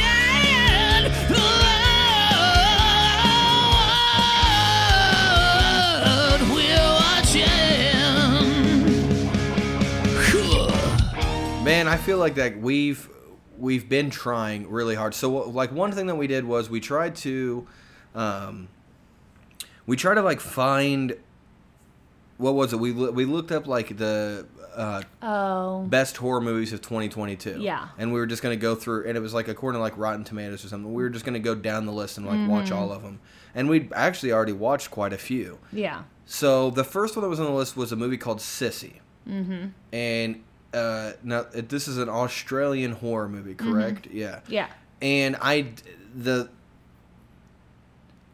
Man, 11.64 11.86
I 11.86 11.96
feel 11.96 12.18
like 12.18 12.34
that 12.34 12.58
we've 12.58 13.08
we've 13.56 13.88
been 13.88 14.10
trying 14.10 14.68
really 14.68 14.96
hard. 14.96 15.14
So 15.14 15.30
like 15.48 15.70
one 15.70 15.92
thing 15.92 16.06
that 16.08 16.16
we 16.16 16.26
did 16.26 16.44
was 16.44 16.68
we 16.68 16.80
tried 16.80 17.14
to 17.16 17.66
um 18.14 18.68
we 19.86 19.96
try 19.96 20.14
to 20.14 20.22
like 20.22 20.40
find 20.40 21.16
what 22.38 22.54
was 22.54 22.72
it? 22.72 22.76
We 22.80 22.92
we 22.92 23.24
looked 23.24 23.52
up 23.52 23.66
like 23.66 23.96
the 23.96 24.46
uh 24.74 25.02
Oh. 25.22 25.84
best 25.88 26.16
horror 26.16 26.40
movies 26.40 26.72
of 26.72 26.80
2022. 26.80 27.60
Yeah. 27.60 27.88
And 27.98 28.12
we 28.12 28.18
were 28.18 28.26
just 28.26 28.42
going 28.42 28.56
to 28.58 28.60
go 28.60 28.74
through, 28.74 29.06
and 29.06 29.16
it 29.16 29.20
was 29.20 29.34
like 29.34 29.46
according 29.48 29.78
to 29.78 29.82
like 29.82 29.96
Rotten 29.98 30.24
Tomatoes 30.24 30.64
or 30.64 30.68
something. 30.68 30.92
We 30.94 31.02
were 31.02 31.10
just 31.10 31.24
going 31.24 31.34
to 31.34 31.40
go 31.40 31.54
down 31.54 31.84
the 31.86 31.92
list 31.92 32.16
and 32.16 32.26
like 32.26 32.48
watch 32.48 32.66
Mm-hmm. 32.70 32.74
all 32.78 32.90
of 32.92 33.02
them. 33.02 33.20
And 33.54 33.68
we'd 33.68 33.92
actually 33.92 34.32
already 34.32 34.54
watched 34.54 34.90
quite 34.90 35.12
a 35.12 35.18
few. 35.18 35.58
Yeah. 35.72 36.04
So 36.24 36.70
the 36.70 36.84
first 36.84 37.14
one 37.16 37.22
that 37.22 37.28
was 37.28 37.38
on 37.38 37.46
the 37.46 37.52
list 37.52 37.76
was 37.76 37.92
a 37.92 37.96
movie 37.96 38.16
called 38.16 38.38
Sissy. 38.38 38.94
Mm-hmm. 39.28 39.66
And 39.92 40.42
uh, 40.72 41.12
now 41.22 41.44
this 41.52 41.86
is 41.86 41.98
an 41.98 42.08
Australian 42.08 42.92
horror 42.92 43.28
movie, 43.28 43.54
correct? 43.54 44.06
Yeah. 44.10 44.40
Yeah. 44.48 44.68
And 45.02 45.36
I 45.42 45.66
the 46.14 46.48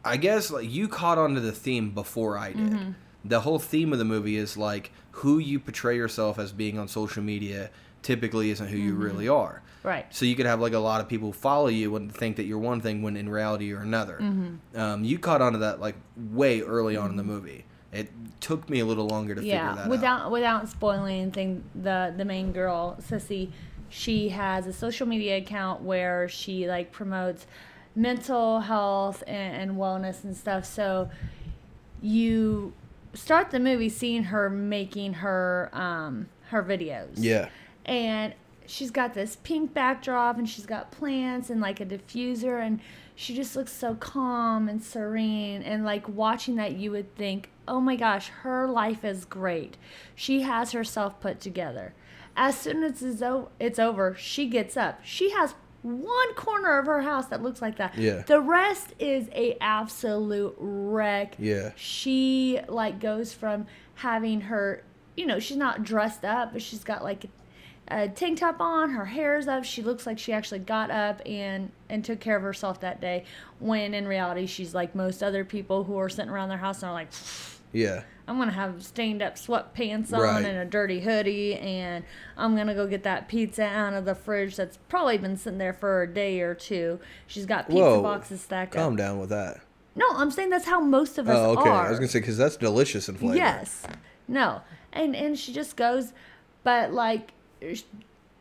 I 0.05 0.17
guess 0.17 0.49
like 0.51 0.69
you 0.69 0.87
caught 0.87 1.17
onto 1.17 1.39
the 1.41 1.51
theme 1.51 1.91
before 1.91 2.37
I 2.37 2.53
did. 2.53 2.57
Mm-hmm. 2.71 2.91
The 3.25 3.41
whole 3.41 3.59
theme 3.59 3.91
of 3.93 3.99
the 3.99 4.05
movie 4.05 4.37
is 4.37 4.55
like 4.57 4.91
who 5.11 5.39
you 5.39 5.59
portray 5.59 5.97
yourself 5.97 6.39
as 6.39 6.51
being 6.51 6.79
on 6.79 6.87
social 6.87 7.21
media 7.21 7.69
typically 8.01 8.49
isn't 8.49 8.67
who 8.67 8.77
you 8.77 8.93
Mm-hmm. 8.93 9.03
really 9.03 9.27
are. 9.27 9.61
Right. 9.83 10.05
So 10.13 10.25
you 10.25 10.35
could 10.35 10.45
have 10.45 10.59
like 10.61 10.73
a 10.73 10.79
lot 10.79 11.01
of 11.01 11.07
people 11.09 11.31
follow 11.33 11.67
you 11.67 11.95
and 11.95 12.13
think 12.13 12.37
that 12.37 12.43
you're 12.43 12.57
one 12.59 12.81
thing 12.81 13.01
when 13.01 13.15
in 13.17 13.27
reality 13.29 13.65
you're 13.65 13.81
another. 13.81 14.17
Mm-hmm. 14.21 14.79
Um, 14.79 15.03
you 15.03 15.19
caught 15.19 15.41
onto 15.41 15.59
that 15.59 15.79
like 15.79 15.95
way 16.15 16.61
early 16.61 16.95
on 16.97 17.09
in 17.11 17.15
the 17.17 17.23
movie. 17.23 17.65
it 17.91 18.09
took 18.39 18.69
me 18.69 18.79
a 18.79 18.85
little 18.85 19.07
longer 19.07 19.35
to 19.35 19.41
figure 19.41 19.55
that 19.57 19.89
without 19.89 20.21
out. 20.21 20.31
Without 20.31 20.31
without 20.31 20.69
spoiling 20.69 21.21
anything 21.21 21.63
the 21.75 22.13
the 22.15 22.23
main 22.25 22.51
girl 22.53 22.97
sissy 23.01 23.51
she 23.89 24.29
has 24.29 24.67
a 24.67 24.71
social 24.73 25.07
media 25.07 25.37
account 25.37 25.81
where 25.81 26.29
she 26.29 26.67
like 26.69 26.91
promotes 26.91 27.47
mental 27.95 28.61
health 28.61 29.23
and, 29.27 29.69
and 29.69 29.77
wellness 29.77 30.23
and 30.23 30.35
stuff. 30.35 30.65
So 30.65 31.09
you 32.01 32.73
start 33.13 33.51
the 33.51 33.59
movie 33.59 33.89
seeing 33.89 34.25
her 34.25 34.49
making 34.49 35.13
her 35.13 35.69
um 35.73 36.29
her 36.49 36.63
videos. 36.63 37.11
Yeah. 37.15 37.49
and 37.85 38.33
she's 38.65 38.91
got 38.91 39.13
this 39.15 39.35
pink 39.37 39.73
backdrop 39.73 40.37
and 40.37 40.47
she's 40.47 40.65
got 40.67 40.91
plants 40.91 41.49
and 41.49 41.59
like 41.59 41.79
a 41.79 41.85
diffuser 41.85 42.63
and 42.63 42.79
she 43.15 43.35
just 43.35 43.55
looks 43.55 43.71
so 43.71 43.95
calm 43.95 44.69
and 44.69 44.81
serene 44.83 45.61
and 45.63 45.83
like 45.83 46.07
watching 46.07 46.55
that 46.55 46.73
you 46.73 46.91
would 46.91 47.13
think 47.15 47.49
oh 47.67 47.79
my 47.81 47.95
gosh 47.95 48.29
her 48.43 48.67
life 48.67 49.03
is 49.03 49.25
great. 49.25 49.75
She 50.15 50.41
has 50.41 50.71
herself 50.71 51.19
put 51.19 51.39
together. 51.39 51.93
As 52.37 52.57
soon 52.57 52.83
as 52.83 53.01
it's, 53.03 53.21
o- 53.23 53.49
it's 53.59 53.79
over 53.79 54.15
she 54.15 54.47
gets 54.47 54.77
up. 54.77 54.99
She 55.03 55.31
has 55.31 55.55
one 55.81 56.33
corner 56.35 56.77
of 56.77 56.85
her 56.87 57.01
house 57.01 57.27
that 57.27 57.41
looks 57.41 57.61
like 57.61 57.77
that 57.77 57.97
Yeah. 57.97 58.23
the 58.27 58.41
rest 58.41 58.93
is 58.99 59.29
a 59.33 59.57
absolute 59.61 60.55
wreck 60.59 61.35
Yeah. 61.39 61.71
she 61.75 62.59
like 62.67 62.99
goes 62.99 63.33
from 63.33 63.65
having 63.95 64.41
her 64.41 64.83
you 65.15 65.25
know 65.25 65.39
she's 65.39 65.57
not 65.57 65.83
dressed 65.83 66.25
up 66.25 66.51
but 66.53 66.61
she's 66.61 66.83
got 66.83 67.03
like 67.03 67.25
a 67.91 68.07
tank 68.07 68.39
top 68.39 68.59
on 68.61 68.91
her 68.91 69.05
hair's 69.05 69.47
up 69.47 69.63
she 69.63 69.81
looks 69.81 70.05
like 70.05 70.19
she 70.19 70.31
actually 70.33 70.59
got 70.59 70.91
up 70.91 71.21
and 71.25 71.71
and 71.89 72.03
took 72.05 72.19
care 72.19 72.35
of 72.35 72.43
herself 72.43 72.81
that 72.81 72.99
day 73.01 73.23
when 73.59 73.93
in 73.93 74.07
reality 74.07 74.45
she's 74.45 74.75
like 74.75 74.93
most 74.93 75.23
other 75.23 75.43
people 75.45 75.85
who 75.85 75.97
are 75.97 76.09
sitting 76.09 76.29
around 76.29 76.49
their 76.49 76.57
house 76.57 76.83
and 76.83 76.89
are 76.89 76.93
like 76.93 77.07
Yeah. 77.71 78.03
I'm 78.29 78.37
gonna 78.37 78.51
have 78.51 78.81
stained 78.83 79.21
up 79.21 79.35
sweatpants 79.35 80.13
on 80.13 80.21
Right. 80.21 80.45
and 80.45 80.57
a 80.57 80.65
dirty 80.65 80.99
hoodie 81.01 81.55
and 81.55 82.05
i'm 82.37 82.55
gonna 82.55 82.75
go 82.75 82.87
get 82.87 83.03
that 83.03 83.27
pizza 83.27 83.63
out 83.63 83.93
of 83.93 84.05
the 84.05 84.15
fridge 84.15 84.55
that's 84.55 84.77
probably 84.87 85.17
been 85.17 85.35
sitting 85.35 85.57
there 85.59 85.73
for 85.73 86.03
a 86.03 86.07
day 86.07 86.39
or 86.41 86.53
two 86.53 86.99
she's 87.27 87.45
got 87.45 87.67
pizza 87.67 87.81
Whoa. 87.81 88.01
boxes 88.03 88.41
stacked 88.41 88.73
Calm 88.73 88.93
up 88.93 88.97
down 88.99 89.19
with 89.19 89.29
that. 89.29 89.61
no 89.95 90.05
i'm 90.13 90.31
saying 90.31 90.49
that's 90.51 90.65
how 90.65 90.79
most 90.79 91.17
of 91.17 91.27
us 91.27 91.35
Oh, 91.37 91.59
okay. 91.59 91.69
are 91.69 91.87
I 91.87 91.89
was 91.89 91.99
gonna 91.99 92.07
say 92.07 92.19
because 92.19 92.37
that's 92.37 92.55
delicious 92.55 93.09
in 93.09 93.15
flavor. 93.15 93.35
Yes. 93.35 93.83
No. 94.27 94.61
And 94.93 95.15
and 95.15 95.37
she 95.37 95.51
just 95.53 95.75
goes, 95.75 96.13
but 96.63 96.93
like 96.93 97.33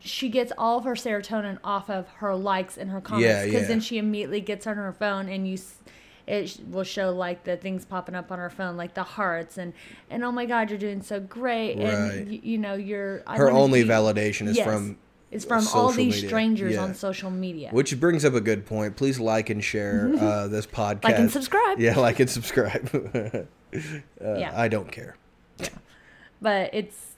she 0.01 0.29
gets 0.29 0.53
all 0.57 0.79
of 0.79 0.85
her 0.85 0.95
serotonin 0.95 1.59
off 1.65 1.91
of 1.91 2.07
her 2.19 2.35
likes 2.35 2.77
and 2.77 2.91
her 2.91 3.01
comments 3.01 3.45
because 3.47 3.63
yeah. 3.63 3.69
then 3.69 3.81
she 3.81 3.99
immediately 3.99 4.41
gets 4.41 4.67
on 4.67 4.77
her 4.77 4.93
phone 4.93 5.29
and 5.29 5.49
you 5.49 5.59
it 6.29 6.59
will 6.71 6.85
show 6.85 7.11
like 7.13 7.43
the 7.45 7.57
things 7.57 7.85
popping 7.85 8.15
up 8.15 8.31
on 8.31 8.39
her 8.39 8.51
phone 8.51 8.77
like 8.77 8.95
the 8.95 9.03
hearts 9.03 9.57
and 9.59 9.73
and 10.11 10.23
oh 10.23 10.31
my 10.31 10.45
god 10.47 10.69
you're 10.71 10.79
doing 10.79 11.01
so 11.03 11.19
great 11.19 11.77
Right. 11.79 11.85
and 11.87 12.29
y- 12.31 12.41
you 12.43 12.59
know 12.59 12.75
you're 12.75 13.23
I 13.27 13.37
Her 13.37 13.51
only 13.51 13.83
be- 13.83 13.89
validation 13.89 14.47
is 14.49 14.57
Yes. 14.57 14.67
from 14.67 14.99
it's 15.31 15.45
from 15.45 15.67
all 15.75 15.91
these 15.91 16.15
media. 16.15 16.29
strangers 16.29 16.75
Yeah. 16.75 16.83
on 16.85 16.95
social 16.95 17.31
media 17.31 17.69
Which 17.71 17.99
brings 18.01 18.25
up 18.25 18.33
a 18.35 18.41
good 18.41 18.65
point. 18.65 18.97
Please 18.97 19.21
like 19.21 19.51
and 19.51 19.63
share 19.63 20.11
uh, 20.21 20.47
this 20.49 20.67
podcast. 20.67 21.05
Like 21.05 21.19
and 21.19 21.31
subscribe. 21.31 21.79
Yeah, 21.79 21.99
like 21.99 22.19
and 22.21 22.31
subscribe. 22.31 22.89
uh, 23.75 23.79
Yeah. 24.21 24.53
I 24.55 24.69
don't 24.69 24.91
care. 24.91 25.17
Yeah. 25.59 25.69
but 26.41 26.71
it's 26.73 27.17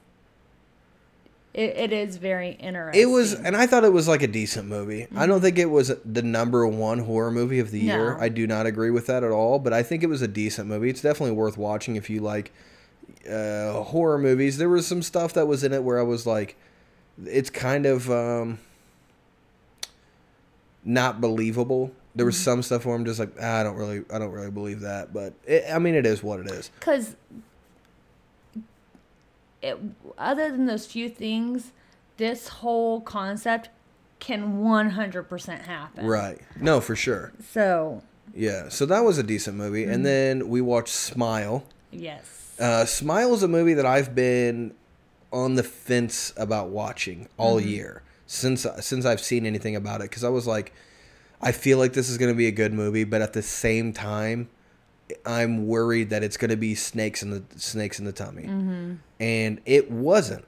it, 1.52 1.76
it 1.76 1.92
is 1.92 2.16
very 2.16 2.52
interesting 2.52 3.02
It 3.02 3.06
was, 3.06 3.34
and 3.34 3.56
I 3.56 3.66
thought 3.66 3.84
it 3.84 3.92
was 3.92 4.06
like 4.06 4.22
a 4.22 4.28
decent 4.28 4.68
movie. 4.68 5.08
I 5.16 5.26
don't 5.26 5.40
think 5.40 5.58
it 5.58 5.66
was 5.66 5.92
the 6.04 6.22
number 6.22 6.66
one 6.66 7.00
horror 7.00 7.30
movie 7.30 7.58
of 7.58 7.70
the 7.70 7.80
year. 7.80 8.16
I 8.18 8.28
do 8.28 8.46
not 8.46 8.66
agree 8.66 8.90
with 8.90 9.06
that 9.06 9.24
at 9.24 9.30
all. 9.32 9.58
But 9.58 9.72
I 9.72 9.82
think 9.82 10.02
it 10.02 10.08
was 10.08 10.22
a 10.22 10.28
decent 10.28 10.68
movie. 10.68 10.90
It's 10.90 11.02
definitely 11.02 11.34
worth 11.34 11.58
watching 11.58 11.96
if 11.96 12.08
you 12.08 12.20
like 12.20 12.52
uh, 13.28 13.82
horror 13.82 14.18
movies. 14.18 14.58
There 14.58 14.68
was 14.68 14.86
some 14.86 15.02
stuff 15.02 15.32
that 15.34 15.46
was 15.46 15.64
in 15.64 15.72
it 15.72 15.82
where 15.82 15.98
I 15.98 16.02
was 16.02 16.26
like, 16.26 16.56
it's 17.26 17.50
kind 17.50 17.84
of 17.84 18.10
um, 18.10 18.60
not 20.84 21.20
believable. 21.20 21.92
There 22.14 22.26
was 22.26 22.36
some 22.38 22.62
stuff 22.62 22.86
where 22.86 22.94
I'm 22.94 23.04
just 23.04 23.20
like, 23.20 23.30
ah, 23.40 23.60
I 23.60 23.62
don't 23.62 23.76
really, 23.76 24.02
I 24.12 24.18
don't 24.18 24.32
really 24.32 24.50
believe 24.50 24.80
that. 24.80 25.12
But 25.12 25.34
it, 25.46 25.64
I 25.72 25.78
mean, 25.78 25.94
it 25.94 26.06
is 26.06 26.22
what 26.22 26.40
it 26.40 26.46
is. 26.50 26.70
because 26.78 27.14
it, 29.62 29.78
other 30.18 30.50
than 30.50 30.66
those 30.66 30.86
few 30.86 31.08
things, 31.08 31.72
this 32.16 32.48
whole 32.48 33.00
concept 33.00 33.68
can 34.18 34.58
100% 34.58 35.62
happen. 35.62 36.06
Right? 36.06 36.38
No, 36.60 36.80
for 36.80 36.94
sure. 36.96 37.32
So, 37.52 38.02
Yeah. 38.34 38.68
So 38.68 38.86
that 38.86 39.00
was 39.04 39.18
a 39.18 39.22
decent 39.22 39.56
movie, 39.56 39.82
Mm-hmm. 39.84 39.92
and 39.92 40.06
then 40.06 40.48
we 40.48 40.60
watched 40.60 40.94
Smile. 40.94 41.64
yes. 41.90 42.36
Uh, 42.58 42.84
Smile 42.84 43.32
is 43.34 43.42
a 43.42 43.48
movie 43.48 43.72
that 43.74 43.86
I've 43.86 44.14
been 44.14 44.74
on 45.32 45.54
the 45.54 45.62
fence 45.62 46.34
about 46.36 46.68
watching 46.68 47.28
all 47.38 47.58
Mm-hmm. 47.58 47.68
year 47.68 48.02
since 48.26 48.66
since 48.80 49.04
I've 49.06 49.20
seen 49.20 49.46
anything 49.46 49.74
about 49.76 50.00
it 50.02 50.10
because 50.10 50.22
I 50.24 50.28
was 50.28 50.46
like, 50.46 50.72
I 51.40 51.52
feel 51.52 51.78
like 51.78 51.94
this 51.94 52.08
is 52.10 52.18
going 52.18 52.30
to 52.30 52.36
be 52.36 52.46
a 52.46 52.52
good 52.52 52.72
movie, 52.74 53.04
but 53.04 53.22
at 53.22 53.32
the 53.32 53.40
same 53.42 53.92
time, 53.94 54.48
I'm 55.26 55.66
worried 55.66 56.10
that 56.10 56.22
it's 56.22 56.36
going 56.36 56.50
to 56.50 56.56
be 56.56 56.74
snakes 56.74 57.22
in 57.22 57.30
the 57.30 57.42
snakes 57.56 57.98
in 57.98 58.04
the 58.04 58.12
tummy, 58.12 58.42
Mm-hmm. 58.44 58.94
and 59.20 59.60
it 59.66 59.90
wasn't. 59.90 60.44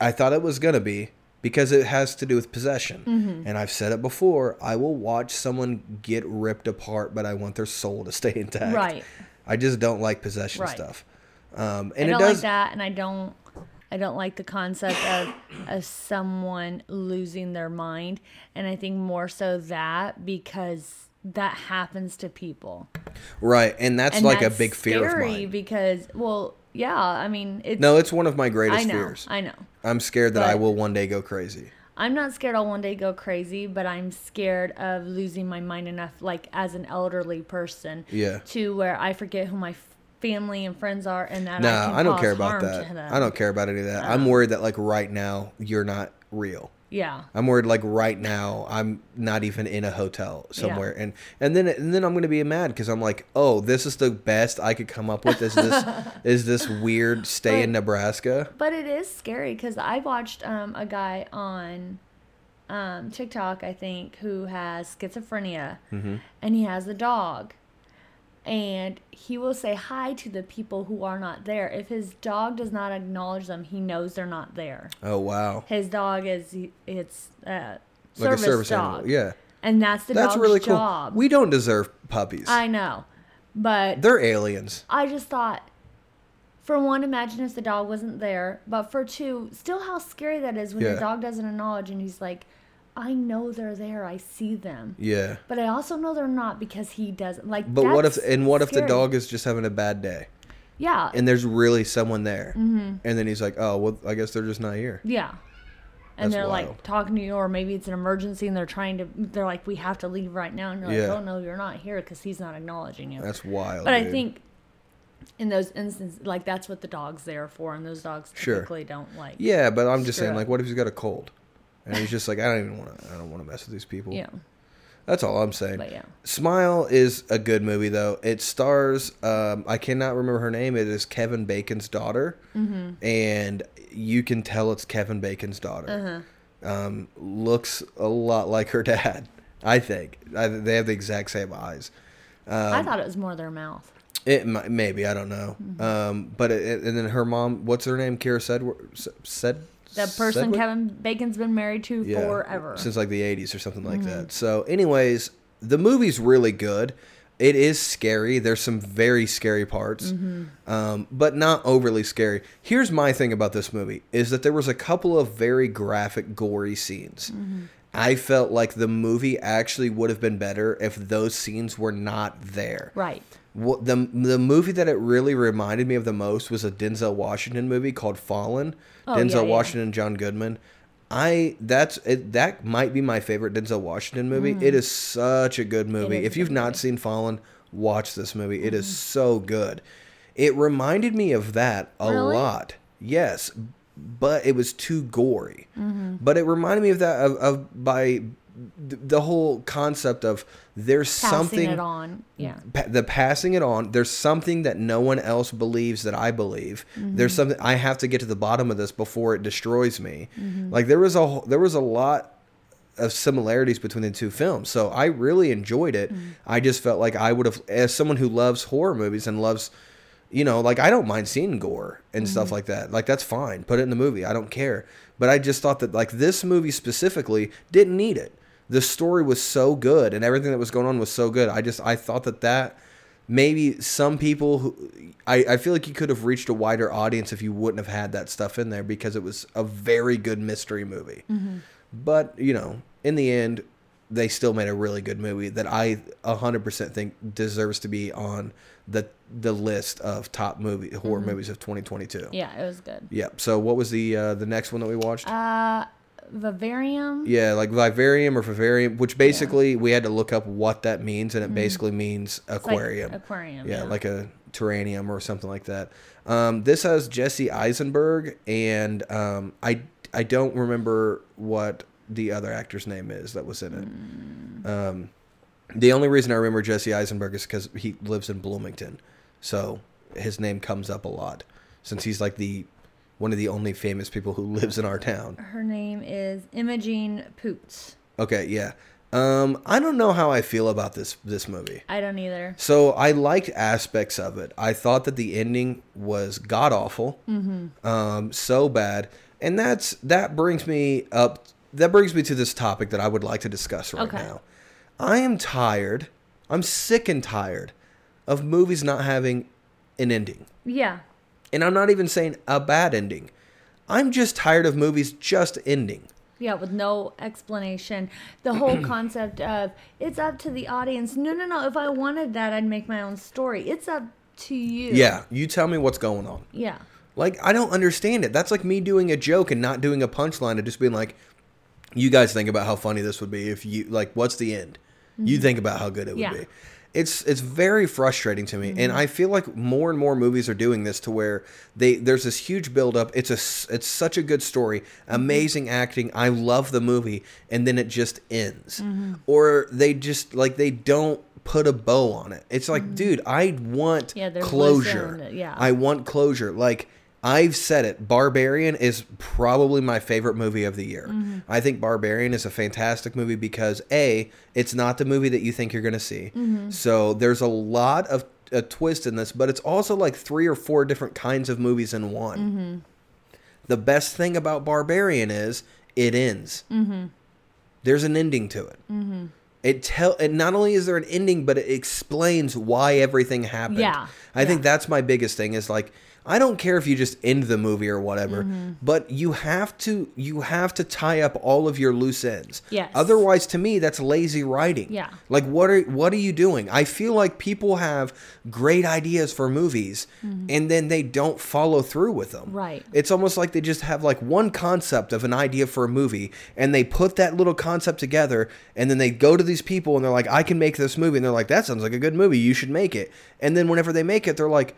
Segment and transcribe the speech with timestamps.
[0.00, 1.10] I thought it was going to be
[1.42, 3.46] because it has to do with possession, Mm-hmm.
[3.46, 4.56] and I've said it before.
[4.62, 8.74] I will watch someone get ripped apart, but I want their soul to stay intact.
[8.74, 9.04] Right.
[9.46, 10.70] I just don't like possession Right.
[10.70, 11.04] stuff.
[11.54, 12.36] Um, I and don't it does.
[12.38, 13.34] like that, and I don't.
[13.92, 15.32] I don't like the concept of,
[15.68, 18.20] of someone losing their mind,
[18.56, 22.88] and I think more so that because that happens to people.
[23.40, 25.50] Right, and that's and like that's a big fear of mine.
[25.50, 27.80] because, well, yeah, I mean, it's.
[27.80, 29.26] no, it's one of my greatest I know, fears.
[29.28, 29.54] I know.
[29.82, 31.70] I'm scared that I will one day go crazy.
[31.96, 35.86] I'm not scared I'll one day go crazy, but I'm scared of losing my mind
[35.86, 38.40] enough, like as an elderly person, Yeah.
[38.46, 39.74] to where I forget who my
[40.20, 43.12] family and friends are, and that No, I, I, don't care about that.
[43.12, 44.04] I don't care about any of that.
[44.04, 46.70] I'm worried that like right now you're not real.
[46.94, 51.56] Yeah, I'm worried like right now I'm not even in a hotel somewhere, and and
[51.56, 54.60] then and then I'm gonna be mad because I'm like, oh, this is the best
[54.60, 55.42] I could come up with.
[55.42, 55.84] Is this
[56.24, 58.48] is this weird stay in Nebraska?
[58.58, 61.98] but it is scary because I watched um, a guy on
[62.68, 66.16] um, TikTok, I think, who has schizophrenia, Mm-hmm.
[66.42, 67.54] and he has a dog.
[68.46, 71.66] And he will say hi to the people who are not there.
[71.68, 74.90] If his dog does not acknowledge them, he knows they're not there.
[75.02, 76.54] Oh wow, his dog is
[76.86, 77.76] it's uh,
[78.18, 79.10] like a service dog, animal.
[79.10, 79.32] Yeah,
[79.62, 80.76] and that's the that's really cool.
[80.76, 81.14] job.
[81.14, 82.44] We don't deserve puppies.
[82.48, 83.04] I know,
[83.54, 84.84] but They're aliens.
[84.90, 85.66] I just thought,
[86.62, 90.58] for one, imagine if the dog wasn't there, but for two, still how scary that
[90.58, 90.94] is when Yeah.
[90.94, 92.44] the dog doesn't acknowledge and he's like,
[92.96, 95.36] I know they're there, I see them, Yeah.
[95.48, 97.72] but I also know they're not because he doesn't like.
[97.72, 100.28] But what if and what if the dog is just having a bad day
[100.78, 102.96] Yeah, and there's really someone there, Mm-hmm.
[103.04, 105.00] and then he's like, oh well, I guess they're just not here.
[105.04, 105.32] Yeah.
[106.16, 106.68] And That's they're wild.
[106.68, 109.66] like talking to you, or maybe it's an emergency and they're trying to, they're like,
[109.66, 110.70] we have to leave right now.
[110.70, 111.14] And you're like, Yeah.
[111.14, 113.20] oh no, you're not here because he's not acknowledging you.
[113.20, 113.84] That's wild.
[113.84, 114.40] but I think
[115.40, 117.74] in those instances, like that's what the dog's there for.
[117.74, 118.54] And those dogs Sure.
[118.56, 119.34] typically don't like.
[119.38, 120.36] Yeah, but I'm just saying, up.
[120.36, 121.32] like, what if he's got a cold,
[121.86, 123.72] and he's just like, I don't even want to, I don't want to mess with
[123.72, 124.12] these people.
[124.12, 124.26] Yeah.
[125.06, 125.76] That's all I'm saying.
[125.76, 126.02] But yeah.
[126.24, 128.18] Smile is a good movie though.
[128.22, 130.76] It stars um, I cannot remember her name.
[130.76, 133.04] It is Kevin Bacon's daughter, Mm-hmm.
[133.04, 133.62] and
[133.92, 136.22] you can tell it's Kevin Bacon's daughter.
[136.62, 136.68] Uh-huh.
[136.72, 139.28] Um, looks a lot like her dad.
[139.62, 141.90] I think I, they have the exact same eyes.
[142.46, 143.90] I Um, thought it was more their mouth.
[144.24, 145.56] It mi- maybe I don't know.
[145.62, 145.82] Mm-hmm.
[145.82, 148.16] Um, but it, and then her mom, what's her name?
[148.16, 148.62] Kyra said
[149.22, 149.62] said
[149.94, 150.52] The person?
[150.52, 152.74] Kevin Bacon's been married to Yeah, forever.
[152.76, 154.08] since like the 80s or something like Mm-hmm.
[154.08, 154.32] that.
[154.32, 155.30] So, anyways,
[155.60, 156.94] the movie's really good.
[157.38, 158.38] It is scary.
[158.38, 160.70] There's some very scary parts, Mm-hmm.
[160.70, 162.42] um, but not overly scary.
[162.62, 166.36] Here's my thing about this movie: is that there was a couple of very graphic,
[166.36, 167.32] gory scenes.
[167.34, 167.64] Mm-hmm.
[167.92, 172.40] I felt like the movie actually would have been better if those scenes were not
[172.42, 172.90] there.
[172.94, 173.22] right.
[173.54, 177.14] What the the movie that it really reminded me of the most was a Denzel
[177.14, 178.74] Washington movie called Fallen.
[179.06, 179.48] Oh, Denzel yeah, yeah.
[179.48, 180.58] Washington and John Goodman.
[181.10, 184.56] I that's it, that might be my favorite Denzel Washington movie.
[184.66, 186.20] It is such a good movie.
[186.20, 186.24] Mm.
[186.24, 186.78] If you've not movie.
[186.78, 187.40] seen Fallen,
[187.72, 188.64] watch this movie.
[188.64, 188.92] It is Mm-hmm.
[188.92, 189.80] so good.
[190.34, 192.34] It reminded me of that a Really?
[192.34, 192.74] lot.
[193.00, 193.52] Yes,
[193.96, 195.68] but it was too gory.
[195.78, 196.16] Mm-hmm.
[196.20, 198.22] But it reminded me of that of, of by
[198.78, 200.44] the whole concept of
[200.76, 202.24] there's Passing something it on.
[202.36, 202.58] Yeah.
[202.72, 206.86] pa- the passing it on there's something that no one else believes that i believe.
[206.96, 207.36] There's mm-hmm.
[207.36, 210.28] something i have to get to the bottom of this before it destroys me.
[210.38, 210.70] Mm-hmm.
[210.70, 212.38] Like there was a there was a lot
[212.96, 216.14] of similarities between the two films so i really enjoyed it.
[216.14, 216.34] Mm.
[216.46, 219.72] I just felt like i would have as someone who loves horror movies and loves
[220.30, 222.54] you know like i don't mind seeing gore and stuff mm-hmm.
[222.54, 222.92] like that.
[222.92, 223.64] Like that's fine.
[223.64, 224.24] Put it in the movie.
[224.24, 224.86] I don't care.
[225.18, 228.32] But i just thought that like this movie specifically didn't need it
[228.68, 231.48] the story was so good and everything that was going on was so good.
[231.48, 232.78] I just i thought that that
[233.28, 234.76] maybe some people who
[235.26, 237.94] I, I feel like you could have reached a wider audience if you wouldn't have
[237.94, 241.22] had that stuff in there because it was a very good mystery movie.
[241.92, 243.62] But you know in the end
[244.10, 248.52] they still made a really good movie that i 100% think deserves to be on
[248.86, 249.08] the
[249.40, 253.08] the list of top movie horror movies of 2022 Yeah, it was good.
[253.10, 253.40] yep.
[253.40, 255.26] So what was the uh, the next one that we watched?
[255.28, 255.86] Uh,
[256.30, 257.24] Vivarium.
[257.26, 261.34] yeah, like vivarium or vivarium, which basically we had to look up what that means,
[261.34, 262.52] and it basically means Mm-hmm.
[262.52, 263.14] Like aquarium.
[263.14, 263.68] aquarium.
[263.68, 265.90] yeah, like a terrarium or something like that.
[266.26, 272.86] Um, this has Jesse Eisenberg, and um, I I don't remember what the other actor's
[272.86, 274.62] name is that was in it.
[274.64, 274.66] Mm.
[274.90, 275.10] Um,
[275.74, 279.00] the only reason I remember Jesse Eisenberg is because he lives in Bloomington,
[279.40, 279.80] so
[280.16, 281.42] his name comes up a lot
[281.82, 282.64] since he's like the
[283.24, 285.36] one of the only famous people who lives in our town.
[285.36, 287.96] Her name is Imogen Poots.
[288.18, 288.72] Okay, yeah.
[289.14, 291.82] Um, I don't know how I feel about this this movie.
[291.88, 292.54] I don't either.
[292.58, 294.52] So I liked aspects of it.
[294.58, 297.86] I thought that the ending was god awful, Mm-hmm.
[297.86, 299.08] um, so bad,
[299.40, 301.46] and that's that brings me up.
[301.72, 304.18] That brings me to this topic that I would like to discuss right Okay.
[304.18, 304.42] now.
[305.00, 306.08] I am tired.
[306.50, 307.72] I'm sick and tired
[308.26, 309.48] of movies not having
[309.98, 310.98] an ending, Yeah.
[311.54, 313.30] And I'm not even saying a bad ending.
[313.88, 316.08] I'm just tired of movies just ending.
[316.38, 318.10] Yeah, with no explanation.
[318.42, 321.16] The whole concept of it's up to the audience.
[321.16, 321.66] No, no, no.
[321.66, 323.68] If I wanted that, I'd make my own story.
[323.70, 324.02] It's up
[324.38, 324.92] to you.
[324.92, 326.42] Yeah, you tell me what's going on.
[326.52, 326.78] Yeah.
[327.16, 328.32] Like I don't understand it.
[328.32, 331.14] That's like me doing a joke and not doing a punchline and just being like,
[331.94, 334.12] "You guys think about how funny this would be if you like.
[334.14, 334.78] What's the end?
[335.16, 336.34] You think about how good it would Mm-hmm.
[336.34, 336.40] Yeah.
[336.42, 336.48] be."
[336.94, 338.96] It's it's very frustrating to me, and Mm-hmm.
[338.96, 341.44] I feel like more and more movies are doing this to where
[341.76, 343.10] they there's this huge buildup.
[343.14, 345.14] It's a it's such a good story, Mm-hmm.
[345.14, 346.10] amazing acting.
[346.14, 349.14] I love the movie, and then it just ends, Mm-hmm.
[349.26, 352.42] or they just like they don't put a bow on it.
[352.48, 354.36] It's like, dude, I want Mm-hmm.
[354.36, 355.28] Yeah, closure.
[355.32, 355.54] yeah.
[355.58, 356.52] I want closure.
[356.52, 356.88] Like
[357.24, 361.06] I've said it, Barbarian is probably my favorite movie of the year.
[361.08, 361.38] Mm-hmm.
[361.48, 365.50] I think Barbarian is a fantastic movie because a, it's not the movie that you
[365.50, 366.32] think you're going to see.
[366.36, 366.68] Mm-hmm.
[366.68, 370.54] So there's a lot of a twist in this, but it's also like three or
[370.54, 372.38] four different kinds of movies in one.
[372.38, 372.78] Mm-hmm.
[373.68, 375.62] The best thing about Barbarian is
[375.96, 376.64] it ends.
[376.70, 377.06] Mm-hmm.
[377.84, 378.78] There's an ending to it.
[379.62, 383.78] It tell and not only is there an ending, but it explains why everything happened.
[383.78, 385.90] Yeah, I think that's my biggest thing is like
[386.26, 388.72] I don't care if you just end the movie or whatever, Mm-hmm.
[388.82, 392.62] but you have to you have to tie up all of your loose ends.
[392.70, 392.90] Yes.
[392.94, 394.90] Otherwise, to me, that's lazy writing.
[394.92, 395.10] Yeah.
[395.28, 396.70] Like what are what are you doing?
[396.70, 398.12] I feel like people have
[398.50, 402.46] great ideas for movies and then they don't follow through with them.
[402.46, 402.56] Mm-hmm.
[402.56, 402.86] Right.
[402.92, 406.32] It's almost like they just have like one concept of an idea for a movie
[406.56, 410.04] and they put that little concept together and then they go to these people and
[410.04, 411.18] they're like, I can make this movie.
[411.18, 412.38] And they're like, that sounds like a good movie.
[412.38, 413.12] You should make it.
[413.40, 414.74] And then whenever they make it, they're like,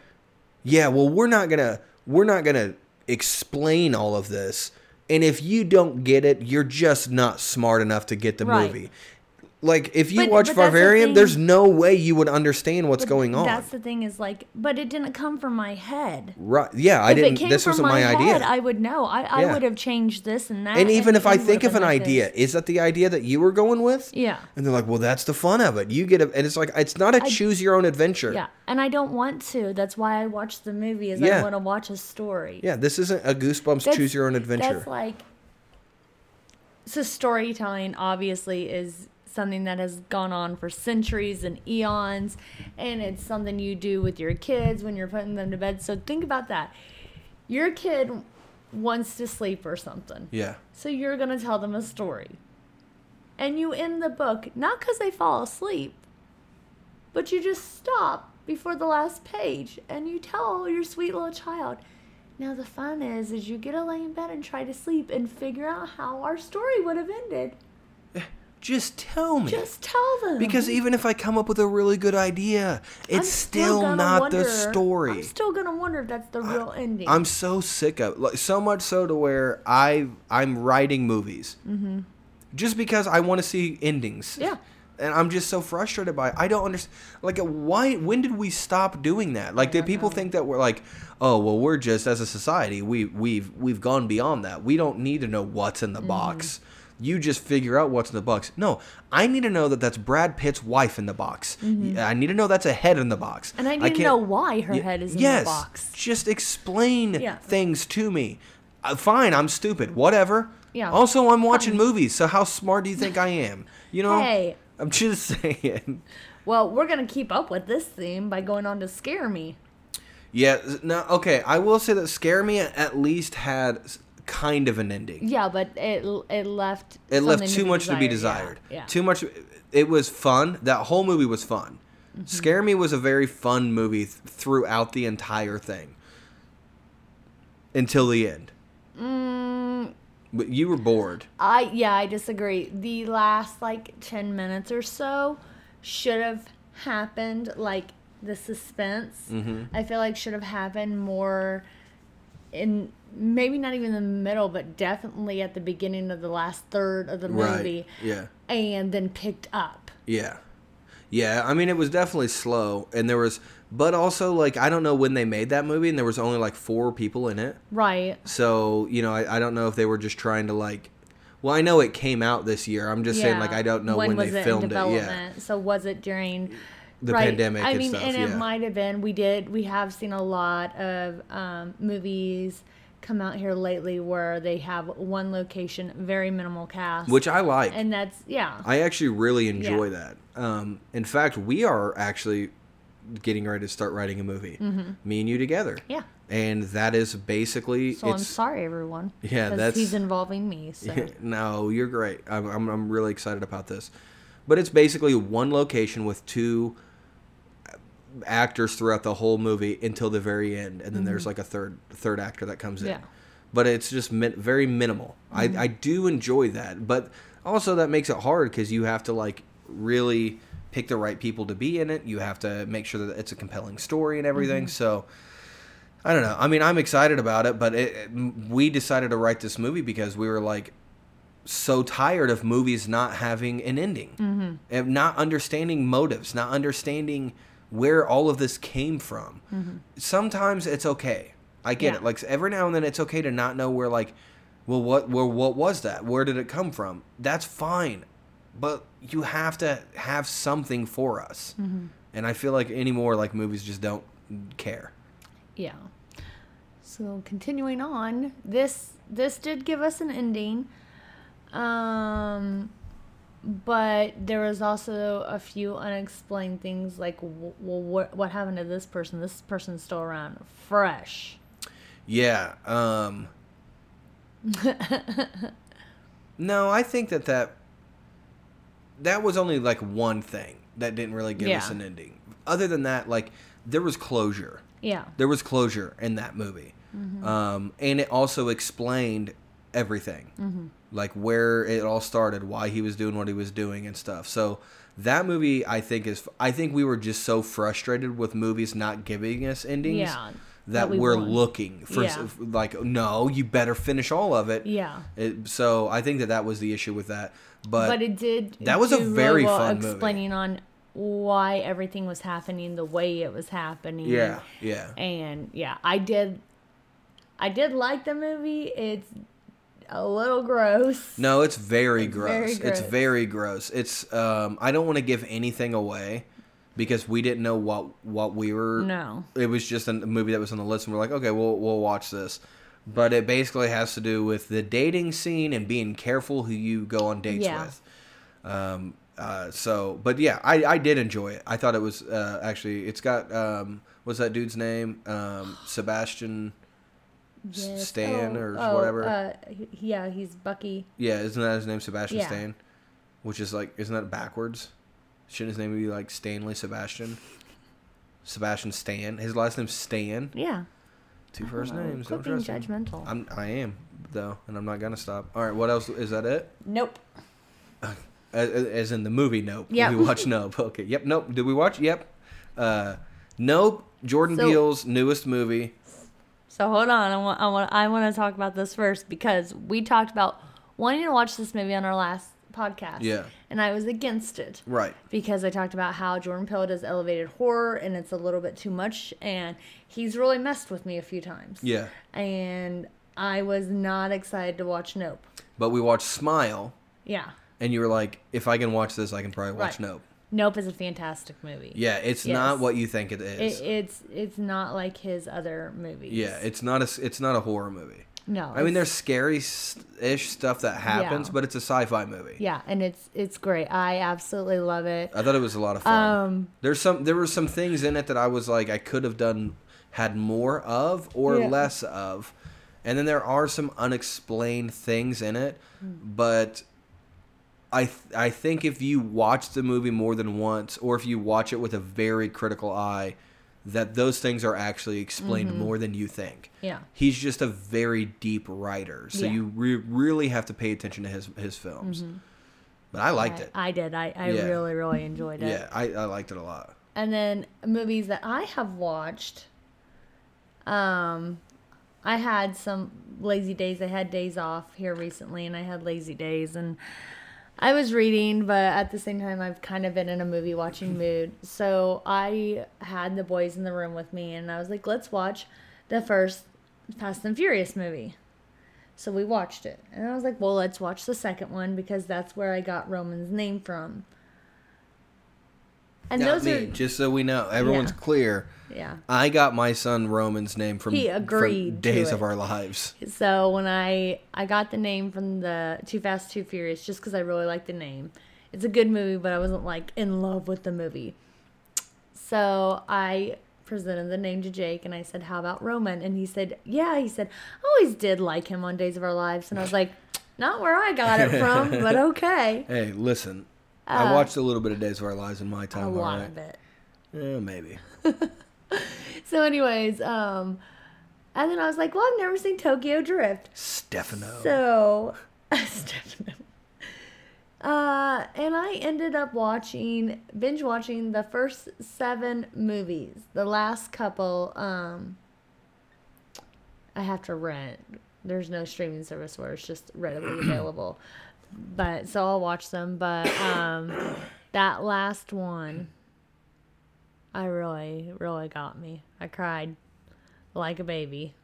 [0.66, 2.74] yeah, well, we're not to, we're not to
[3.06, 4.72] explain all of this.
[5.08, 8.66] And if you don't get it, you're just not smart enough to get the Right.
[8.66, 8.90] movie.
[9.62, 13.08] Like if you But- watch but the there's no way you would understand what's But
[13.08, 13.46] going on.
[13.46, 16.34] That's the thing is like, but it didn't come from my head.
[16.36, 16.68] Right?
[16.74, 17.32] Yeah, I if didn't.
[17.32, 18.46] it came This from wasn't my, head, idea.
[18.46, 19.06] I would know.
[19.06, 19.54] I, I Yeah.
[19.54, 20.76] would have changed this and that.
[20.76, 22.34] and even if I think of an like idea, this.
[22.36, 24.10] is that the idea that you were going with?
[24.12, 25.90] yeah, And they're like, well, that's the fun of it.
[25.90, 28.32] You get a, and it's like, it's not a I- choose your own adventure.
[28.34, 29.72] yeah, and I don't want to.
[29.72, 31.12] That's why I watch the movie.
[31.12, 31.38] Is Yeah.
[31.38, 32.60] I want to watch a story.
[32.62, 34.74] Yeah, this isn't a Goosebumps That's- choose your own adventure.
[34.74, 35.14] That's like
[36.84, 42.36] so storytelling obviously is something that has gone on for centuries and eons
[42.76, 45.80] and it's something you do with your kids when you're putting them to bed.
[45.80, 46.74] So think about that.
[47.46, 48.10] Your kid
[48.72, 50.26] wants to sleep or something.
[50.32, 50.56] yeah.
[50.72, 52.30] So you're going to tell them a story.
[53.38, 55.94] And you end the book not cuz they fall asleep,
[57.12, 61.78] but you just stop before the last page and you tell your sweet little child
[62.38, 65.10] now the fun is is you get to lay in bed and try to sleep
[65.10, 67.56] and figure out how our story would have ended.
[68.60, 69.50] Just tell me.
[69.50, 70.38] Just tell them.
[70.38, 74.20] because even if I come up with a really good idea, it's still, gonna not
[74.22, 75.12] wonder- the story.
[75.12, 77.08] I'm still gonna wonder if that's the real ending.
[77.08, 81.56] I'm so sick of like so much so to where I I'm writing movies
[82.54, 84.32] just because I want to see endings.
[84.32, 84.42] Mm-hmm.
[84.42, 84.56] Yeah.
[84.98, 86.34] And I'm just so frustrated by it.
[86.38, 86.94] I don't understand.
[87.20, 87.96] Like, why?
[87.96, 89.54] When did we stop doing that?
[89.54, 90.82] Like, did people think that we're like,
[91.20, 94.64] oh, well, we're just as a society, we we've we've gone beyond that.
[94.64, 96.08] We don't need to know what's in the Mm-hmm.
[96.08, 96.60] box.
[96.98, 98.52] You just figure out what's in the box.
[98.56, 98.80] No,
[99.12, 101.58] I need to know that that's Brad Pitt's wife in the box.
[101.62, 103.50] I need to know that's a head in the box.
[103.52, 103.58] Mm-hmm.
[103.60, 105.90] and I I need to know why her Ye- head is in the box.
[105.92, 107.36] Just explain Yeah.
[107.36, 108.38] things to me.
[108.82, 109.94] Uh, fine, I'm stupid.
[109.94, 110.48] Whatever.
[110.72, 110.90] Yeah.
[110.90, 113.66] Also, I'm watching movies, so how smart do you think I am?
[113.92, 114.20] You know.
[114.20, 114.56] Hey.
[114.78, 116.02] I'm just saying.
[116.44, 119.56] Well, we're gonna keep up with this theme by going on to scare me.
[120.32, 120.58] Yeah.
[120.82, 121.04] No.
[121.10, 121.42] Okay.
[121.46, 123.80] I will say that Scare Me at least had
[124.26, 125.28] kind of an ending.
[125.28, 128.58] Yeah, but it it left It left too much to be desired.
[128.58, 128.60] desired.
[128.70, 128.76] Yeah.
[128.78, 128.86] yeah.
[128.86, 129.24] Too much.
[129.72, 130.58] It was fun.
[130.62, 131.78] That whole movie was fun.
[132.16, 132.26] Mm-hmm.
[132.26, 135.94] Scare Me was a very fun movie th- throughout the entire thing.
[137.74, 138.52] Until the end.
[138.98, 139.92] Mm,
[140.32, 141.26] But you were bored.
[141.38, 142.70] I yeah, I disagree.
[142.72, 145.38] The last like ten minutes or so
[145.82, 146.46] should have
[146.84, 147.88] happened like
[148.22, 149.28] the suspense.
[149.30, 149.74] Mm-hmm.
[149.76, 151.64] I feel like should have happened more
[152.56, 157.08] in maybe not even the middle, but definitely at the beginning of the last third
[157.08, 158.08] of the movie, Right.
[158.08, 158.26] Yeah.
[158.48, 159.90] and then picked up.
[160.06, 160.38] Yeah.
[161.08, 163.38] Yeah, I mean it was definitely slow and there was
[163.70, 166.36] but also like I don't know when they made that movie and there was only
[166.38, 167.56] like 4 people in it.
[167.70, 168.18] Right.
[168.28, 170.90] So, you know, I, I don't know if they were just trying to like
[171.42, 172.88] well, I know it came out this year.
[172.88, 174.72] I'm just saying like I don't know when, was they it filmed it.
[174.72, 175.30] Yeah.
[175.38, 176.52] So was it during
[177.02, 177.26] The right.
[177.28, 179.00] pandemic I and mean, stuff, and it might have been.
[179.02, 179.48] We did.
[179.50, 182.62] We have seen a lot of um, movies
[183.02, 187.72] come out here lately where they have one location, very minimal cast, Which I like.
[187.74, 188.60] and that's yeah.
[188.64, 190.12] I actually really enjoy Yeah.
[190.34, 190.42] that.
[190.42, 192.50] Um, in fact, we are actually
[193.22, 194.58] getting ready to start writing a movie.
[195.04, 195.76] Me and you together.
[195.76, 195.92] Mm-hmm.
[195.92, 196.02] yeah.
[196.28, 199.12] And that is basically So I'm sorry, everyone.
[199.22, 200.72] Yeah, that's- he's involving me.
[200.74, 202.20] So no, you're great.
[202.28, 203.90] I'm, I'm, I'm really excited about this.
[204.48, 206.74] But it's basically one location with two
[208.24, 211.78] actors throughout the whole movie until the very end, and then there's like a third
[211.90, 212.88] third actor that comes in.
[212.88, 213.02] Mm-hmm.
[213.02, 213.08] Yeah.
[213.52, 215.16] But it's just min- very minimal.
[215.32, 215.58] Mm-hmm.
[215.58, 217.10] I, I do enjoy that, but
[217.44, 220.40] also that makes it hard because you have to like really
[220.70, 222.04] pick the right people to be in it.
[222.04, 224.64] You have to make sure that it's a compelling story and everything.
[224.64, 224.70] Mm-hmm.
[224.70, 225.04] So.
[226.04, 226.36] I don't know.
[226.38, 229.80] I mean, I'm excited about it, but it, it- we decided to write this movie
[229.80, 230.72] because we were like
[231.44, 234.54] so tired of movies not having an ending, mm-hmm.
[234.70, 237.32] and not understanding motives, not understanding
[237.70, 239.40] where all of this came from.
[239.96, 241.32] Sometimes it's okay.
[241.64, 241.98] I get Yeah.
[241.98, 242.04] it.
[242.04, 244.12] Like every now and then, it's okay to not know where, like,
[244.66, 246.04] well, what, where, what was that?
[246.04, 247.02] Where did it come from?
[247.18, 248.04] That's fine,
[248.58, 251.54] but you have to have something for us.
[251.58, 254.04] And I feel like anymore, like movies just don't
[254.56, 254.92] care.
[255.56, 255.72] yeah.
[256.82, 260.68] So continuing on, this this did give us an ending.
[261.52, 262.70] Um
[263.64, 268.86] but there was also a few unexplained things like well what what happened to this
[268.86, 269.20] person?
[269.20, 271.38] This person's still around fresh.
[272.06, 272.54] Yeah.
[272.66, 273.28] Um
[276.38, 277.52] No, I think that that
[279.00, 282.18] that was only like one thing that didn't really give us an ending.
[282.46, 283.30] Other than that, like
[283.64, 284.60] there was closure.
[284.82, 285.04] Yeah.
[285.16, 286.74] There was closure in that movie,
[287.24, 289.32] um, and it also explained
[289.74, 293.96] everything, like where it all started, why he was doing what he was doing, and
[293.96, 294.26] stuff.
[294.26, 294.58] So
[294.98, 296.26] that movie, I think, is.
[296.40, 300.30] I think we were just so frustrated with movies not giving us endings Yeah.
[300.68, 301.28] that, we we're want.
[301.30, 302.02] looking for.
[302.02, 302.26] Yeah.
[302.40, 304.66] Like, no, you better finish all of it.
[304.66, 305.02] Yeah.
[305.16, 307.32] It, so I think that that was the issue with that.
[307.68, 308.56] But, But it did.
[308.62, 309.88] that was a really very well fun movie.
[309.90, 310.60] explaining on
[310.94, 314.06] why everything was happening the way it was happening.
[314.06, 314.92] yeah, yeah.
[314.96, 316.40] And yeah, I did.
[317.38, 318.72] I did like the movie.
[318.74, 319.06] It's
[319.88, 321.16] a little gross.
[321.18, 322.58] No, it's very It's gross.
[322.58, 323.70] very It's very gross.
[323.70, 326.24] It's um I don't want to give anything away
[326.76, 329.24] because we didn't know what what we were No.
[329.34, 331.56] It was just a movie that was on the list and we're like, "Okay, we'll
[331.58, 332.40] we'll watch this."
[332.86, 336.84] But it basically has to do with the dating scene and being careful who you
[336.86, 337.64] go on dates Yeah.
[337.64, 337.80] with.
[338.44, 341.42] Um uh so but yeah, I I did enjoy it.
[341.46, 345.00] I thought it was uh actually it's got um what's that dude's name?
[345.06, 346.52] Um Sebastian
[347.52, 347.88] Yes.
[347.88, 349.04] Stan Oh, or oh, whatever.
[349.04, 349.32] Uh,
[349.72, 350.86] yeah, he's Bucky.
[350.96, 352.26] Yeah, isn't that his name, Sebastian Yeah.
[352.26, 352.54] Stan?
[353.22, 354.68] Which is like, isn't that backwards?
[355.28, 357.18] Shouldn't his name be like Stanley Sebastian?
[358.24, 359.18] Sebastian Stan.
[359.18, 360.30] His last name's Stan.
[360.34, 360.64] Yeah.
[361.32, 362.06] Two first names.
[362.06, 363.04] quit Don't being judgmental.
[363.06, 363.26] I'm.
[363.36, 363.76] I am
[364.12, 365.30] though, and I'm not gonna stop.
[365.34, 365.54] All right.
[365.54, 365.88] What else?
[365.88, 366.50] Is that it?
[366.64, 366.98] Nope.
[368.32, 369.66] As, as in the movie Nope.
[369.70, 369.90] Yep.
[369.92, 370.58] We watch Nope.
[370.58, 370.84] Okay.
[370.84, 371.04] Yep.
[371.04, 371.34] Nope.
[371.34, 371.78] Did we watch?
[371.78, 372.06] Yep.
[372.56, 372.96] Uh,
[373.38, 373.84] Nope.
[374.04, 375.74] Jordan So- Peele's newest movie.
[376.56, 379.54] So hold on, I want I want I want to talk about this first because
[379.54, 380.40] we talked about
[380.78, 383.02] wanting to watch this movie on our last podcast.
[383.02, 383.24] Yeah.
[383.50, 384.62] And I was against it.
[384.66, 384.94] Right.
[385.10, 388.56] Because I talked about how Jordan Peele does elevated horror and it's a little bit
[388.56, 389.54] too much and
[389.86, 391.60] he's really messed with me a few times.
[391.62, 391.88] Yeah.
[392.14, 392.86] And
[393.18, 395.26] I was not excited to watch Nope.
[395.58, 396.72] But we watched Smile,
[397.04, 397.30] Yeah.
[397.60, 399.80] and you were like, if I can watch this, I can probably watch Right.
[399.80, 400.02] Nope.
[400.36, 401.72] Nope is a fantastic movie.
[401.74, 401.96] Yeah.
[401.96, 402.34] It's Yes.
[402.34, 403.60] not what you think it is.
[403.60, 406.12] It, it's it's not like his other movies.
[406.12, 408.04] Yeah, it's not a it's not a horror movie.
[408.28, 408.52] no.
[408.54, 411.32] I mean, there's scary ish stuff that happens, Yeah.
[411.32, 412.36] but it's a sci-fi movie.
[412.38, 413.66] yeah, and it's it's great.
[413.70, 415.10] I absolutely love it.
[415.14, 415.94] I thought it was a lot of fun.
[416.26, 419.04] Um, There's some there were some things in it that I was like I could
[419.04, 419.56] have done
[419.92, 421.48] had more of or Yeah.
[421.48, 422.34] less of.
[422.84, 425.92] And then there are some unexplained things in it, Hmm.
[426.04, 426.62] but
[427.72, 431.18] I th- I think if you watch the movie more than once or if you
[431.18, 433.16] watch it with a very critical eye
[433.66, 435.58] that those things are actually explained Mm-hmm.
[435.58, 436.50] more than you think.
[436.60, 436.78] yeah.
[436.92, 439.32] he's just a very deep writer, so Yeah.
[439.32, 442.04] you re- really have to pay attention to his his films.
[442.92, 443.50] But I liked it.
[443.54, 443.92] I, I did.
[443.94, 444.44] I, I Yeah.
[444.46, 445.48] really, really enjoyed it.
[445.48, 446.76] Yeah, I, I liked it a lot.
[446.94, 449.46] And then movies that I have watched.
[450.66, 451.38] Um,
[452.04, 452.90] I had some
[453.20, 453.82] lazy days.
[453.82, 456.76] I had days off here recently, and I had lazy days, and
[457.58, 460.54] I was reading, but at the same time, I've kind of been in a movie
[460.54, 460.98] watching mm-hmm.
[460.98, 461.32] mood.
[461.42, 465.10] So I had the boys in the room with me, and I was like, "Let's
[465.10, 465.46] watch
[465.88, 466.44] the first
[466.98, 468.16] Fast and Furious movie."
[468.94, 472.06] So we watched it, and I was like, "Well, let's watch the second one because
[472.06, 474.04] that's where I got Roman's name from."
[476.10, 477.96] And Not those me, are just so we know, everyone's Yeah.
[478.00, 478.46] clear.
[478.74, 478.96] yeah.
[479.08, 482.94] I got my son Roman's name from, He agreed to Days of Our Lives.
[483.08, 487.14] So when I I got the name from the Too Fast Too Furious just because
[487.14, 488.12] I really like the name.
[488.52, 491.14] It's a good movie, but I wasn't like in love with the movie.
[492.14, 496.26] So I presented the name to Jake and I said, "How about Roman?" And he
[496.26, 497.28] said, "Yeah." He said,
[497.64, 499.92] "I always did like him on Days of Our Lives." And I was like,
[500.38, 503.46] "Not where I got it from, but okay." Hey, listen,
[503.86, 505.94] I watched a little bit of Days of Our Lives in my Uh, A time.
[505.94, 506.28] lot alright.
[506.28, 506.58] of it.
[507.12, 507.78] Yeah, maybe.
[509.24, 510.58] So, anyways, um,
[511.34, 514.38] and then I was like, "Well, I've never seen Tokyo Drift." Stefano.
[514.42, 515.14] So,
[515.66, 516.32] Stefano.
[517.60, 523.16] Uh, and I ended up watching, binge watching the first seven movies.
[523.34, 525.16] The last couple, um,
[526.94, 527.80] I have to rent.
[528.24, 530.98] There's no streaming service where it's just readily available.
[531.76, 532.96] But so I'll watch them.
[532.98, 533.92] But um,
[534.52, 535.88] that last one,
[537.34, 539.02] I really, really got me.
[539.20, 539.76] I cried
[540.54, 541.34] like a baby.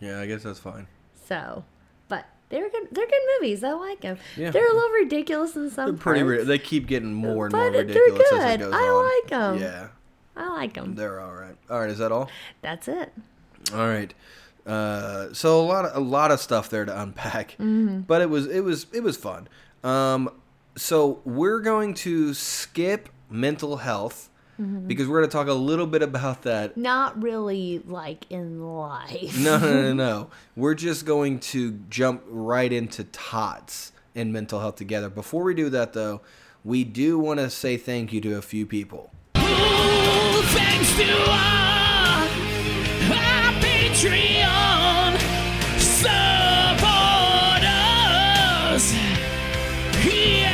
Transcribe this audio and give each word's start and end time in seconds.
yeah, 0.00 0.20
I 0.20 0.26
guess 0.26 0.42
that's 0.42 0.58
fine. 0.58 0.86
So, 1.26 1.64
but 2.08 2.26
they're 2.48 2.68
good. 2.70 2.88
They're 2.90 3.06
good 3.06 3.20
movies. 3.40 3.62
I 3.62 3.72
like 3.72 4.00
them. 4.00 4.18
Yeah. 4.36 4.50
They're 4.50 4.68
a 4.68 4.72
little 4.74 4.90
ridiculous 4.90 5.54
in 5.56 5.70
some. 5.70 5.86
They're 5.90 5.98
pretty. 5.98 6.22
Ri- 6.22 6.44
they 6.44 6.58
keep 6.58 6.86
getting 6.86 7.12
more 7.12 7.46
and 7.46 7.52
But 7.52 7.58
more 7.58 7.70
they're 7.70 7.84
ridiculous 7.84 8.32
as 8.32 8.38
good. 8.38 8.60
it 8.60 8.64
goes 8.64 8.74
I 8.74 8.78
on. 8.78 9.28
them. 9.28 9.58
Yeah, 9.62 9.88
I 10.36 10.48
like 10.48 10.74
them. 10.74 10.94
they're 10.94 11.20
all 11.20 11.34
right. 11.34 11.56
All 11.70 11.80
right, 11.80 11.90
is 11.90 11.98
that 11.98 12.10
all? 12.12 12.30
That's 12.62 12.88
it. 12.88 13.12
All 13.74 13.86
right. 13.86 14.12
Uh, 14.68 15.32
so 15.32 15.60
a 15.60 15.64
lot 15.64 15.84
of 15.86 15.96
a 15.96 16.00
lot 16.00 16.30
of 16.30 16.40
stuff 16.40 16.68
there 16.68 16.84
to 16.84 17.00
unpack, 17.02 17.52
Mm-hmm. 17.52 18.00
but 18.00 18.20
it 18.22 18.28
was 18.30 18.46
it 18.46 18.60
was 18.60 18.86
it 18.92 19.02
was 19.02 19.16
fun. 19.16 19.48
Um, 19.82 20.28
so 20.76 21.20
we're 21.24 21.60
going 21.60 21.94
to 21.94 22.34
skip 22.34 23.08
mental 23.30 23.78
health 23.78 24.28
Mm-hmm. 24.60 24.88
because 24.88 25.06
we're 25.06 25.20
going 25.20 25.30
to 25.30 25.36
talk 25.36 25.46
a 25.46 25.52
little 25.52 25.86
bit 25.86 26.02
about 26.02 26.42
that. 26.42 26.76
Not 26.76 27.22
really 27.22 27.80
like 27.86 28.26
in 28.28 28.60
life. 28.60 29.38
No, 29.38 29.56
no, 29.56 29.72
no, 29.82 29.92
no. 30.10 30.30
We're 30.56 30.74
just 30.74 31.06
going 31.06 31.38
to 31.54 31.78
jump 31.88 32.22
right 32.26 32.72
into 32.72 33.04
tots 33.04 33.92
and 34.16 34.32
mental 34.32 34.58
health 34.58 34.74
together. 34.74 35.08
Before 35.10 35.44
we 35.44 35.54
do 35.54 35.68
that, 35.70 35.92
though, 35.92 36.22
we 36.64 36.82
do 36.82 37.20
want 37.20 37.38
to 37.38 37.50
say 37.50 37.76
thank 37.76 38.12
you 38.12 38.20
to 38.22 38.34
a 38.36 38.42
few 38.42 38.66
people. 38.66 39.12
Ooh, 39.36 40.42
Patreon 43.98 45.18
supporters. 45.80 46.04
Yeah, 50.14 50.50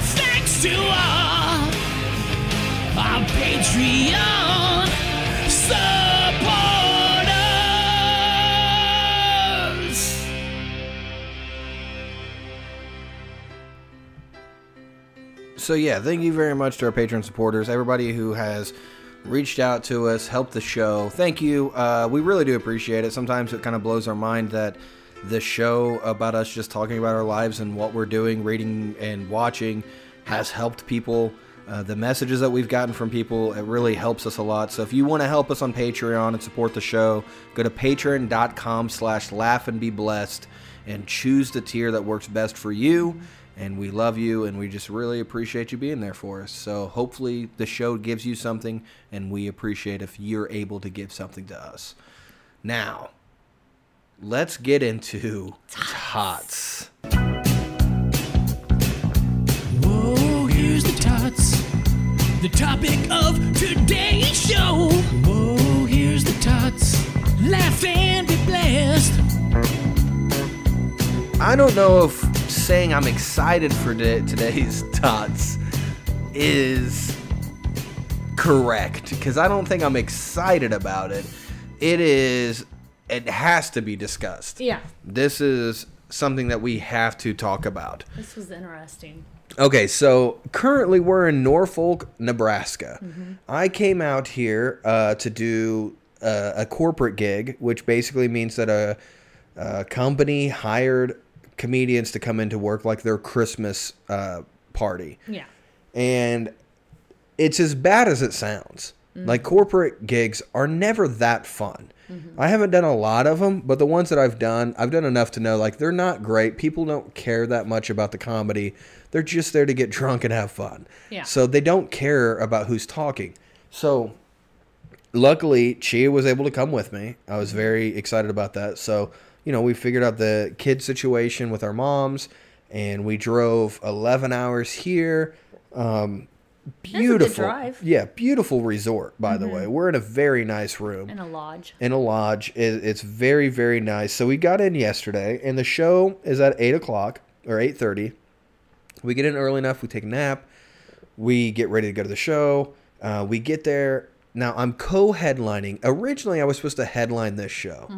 thanks 0.00 0.60
to 0.60 0.74
all 0.76 1.64
our 2.98 3.24
Patreon 3.24 4.88
supporters. 5.48 5.88
So 15.56 15.72
yeah, 15.72 16.00
thank 16.00 16.20
you 16.20 16.34
very 16.34 16.54
much 16.54 16.76
to 16.76 16.84
our 16.84 16.92
Patreon 16.92 17.24
supporters, 17.24 17.70
everybody 17.70 18.12
who 18.12 18.34
has 18.34 18.74
reached 19.24 19.58
out 19.58 19.84
to 19.84 20.08
us, 20.08 20.26
helped 20.28 20.52
the 20.52 20.60
show. 20.60 21.08
Thank 21.10 21.40
you. 21.40 21.70
Uh, 21.70 22.08
we 22.10 22.20
really 22.20 22.44
do 22.44 22.56
appreciate 22.56 23.04
it. 23.04 23.12
Sometimes 23.12 23.52
it 23.52 23.62
kind 23.62 23.76
of 23.76 23.82
blows 23.82 24.08
our 24.08 24.14
mind 24.14 24.50
that 24.50 24.76
the 25.24 25.40
show 25.40 25.98
about 26.00 26.34
us 26.34 26.48
just 26.48 26.70
talking 26.70 26.98
about 26.98 27.14
our 27.14 27.24
lives 27.24 27.60
and 27.60 27.76
what 27.76 27.92
we're 27.92 28.06
doing, 28.06 28.44
reading 28.44 28.94
and 29.00 29.28
watching, 29.28 29.82
has 30.24 30.50
helped 30.50 30.86
people. 30.86 31.32
Uh, 31.66 31.82
the 31.82 31.96
messages 31.96 32.40
that 32.40 32.48
we've 32.48 32.68
gotten 32.68 32.94
from 32.94 33.10
people, 33.10 33.52
it 33.52 33.62
really 33.62 33.94
helps 33.94 34.26
us 34.26 34.38
a 34.38 34.42
lot. 34.42 34.72
So 34.72 34.82
if 34.82 34.92
you 34.92 35.04
want 35.04 35.22
to 35.22 35.28
help 35.28 35.50
us 35.50 35.60
on 35.60 35.74
Patreon 35.74 36.28
and 36.28 36.42
support 36.42 36.72
the 36.72 36.80
show, 36.80 37.24
go 37.54 37.62
to 37.62 37.68
patreon.com 37.68 38.88
slash 38.88 39.32
laugh 39.32 39.68
and 39.68 39.78
be 39.78 39.90
blessed 39.90 40.46
and 40.86 41.06
choose 41.06 41.50
the 41.50 41.60
tier 41.60 41.92
that 41.92 42.02
works 42.02 42.26
best 42.26 42.56
for 42.56 42.72
you. 42.72 43.20
And 43.58 43.76
we 43.76 43.90
love 43.90 44.16
you 44.16 44.44
and 44.44 44.56
we 44.56 44.68
just 44.68 44.88
really 44.88 45.18
appreciate 45.18 45.72
you 45.72 45.78
being 45.78 46.00
there 46.00 46.14
for 46.14 46.42
us. 46.42 46.52
So 46.52 46.86
hopefully 46.86 47.48
the 47.56 47.66
show 47.66 47.96
gives 47.96 48.24
you 48.24 48.36
something 48.36 48.84
and 49.10 49.32
we 49.32 49.48
appreciate 49.48 50.00
if 50.00 50.20
you're 50.20 50.48
able 50.48 50.78
to 50.78 50.88
give 50.88 51.12
something 51.12 51.44
to 51.46 51.60
us. 51.60 51.96
Now, 52.62 53.10
let's 54.22 54.58
get 54.58 54.84
into 54.84 55.54
tots. 55.68 56.88
Whoa, 59.82 60.46
here's 60.46 60.84
the 60.84 60.96
tots. 61.00 61.60
The 62.40 62.48
topic 62.50 63.10
of 63.10 63.38
today's 63.58 64.40
show. 64.40 64.88
Whoa, 65.24 65.84
here's 65.86 66.22
the 66.22 66.40
tots. 66.40 66.94
Laugh 67.42 67.84
and 67.84 68.28
be 68.28 68.36
blessed. 68.44 69.14
I 71.40 71.56
don't 71.56 71.74
know 71.74 72.04
if 72.04 72.37
saying 72.48 72.94
I'm 72.94 73.06
excited 73.06 73.72
for 73.74 73.94
the, 73.94 74.22
today's 74.26 74.82
tots 74.94 75.58
is 76.34 77.16
correct 78.36 79.10
because 79.10 79.36
I 79.36 79.48
don't 79.48 79.66
think 79.66 79.82
I'm 79.82 79.96
excited 79.96 80.72
about 80.72 81.10
it. 81.12 81.24
It 81.80 82.00
is, 82.00 82.64
it 83.08 83.28
has 83.28 83.70
to 83.70 83.82
be 83.82 83.96
discussed. 83.96 84.60
Yeah, 84.60 84.80
This 85.04 85.40
is 85.40 85.86
something 86.10 86.48
that 86.48 86.60
we 86.62 86.78
have 86.78 87.18
to 87.18 87.34
talk 87.34 87.66
about. 87.66 88.04
this 88.16 88.34
was 88.34 88.50
interesting. 88.50 89.24
Okay, 89.58 89.86
so 89.86 90.40
currently 90.52 91.00
we're 91.00 91.28
in 91.28 91.42
Norfolk, 91.42 92.08
Nebraska. 92.18 93.00
I 93.48 93.68
came 93.68 94.00
out 94.00 94.28
here 94.28 94.80
uh, 94.84 95.14
to 95.16 95.30
do 95.30 95.96
uh, 96.22 96.52
a 96.56 96.64
corporate 96.66 97.16
gig, 97.16 97.56
which 97.58 97.84
basically 97.84 98.28
means 98.28 98.56
that 98.56 98.68
a, 98.68 98.96
a 99.56 99.84
company 99.84 100.48
hired 100.48 101.20
comedians 101.58 102.10
to 102.12 102.18
come 102.18 102.40
into 102.40 102.58
work 102.58 102.84
like 102.84 103.02
their 103.02 103.18
Christmas 103.18 103.92
uh, 104.08 104.42
party. 104.72 105.18
Yeah. 105.26 105.44
And 105.94 106.54
it's 107.36 107.60
as 107.60 107.74
bad 107.74 108.08
as 108.08 108.22
it 108.22 108.32
sounds. 108.32 108.94
Mm-hmm. 109.16 109.28
Like 109.28 109.42
corporate 109.42 110.06
gigs 110.06 110.42
are 110.54 110.66
never 110.66 111.08
that 111.08 111.46
fun. 111.46 111.92
Mm-hmm. 112.10 112.40
I 112.40 112.48
haven't 112.48 112.70
done 112.70 112.84
a 112.84 112.96
lot 112.96 113.26
of 113.26 113.40
them, 113.40 113.60
but 113.60 113.78
the 113.78 113.86
ones 113.86 114.08
that 114.08 114.18
I've 114.18 114.38
done, 114.38 114.74
I've 114.78 114.90
done 114.90 115.04
enough 115.04 115.30
to 115.32 115.40
know 115.40 115.56
like 115.58 115.78
they're 115.78 115.92
not 115.92 116.22
great. 116.22 116.56
People 116.56 116.84
don't 116.84 117.14
care 117.14 117.46
that 117.46 117.66
much 117.66 117.90
about 117.90 118.12
the 118.12 118.18
comedy. 118.18 118.74
They're 119.10 119.22
just 119.22 119.52
there 119.52 119.66
to 119.66 119.74
get 119.74 119.90
drunk 119.90 120.24
and 120.24 120.32
have 120.32 120.50
fun. 120.50 120.86
Yeah. 121.10 121.24
So 121.24 121.46
they 121.46 121.60
don't 121.60 121.90
care 121.90 122.38
about 122.38 122.66
who's 122.66 122.86
talking. 122.86 123.34
So 123.70 124.14
luckily 125.12 125.74
Chia 125.74 126.10
was 126.10 126.26
able 126.26 126.44
to 126.44 126.50
come 126.50 126.72
with 126.72 126.92
me. 126.92 127.16
I 127.26 127.36
was 127.36 127.50
mm-hmm. 127.50 127.58
very 127.58 127.96
excited 127.96 128.30
about 128.30 128.54
that. 128.54 128.78
So, 128.78 129.10
you 129.48 129.52
know, 129.52 129.62
we 129.62 129.72
figured 129.72 130.02
out 130.02 130.18
the 130.18 130.54
kid 130.58 130.82
situation 130.82 131.48
with 131.48 131.62
our 131.64 131.72
moms 131.72 132.28
and 132.70 133.02
we 133.06 133.16
drove 133.16 133.80
11 133.82 134.30
hours 134.30 134.70
here. 134.70 135.34
Um, 135.74 136.28
beautiful. 136.82 137.44
drive. 137.44 137.76
Mm-hmm. 137.78 137.86
Yeah, 137.88 138.04
beautiful 138.14 138.60
resort, 138.60 139.14
by 139.18 139.38
the 139.38 139.48
way. 139.48 139.66
We're 139.66 139.88
in 139.88 139.94
a 139.94 140.00
very 140.00 140.44
nice 140.44 140.80
room 140.80 141.08
In 141.08 141.18
a 141.18 141.26
lodge. 141.26 141.74
in 141.80 141.92
a 141.92 141.98
lodge. 141.98 142.50
It, 142.54 142.84
it's 142.84 143.00
very, 143.00 143.48
very 143.48 143.80
nice. 143.80 144.12
So 144.12 144.26
we 144.26 144.36
got 144.36 144.60
in 144.60 144.74
yesterday, 144.74 145.40
and 145.42 145.56
the 145.56 145.64
show 145.64 146.18
is 146.24 146.40
at 146.40 146.54
eight 146.58 146.74
o'clock 146.74 147.22
or 147.46 147.58
eight 147.58 147.78
thirty. 147.78 148.12
We 149.02 149.14
get 149.14 149.24
in 149.24 149.34
early 149.34 149.60
enough. 149.60 149.80
We 149.80 149.88
take 149.88 150.02
a 150.02 150.06
nap. 150.08 150.44
We 151.16 151.52
get 151.52 151.70
ready 151.70 151.86
to 151.86 151.92
go 151.94 152.02
to 152.02 152.08
the 152.10 152.16
show. 152.16 152.74
Uh, 153.00 153.24
we 153.26 153.38
get 153.38 153.64
there. 153.64 154.10
Now 154.34 154.52
I'm 154.58 154.74
co-headlining. 154.74 155.78
Originally, 155.84 156.42
I 156.42 156.44
was 156.44 156.56
supposed 156.58 156.76
to 156.76 156.84
headline 156.84 157.36
this 157.36 157.50
show, 157.50 157.88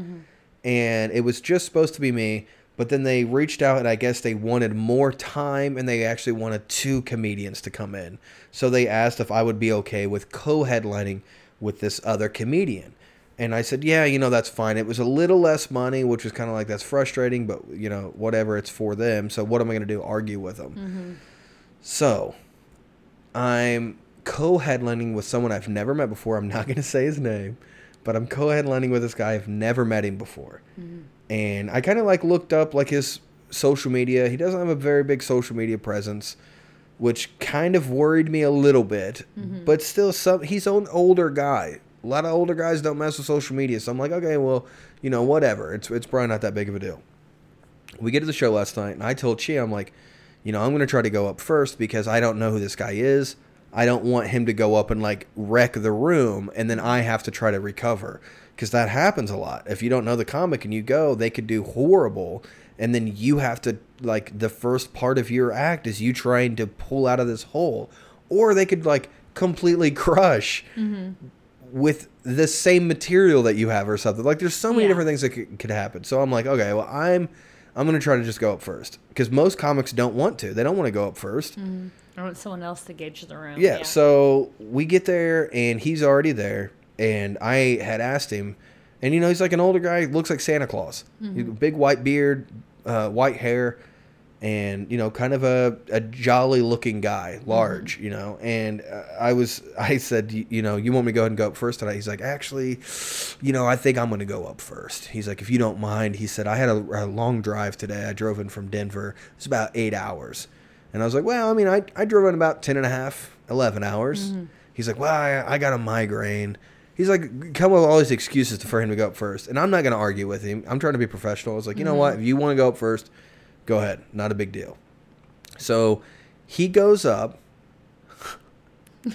and 0.65 1.13
it 1.13 1.21
was 1.21 1.41
just 1.41 1.65
supposed 1.65 1.95
to 1.95 2.01
be 2.01 2.13
me. 2.13 2.47
But 2.77 2.89
then 2.89 3.03
they 3.03 3.25
reached 3.25 3.61
out, 3.61 3.79
and 3.79 3.87
I 3.87 3.95
guess 3.95 4.21
they 4.21 4.33
wanted 4.33 4.75
more 4.75 5.13
time, 5.13 5.77
and 5.77 5.87
they 5.87 6.03
actually 6.05 6.33
wanted 6.33 6.67
two 6.69 7.03
comedians 7.03 7.61
to 7.63 7.71
come 7.71 7.95
in. 7.95 8.19
So 8.53 8.71
they 8.71 8.89
asked 8.89 9.21
if 9.21 9.31
I 9.31 9.43
would 9.43 9.59
be 9.59 9.71
okay 9.73 10.07
with 10.07 10.33
co-headlining 10.33 11.21
with 11.61 11.81
this 11.81 12.01
other 12.05 12.31
comedian. 12.31 12.95
And 13.39 13.55
I 13.55 13.63
said, 13.63 13.85
yeah, 13.85 14.05
you 14.05 14.19
know, 14.19 14.31
that's 14.31 14.49
fine. 14.49 14.77
It 14.77 14.87
was 14.87 14.99
a 14.99 15.05
little 15.05 15.41
less 15.41 15.71
money, 15.71 16.05
which 16.05 16.25
was 16.25 16.33
kind 16.33 16.51
of 16.51 16.55
like, 16.55 16.67
that's 16.67 16.83
frustrating, 16.83 17.47
but, 17.47 17.63
you 17.71 17.89
know, 17.89 18.13
whatever, 18.15 18.57
it's 18.57 18.69
for 18.71 18.95
them. 18.95 19.31
So 19.31 19.45
what 19.45 19.61
am 19.63 19.71
I 19.71 19.75
going 19.75 19.81
to 19.81 19.87
do? 19.87 20.03
Argue 20.03 20.39
with 20.39 20.59
them. 20.59 20.73
Mm-hmm. 20.73 21.13
So 21.81 22.35
I'm 23.35 23.99
co 24.25 24.59
headlining 24.59 25.15
with 25.15 25.25
someone 25.25 25.53
I've 25.53 25.69
never 25.69 25.95
met 25.95 26.11
before. 26.11 26.37
I'm 26.37 26.49
not 26.49 26.67
going 26.67 26.77
to 26.77 26.83
say 26.83 27.05
his 27.05 27.19
name, 27.19 27.57
but 28.05 28.17
I'm 28.17 28.27
co 28.27 28.47
headlining 28.47 28.91
with 28.91 29.03
this 29.03 29.15
guy. 29.15 29.33
I've 29.33 29.49
never 29.49 29.85
met 29.85 30.05
him 30.05 30.17
before. 30.17 30.63
Mm-hmm. 30.79 31.01
And 31.29 31.71
I 31.71 31.81
kind 31.81 31.99
of 31.99 32.07
like 32.07 32.25
looked 32.25 32.53
up 32.53 32.75
like 32.75 32.89
his 32.89 33.21
social 33.51 33.91
media. 33.91 34.29
He 34.29 34.37
doesn't 34.37 34.59
have 34.59 34.69
a 34.69 34.75
very 34.75 35.05
big 35.05 35.23
social 35.23 35.57
media 35.57 35.79
presence, 35.79 36.37
which 36.99 37.37
kind 37.39 37.77
of 37.77 37.91
worried 37.91 38.31
me 38.31 38.43
a 38.43 38.51
little 38.51 38.85
bit. 38.85 39.27
Mm-hmm. 39.39 39.65
But 39.65 39.83
still, 39.83 40.13
some 40.13 40.43
he's 40.43 40.67
an 40.67 40.89
older 40.91 41.31
guy. 41.31 41.81
A 42.03 42.07
lot 42.07 42.25
of 42.25 42.33
older 42.33 42.55
guys 42.55 42.81
don't 42.81 42.99
mess 42.99 43.19
with 43.19 43.27
social 43.27 43.55
media, 43.55 43.79
so 43.79 43.93
I'm 43.93 43.99
like, 43.99 44.13
okay, 44.13 44.39
well, 44.39 44.67
you 45.03 45.11
know, 45.11 45.23
whatever. 45.23 45.75
It's 45.75 45.91
it's 45.91 46.07
probably 46.07 46.29
not 46.29 46.41
that 46.41 46.55
big 46.55 46.69
of 46.69 46.75
a 46.75 46.79
deal. 46.79 47.03
We 48.01 48.11
get 48.11 48.21
to 48.21 48.27
the 48.27 48.33
show 48.33 48.53
last 48.53 48.77
night, 48.77 48.93
and 48.93 49.03
I 49.03 49.15
told 49.15 49.39
Chia, 49.39 49.63
I'm 49.63 49.71
like, 49.71 49.93
you 50.43 50.53
know, 50.53 50.63
I'm 50.63 50.73
gonna 50.73 50.87
try 50.87 51.03
to 51.03 51.11
go 51.11 51.29
up 51.29 51.41
first 51.41 51.79
because 51.79 52.09
I 52.09 52.21
don't 52.21 52.39
know 52.39 52.51
who 52.51 52.59
this 52.59 52.77
guy 52.77 52.93
is. 52.93 53.37
I 53.73 53.85
don't 53.87 54.05
want 54.05 54.29
him 54.29 54.47
to 54.47 54.53
go 54.53 54.75
up 54.75 54.91
and 54.91 55.01
like 55.01 55.27
wreck 55.37 55.75
the 55.75 55.93
room, 55.93 56.51
and 56.57 56.69
then 56.69 56.81
I 56.81 57.01
have 57.01 57.23
to 57.25 57.31
try 57.31 57.51
to 57.51 57.61
recover 57.61 58.21
because 58.57 58.71
that 58.73 58.89
happens 58.89 59.31
a 59.31 59.37
lot. 59.37 59.65
If 59.71 59.83
you 59.83 59.89
don't 59.89 60.05
know 60.05 60.17
the 60.17 60.25
comic 60.25 60.65
and 60.65 60.75
you 60.75 60.83
go, 60.83 61.15
they 61.15 61.31
could 61.31 61.47
do 61.47 61.63
horrible, 61.63 62.43
and 62.79 62.95
then 62.95 63.13
you 63.17 63.39
have 63.39 63.61
to 63.63 63.79
like 64.03 64.37
the 64.39 64.49
first 64.49 64.93
part 64.93 65.19
of 65.19 65.31
your 65.31 65.53
act 65.53 65.87
is 65.87 66.01
you 66.01 66.13
trying 66.13 66.57
to 66.57 66.67
pull 66.67 67.07
out 67.07 67.21
of 67.21 67.27
this 67.29 67.45
hole, 67.45 67.91
or 68.29 68.55
they 68.55 68.67
could 68.67 68.85
like 68.85 69.09
completely 69.35 69.91
crush 70.07 70.65
mm-hmm. 70.77 71.13
with 71.71 72.09
the 72.23 72.47
same 72.47 72.89
material 72.89 73.43
that 73.45 73.55
you 73.57 73.69
have 73.69 73.89
or 73.89 73.97
something. 73.97 74.25
Like 74.25 74.41
there's 74.41 74.55
so 74.55 74.73
many 74.73 74.83
Yeah. 74.83 74.89
different 74.89 75.09
things 75.09 75.21
that 75.21 75.31
could, 75.31 75.59
could 75.59 75.71
happen. 75.71 76.05
So 76.05 76.21
I'm 76.21 76.31
like, 76.31 76.47
okay, 76.47 76.73
well 76.73 76.89
I'm 76.91 77.29
I'm 77.77 77.87
gonna 77.87 77.99
try 78.01 78.17
to 78.17 78.25
just 78.25 78.41
go 78.41 78.53
up 78.53 78.61
first 78.63 78.99
because 79.09 79.31
most 79.31 79.59
comics 79.59 79.93
don't 79.93 80.15
want 80.15 80.39
to. 80.41 80.53
They 80.55 80.63
don't 80.63 80.77
want 80.77 80.87
to 80.87 80.93
go 80.93 81.07
up 81.09 81.17
first. 81.17 81.57
I 82.17 82.23
want 82.23 82.37
someone 82.37 82.63
else 82.63 82.83
to 82.85 82.93
gauge 82.93 83.23
the 83.27 83.37
room. 83.39 83.59
Yeah, 83.59 83.83
So 83.85 84.51
we 84.59 84.85
get 84.85 85.05
there 85.07 85.49
and 85.55 85.81
he's 85.81 86.03
already 86.03 86.33
there, 86.33 86.73
and 86.99 87.39
I 87.41 87.79
had 87.83 88.01
asked 88.01 88.31
him, 88.31 88.57
and 89.01 89.15
you 89.15 89.21
know 89.21 89.29
he's 89.29 89.41
like 89.41 89.53
an 89.53 89.61
older 89.61 89.79
guy, 89.79 90.05
looks 90.07 90.29
like 90.29 90.41
Santa 90.41 90.67
Claus, 90.67 91.05
He- 91.23 91.43
big 91.45 91.75
white 91.77 92.03
beard, 92.05 92.47
uh, 92.85 93.09
white 93.09 93.37
hair, 93.37 93.79
and 94.43 94.91
you 94.91 94.97
know 94.97 95.11
kind 95.11 95.33
of 95.33 95.45
a, 95.45 95.77
a 95.91 96.01
jolly 96.01 96.63
looking 96.63 97.01
guy, 97.01 97.39
mm-hmm. 97.39 97.51
large, 97.51 97.99
you 97.99 98.11
know. 98.11 98.39
And 98.41 98.83
uh, 98.83 99.03
I 99.19 99.33
was 99.33 99.63
I 99.79 99.97
said, 99.97 100.33
"You- 100.33 100.47
you 100.49 100.63
know, 100.63 100.77
you 100.77 100.93
want 100.93 101.07
me 101.07 101.13
to 101.13 101.15
go 101.15 101.23
ahead 101.23 101.31
and 101.31 101.39
go 101.39 101.49
up 101.49 101.57
first 101.57 101.79
tonight? 101.79 101.95
He's 101.95 102.09
like, 102.09 102.21
actually, 102.21 102.81
you 103.41 103.53
know, 103.53 103.67
I 103.67 103.77
think 103.77 103.97
I'm 103.97 104.09
going 104.09 104.19
to 104.19 104.25
go 104.27 104.45
up 104.47 104.61
first. 104.61 105.07
He's 105.07 105.27
like, 105.27 105.41
if 105.41 105.49
you 105.49 105.59
don't 105.59 105.81
mind, 105.81 106.17
he 106.17 106.27
said, 106.27 106.47
I 106.47 106.57
had 106.57 106.69
a, 106.69 107.05
a 107.05 107.07
long 107.07 107.41
drive 107.41 107.77
today. 107.77 108.05
I 108.05 108.13
drove 108.13 108.39
in 108.39 108.49
from 108.49 108.69
Denver. 108.69 109.15
It's 109.37 109.47
about 109.47 109.71
eight 109.75 109.95
hours. 109.95 110.49
And 110.93 111.03
I 111.03 111.07
was 111.07 111.15
like, 111.15 111.25
well, 111.25 111.51
I 111.51 111.55
mean, 111.55 111.69
I, 111.69 111.83
I 111.97 112.05
drove 112.05 112.29
in 112.29 112.35
about 112.35 112.63
10 112.63 112.77
and 112.77 112.85
a 112.85 112.89
half, 112.89 113.37
11 113.49 113.83
hours. 113.85 114.33
Mm-hmm. 114.33 114.45
He's 114.75 114.89
like, 114.89 114.99
well, 114.99 115.15
I, 115.15 115.55
I 115.55 115.59
got 115.59 115.73
a 115.73 115.79
migraine. 115.79 116.59
He's 116.95 117.09
like, 117.09 117.55
come 117.55 117.73
up 117.73 117.81
with 117.81 117.89
all 117.89 117.99
these 117.99 118.11
excuses 118.11 118.63
for 118.63 118.83
him 118.83 118.91
to 118.91 118.97
go 118.97 119.07
up 119.09 119.17
first. 119.17 119.49
And 119.49 119.59
I'm 119.59 119.71
not 119.71 119.83
going 119.83 119.93
to 119.93 119.99
argue 119.99 120.27
with 120.27 120.43
him. 120.43 120.65
I'm 120.69 120.79
trying 120.79 120.93
to 120.95 120.99
be 120.99 121.07
professional. 121.07 121.55
I 121.55 121.57
was 121.57 121.67
like, 121.67 121.79
you 121.79 121.85
know 121.85 121.93
mm-hmm. 121.93 121.99
what? 121.99 122.15
If 122.15 122.23
you 122.23 122.37
want 122.37 122.53
to 122.53 122.57
go 122.57 122.69
up 122.69 122.77
first, 122.77 123.11
go 123.71 123.79
ahead. 123.79 124.03
Not 124.13 124.33
a 124.33 124.35
big 124.35 124.51
deal. 124.51 124.77
So 125.57 126.03
he 126.47 126.67
goes 126.69 127.05
up. 127.05 127.39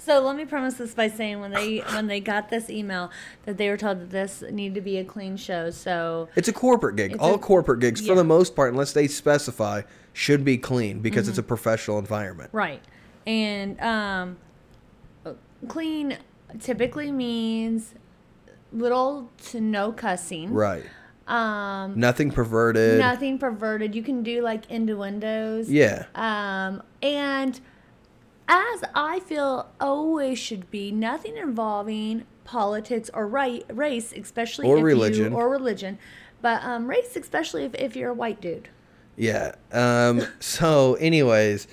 So 0.00 0.20
let 0.20 0.36
me 0.36 0.46
premise 0.46 0.74
this 0.78 0.94
by 0.94 1.08
saying 1.08 1.40
when 1.40 1.50
they 1.50 1.80
when 1.80 2.06
they 2.06 2.18
got 2.18 2.48
this 2.48 2.70
email 2.70 3.10
that 3.44 3.58
they 3.58 3.68
were 3.68 3.76
told 3.76 4.00
that 4.00 4.08
this 4.08 4.42
needed 4.50 4.74
to 4.76 4.80
be 4.80 4.96
a 4.96 5.04
clean 5.04 5.36
show. 5.36 5.68
So 5.68 6.30
It's 6.34 6.48
a 6.48 6.52
corporate 6.54 6.96
gig. 6.96 7.16
All 7.20 7.34
a- 7.34 7.38
corporate 7.38 7.80
gigs, 7.80 8.06
for 8.06 8.14
the 8.14 8.24
most 8.24 8.56
part, 8.56 8.72
unless 8.72 8.94
they 8.94 9.06
specify, 9.06 9.82
should 10.14 10.46
be 10.46 10.56
clean 10.56 11.00
because 11.00 11.28
it's 11.28 11.36
a 11.36 11.42
professional 11.42 11.98
environment. 11.98 12.48
right, 12.54 12.80
and 13.26 13.78
um, 13.82 14.38
clean 15.68 16.16
typically 16.58 17.12
means 17.12 17.92
little 18.72 19.30
to 19.48 19.60
no 19.60 19.92
cussing. 19.92 20.54
Right. 20.54 20.84
Um, 21.28 21.98
Nothing 22.00 22.30
perverted. 22.30 22.98
nothing 22.98 23.38
perverted. 23.38 23.94
You 23.94 24.02
can 24.02 24.22
do 24.22 24.42
like 24.42 24.70
innuendos. 24.70 25.68
Yeah. 25.70 26.06
Um, 26.14 26.82
and 27.02 27.60
as 28.48 28.82
I 28.94 29.20
feel 29.20 29.68
always 29.78 30.38
should 30.38 30.70
be, 30.70 30.90
nothing 30.90 31.36
involving 31.36 32.24
politics 32.44 33.10
or 33.12 33.26
right 33.28 33.62
race, 33.68 34.12
especially 34.16 34.66
Or 34.66 34.78
if 34.78 34.82
religion. 34.84 35.32
you 35.32 35.38
or 35.38 35.50
religion, 35.50 35.98
but 36.40 36.62
um, 36.64 36.86
race, 36.88 37.14
especially 37.14 37.64
if, 37.64 37.74
if 37.74 37.94
you're 37.94 38.10
a 38.10 38.14
white 38.14 38.40
dude. 38.40 38.68
Yeah. 39.16 39.54
Um, 39.70 40.22
so, 40.40 40.94
anyways, 40.94 41.68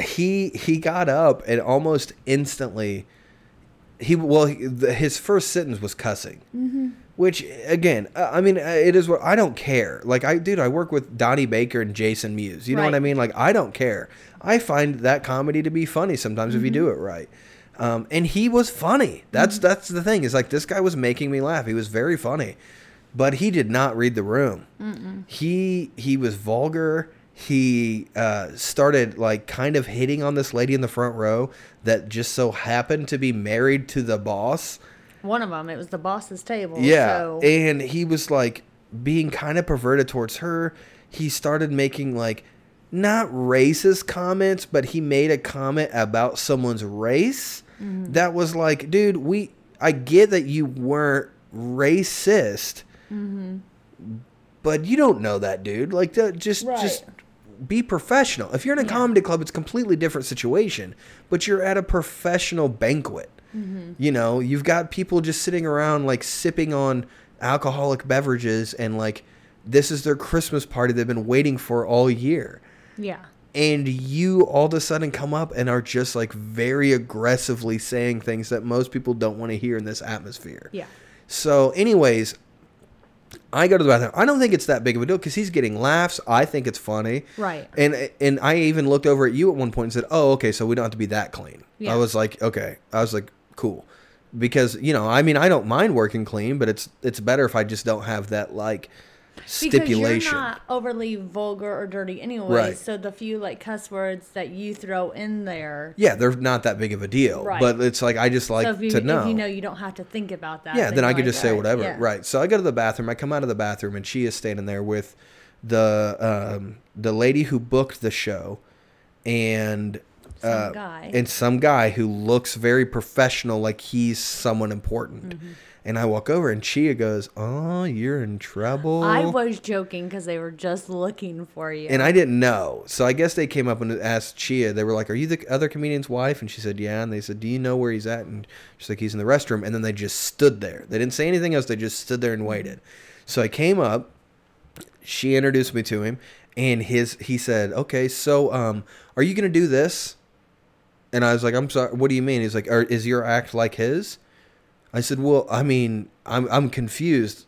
he 0.00 0.48
he 0.50 0.78
got 0.78 1.08
up 1.10 1.42
and 1.46 1.60
almost 1.60 2.12
instantly 2.24 3.06
he 4.00 4.14
well 4.16 4.46
he, 4.46 4.64
the, 4.66 4.94
his 4.94 5.18
first 5.18 5.48
sentence 5.50 5.82
was 5.82 5.94
cussing. 5.94 6.40
Mm-hmm. 6.56 6.88
Which 7.18 7.44
again, 7.66 8.06
uh, 8.14 8.30
I 8.32 8.40
mean, 8.40 8.58
uh, 8.58 8.60
it 8.60 8.94
is 8.94 9.08
what 9.08 9.20
I 9.20 9.34
don't 9.34 9.56
care. 9.56 10.00
Like 10.04 10.22
I, 10.22 10.38
dude, 10.38 10.60
I 10.60 10.68
work 10.68 10.92
with 10.92 11.18
Donnie 11.18 11.46
Baker 11.46 11.80
and 11.80 11.92
Jason 11.92 12.36
Mewes. 12.36 12.68
You 12.68 12.76
know 12.76 12.82
what 12.84 12.94
I 12.94 13.00
mean? 13.00 13.16
Like 13.16 13.34
I 13.34 13.52
don't 13.52 13.74
care. 13.74 14.08
I 14.40 14.60
find 14.60 15.00
that 15.00 15.24
comedy 15.24 15.60
to 15.64 15.70
be 15.70 15.84
funny 15.84 16.14
sometimes 16.14 16.54
if 16.54 16.62
you 16.62 16.70
do 16.70 16.88
it 16.90 16.94
right. 16.94 17.28
Um, 17.76 18.06
and 18.12 18.24
he 18.24 18.48
was 18.48 18.70
funny. 18.70 19.24
That's 19.32 19.58
that's 19.58 19.88
the 19.88 20.00
thing. 20.00 20.22
Is 20.22 20.32
like 20.32 20.50
this 20.50 20.64
guy 20.64 20.80
was 20.80 20.94
making 20.96 21.32
me 21.32 21.40
laugh. 21.40 21.66
He 21.66 21.74
was 21.74 21.88
very 21.88 22.16
funny, 22.16 22.56
but 23.16 23.34
he 23.34 23.50
did 23.50 23.68
not 23.68 23.96
read 23.96 24.14
the 24.14 24.22
room. 24.22 24.68
He 25.26 25.90
he 25.96 26.16
was 26.16 26.36
vulgar. 26.36 27.10
He 27.34 28.06
uh, 28.14 28.50
started 28.54 29.18
like 29.18 29.48
kind 29.48 29.74
of 29.74 29.86
hitting 29.86 30.22
on 30.22 30.36
this 30.36 30.54
lady 30.54 30.72
in 30.72 30.82
the 30.82 30.88
front 30.88 31.16
row 31.16 31.50
that 31.82 32.08
just 32.08 32.30
so 32.32 32.52
happened 32.52 33.08
to 33.08 33.18
be 33.18 33.32
married 33.32 33.88
to 33.88 34.02
the 34.02 34.18
boss. 34.18 34.78
One 35.22 35.42
of 35.42 35.50
them, 35.50 35.68
it 35.68 35.76
was 35.76 35.88
the 35.88 35.98
boss's 35.98 36.42
table. 36.42 36.78
Yeah, 36.80 37.18
So, 37.18 37.40
and 37.42 37.80
he 37.80 38.04
was 38.04 38.30
like 38.30 38.62
being 39.02 39.30
kind 39.30 39.58
of 39.58 39.66
perverted 39.66 40.08
towards 40.08 40.38
her. 40.38 40.74
He 41.10 41.28
started 41.28 41.72
making 41.72 42.16
like 42.16 42.44
not 42.92 43.28
racist 43.28 44.06
comments, 44.06 44.64
but 44.64 44.86
he 44.86 45.00
made 45.00 45.30
a 45.30 45.38
comment 45.38 45.90
about 45.92 46.38
someone's 46.38 46.84
race 46.84 47.62
Mm-hmm. 47.82 48.12
that 48.12 48.34
was 48.34 48.56
like, 48.56 48.90
dude, 48.90 49.18
we 49.18 49.50
I 49.80 49.92
get 49.92 50.30
that 50.30 50.46
you 50.46 50.66
weren't 50.66 51.30
racist, 51.54 52.82
Mm-hmm. 53.12 53.58
but 54.62 54.84
you 54.84 54.96
don't 54.96 55.20
know 55.20 55.38
that, 55.38 55.62
dude. 55.62 55.92
Like, 55.92 56.12
that, 56.14 56.36
just 56.38 56.66
Right. 56.66 56.80
just 56.80 57.04
be 57.66 57.82
professional. 57.82 58.52
If 58.54 58.64
you're 58.66 58.72
in 58.74 58.78
a 58.80 58.82
Yeah. 58.82 58.88
comedy 58.88 59.20
club, 59.20 59.40
it's 59.40 59.50
a 59.50 59.54
completely 59.54 59.96
different 59.96 60.26
situation. 60.26 60.94
But 61.30 61.46
you're 61.46 61.62
at 61.62 61.76
a 61.76 61.82
professional 61.82 62.68
banquet. 62.68 63.30
Mm-hmm. 63.58 63.92
You 64.02 64.12
know, 64.12 64.40
you've 64.40 64.64
got 64.64 64.90
people 64.90 65.20
just 65.20 65.42
sitting 65.42 65.66
around 65.66 66.06
like 66.06 66.22
sipping 66.22 66.72
on 66.72 67.06
alcoholic 67.40 68.06
beverages 68.06 68.74
and 68.74 68.96
like 68.98 69.24
this 69.64 69.90
is 69.90 70.04
their 70.04 70.16
Christmas 70.16 70.64
party 70.66 70.92
they've 70.92 71.06
been 71.06 71.26
waiting 71.26 71.56
for 71.58 71.86
all 71.86 72.10
year. 72.10 72.60
yeah. 72.96 73.24
And 73.54 73.88
you 73.88 74.42
all 74.42 74.66
of 74.66 74.74
a 74.74 74.80
sudden 74.80 75.10
come 75.10 75.34
up 75.34 75.52
and 75.56 75.68
are 75.68 75.82
just 75.82 76.14
like 76.14 76.32
very 76.32 76.92
aggressively 76.92 77.78
saying 77.78 78.20
things 78.20 78.50
that 78.50 78.62
most 78.62 78.92
people 78.92 79.14
don't 79.14 79.38
want 79.38 79.50
to 79.50 79.58
hear 79.58 79.76
in 79.76 79.84
this 79.84 80.00
atmosphere. 80.02 80.68
Yeah. 80.70 80.84
So, 81.26 81.70
anyways, 81.70 82.34
I 83.52 83.66
go 83.66 83.76
to 83.76 83.82
the 83.82 83.88
bathroom. 83.90 84.12
I 84.14 84.26
don't 84.26 84.38
think 84.38 84.52
it's 84.52 84.66
that 84.66 84.84
big 84.84 84.96
of 84.96 85.02
a 85.02 85.06
deal 85.06 85.18
because 85.18 85.34
he's 85.34 85.50
getting 85.50 85.80
laughs. 85.80 86.20
I 86.28 86.44
think 86.44 86.66
it's 86.66 86.78
funny. 86.78 87.24
Right. 87.36 87.68
And 87.76 88.10
and 88.20 88.38
I 88.40 88.56
even 88.56 88.88
looked 88.88 89.06
over 89.06 89.26
at 89.26 89.32
you 89.32 89.50
at 89.50 89.56
one 89.56 89.72
point 89.72 89.86
and 89.86 89.92
said, 89.94 90.04
"Oh, 90.10 90.32
okay, 90.32 90.52
so 90.52 90.64
we 90.66 90.74
don't 90.74 90.84
have 90.84 90.92
to 90.92 90.98
be 90.98 91.06
that 91.06 91.32
clean." 91.32 91.64
Yeah. 91.78 91.94
I 91.94 91.96
was 91.96 92.14
like, 92.14 92.40
"Okay." 92.42 92.76
I 92.92 93.00
was 93.00 93.12
like, 93.12 93.32
"Cool," 93.58 93.84
because 94.38 94.76
you 94.80 94.92
know, 94.92 95.08
I 95.08 95.22
mean, 95.22 95.36
I 95.36 95.48
don't 95.48 95.66
mind 95.66 95.94
working 95.94 96.24
clean, 96.24 96.58
but 96.58 96.68
it's 96.68 96.88
it's 97.02 97.20
better 97.20 97.44
if 97.44 97.54
I 97.56 97.64
just 97.64 97.84
don't 97.84 98.04
have 98.04 98.28
that 98.30 98.54
like 98.54 98.88
stipulation. 99.46 100.00
Because 100.18 100.24
you're 100.24 100.32
not 100.34 100.60
overly 100.68 101.14
vulgar 101.16 101.72
or 101.80 101.86
dirty 101.86 102.20
anyway. 102.20 102.54
Right. 102.54 102.76
So 102.78 102.96
the 102.96 103.12
few 103.12 103.38
like 103.38 103.60
cuss 103.60 103.90
words 103.90 104.28
that 104.34 104.50
you 104.50 104.74
throw 104.74 105.10
in 105.10 105.44
there. 105.44 105.94
yeah, 105.96 106.14
they're 106.14 106.32
not 106.36 106.62
that 106.64 106.78
big 106.78 106.92
of 106.92 107.02
a 107.02 107.08
deal, 107.08 107.44
Right. 107.44 107.60
but 107.60 107.80
it's 107.80 108.02
like 108.02 108.16
I 108.16 108.28
just 108.28 108.50
like 108.50 108.64
so 108.66 108.80
you, 108.82 108.90
to 108.90 109.00
know. 109.00 109.20
if 109.22 109.28
you 109.28 109.34
know 109.34 109.46
you 109.46 109.60
don't 109.60 109.76
have 109.76 109.94
to 109.94 110.04
think 110.04 110.32
about 110.32 110.64
that. 110.64 110.76
Yeah, 110.76 110.90
then 110.90 111.04
I 111.04 111.12
could 111.12 111.18
like, 111.24 111.26
just 111.26 111.40
say 111.40 111.48
"Alright, 111.48 111.56
whatever. 111.58 111.82
yeah." 111.82 111.96
Right. 111.98 112.24
So 112.26 112.40
I 112.42 112.46
go 112.46 112.56
to 112.56 112.62
the 112.62 112.72
bathroom. 112.72 113.08
I 113.08 113.14
come 113.14 113.32
out 113.32 113.42
of 113.42 113.48
the 113.48 113.54
bathroom, 113.54 113.96
and 113.96 114.06
she 114.06 114.24
is 114.26 114.34
standing 114.34 114.66
there 114.66 114.82
with 114.82 115.14
the 115.62 116.16
um, 116.20 116.76
the 116.96 117.12
lady 117.12 117.44
who 117.44 117.58
booked 117.58 118.00
the 118.00 118.10
show, 118.10 118.58
and 119.24 120.00
Some 120.40 120.50
uh, 120.50 120.70
guy. 120.70 121.10
and 121.12 121.28
some 121.28 121.58
guy 121.58 121.90
who 121.90 122.06
looks 122.06 122.54
very 122.54 122.86
professional, 122.86 123.60
like 123.60 123.80
he's 123.80 124.18
someone 124.18 124.72
important. 124.72 125.36
Mm-hmm. 125.36 125.52
And 125.84 125.98
I 125.98 126.04
walk 126.04 126.28
over, 126.28 126.50
and 126.50 126.62
Chia 126.62 126.92
goes, 126.94 127.30
"Oh, 127.34 127.84
you're 127.84 128.22
in 128.22 128.38
trouble." 128.38 129.02
I 129.04 129.24
was 129.24 129.58
joking 129.58 130.04
because 130.04 130.26
they 130.26 130.38
were 130.38 130.50
just 130.50 130.90
looking 130.90 131.46
for 131.46 131.72
you. 131.72 131.88
and 131.88 132.02
I 132.02 132.12
didn't 132.12 132.38
know. 132.38 132.82
So 132.86 133.06
I 133.06 133.14
guess 133.14 133.32
they 133.32 133.46
came 133.46 133.68
up 133.68 133.80
and 133.80 133.92
asked 133.92 134.36
Chia. 134.36 134.74
They 134.74 134.84
were 134.84 134.92
like, 134.92 135.08
"Are 135.08 135.14
you 135.14 135.26
the 135.26 135.48
other 135.48 135.66
comedian's 135.66 136.08
wife?" 136.08 136.42
And 136.42 136.50
she 136.50 136.60
said, 136.60 136.78
"Yeah." 136.78 137.02
And 137.02 137.10
they 137.10 137.22
said, 137.22 137.40
"Do 137.40 137.48
you 137.48 137.58
know 137.58 137.74
where 137.74 137.90
he's 137.90 138.06
at?" 138.06 138.26
And 138.26 138.46
she's 138.76 138.90
like, 138.90 139.00
"He's 139.00 139.14
in 139.14 139.18
the 139.18 139.24
restroom." 139.24 139.64
And 139.64 139.74
then 139.74 139.80
they 139.80 139.94
just 139.94 140.20
stood 140.20 140.60
there. 140.60 140.84
They 140.90 140.98
didn't 140.98 141.14
say 141.14 141.26
anything 141.26 141.54
else. 141.54 141.64
They 141.64 141.76
just 141.76 142.00
stood 142.00 142.20
there 142.20 142.34
and 142.34 142.44
waited. 142.44 142.80
So 143.24 143.40
I 143.40 143.48
came 143.48 143.78
up. 143.80 144.10
She 145.02 145.36
introduced 145.36 145.72
me 145.72 145.82
to 145.84 146.02
him, 146.02 146.18
and 146.54 146.82
his 146.82 147.16
he 147.18 147.38
said, 147.38 147.72
"Okay, 147.72 148.08
so 148.08 148.52
um, 148.52 148.84
are 149.16 149.22
you 149.22 149.32
gonna 149.32 149.48
do 149.48 149.66
this?" 149.66 150.16
And 151.12 151.24
I 151.24 151.32
was 151.32 151.42
like, 151.42 151.54
"I'm 151.54 151.70
sorry. 151.70 151.92
What 151.92 152.08
do 152.08 152.14
you 152.14 152.22
mean?" 152.22 152.42
He's 152.42 152.54
like, 152.54 152.68
are, 152.70 152.82
"Is 152.82 153.06
your 153.06 153.24
act 153.24 153.54
like 153.54 153.76
his?" 153.76 154.18
I 154.92 155.00
said, 155.00 155.18
"Well, 155.20 155.46
I 155.50 155.62
mean, 155.62 156.08
I'm 156.26 156.48
I'm 156.50 156.70
confused. 156.70 157.46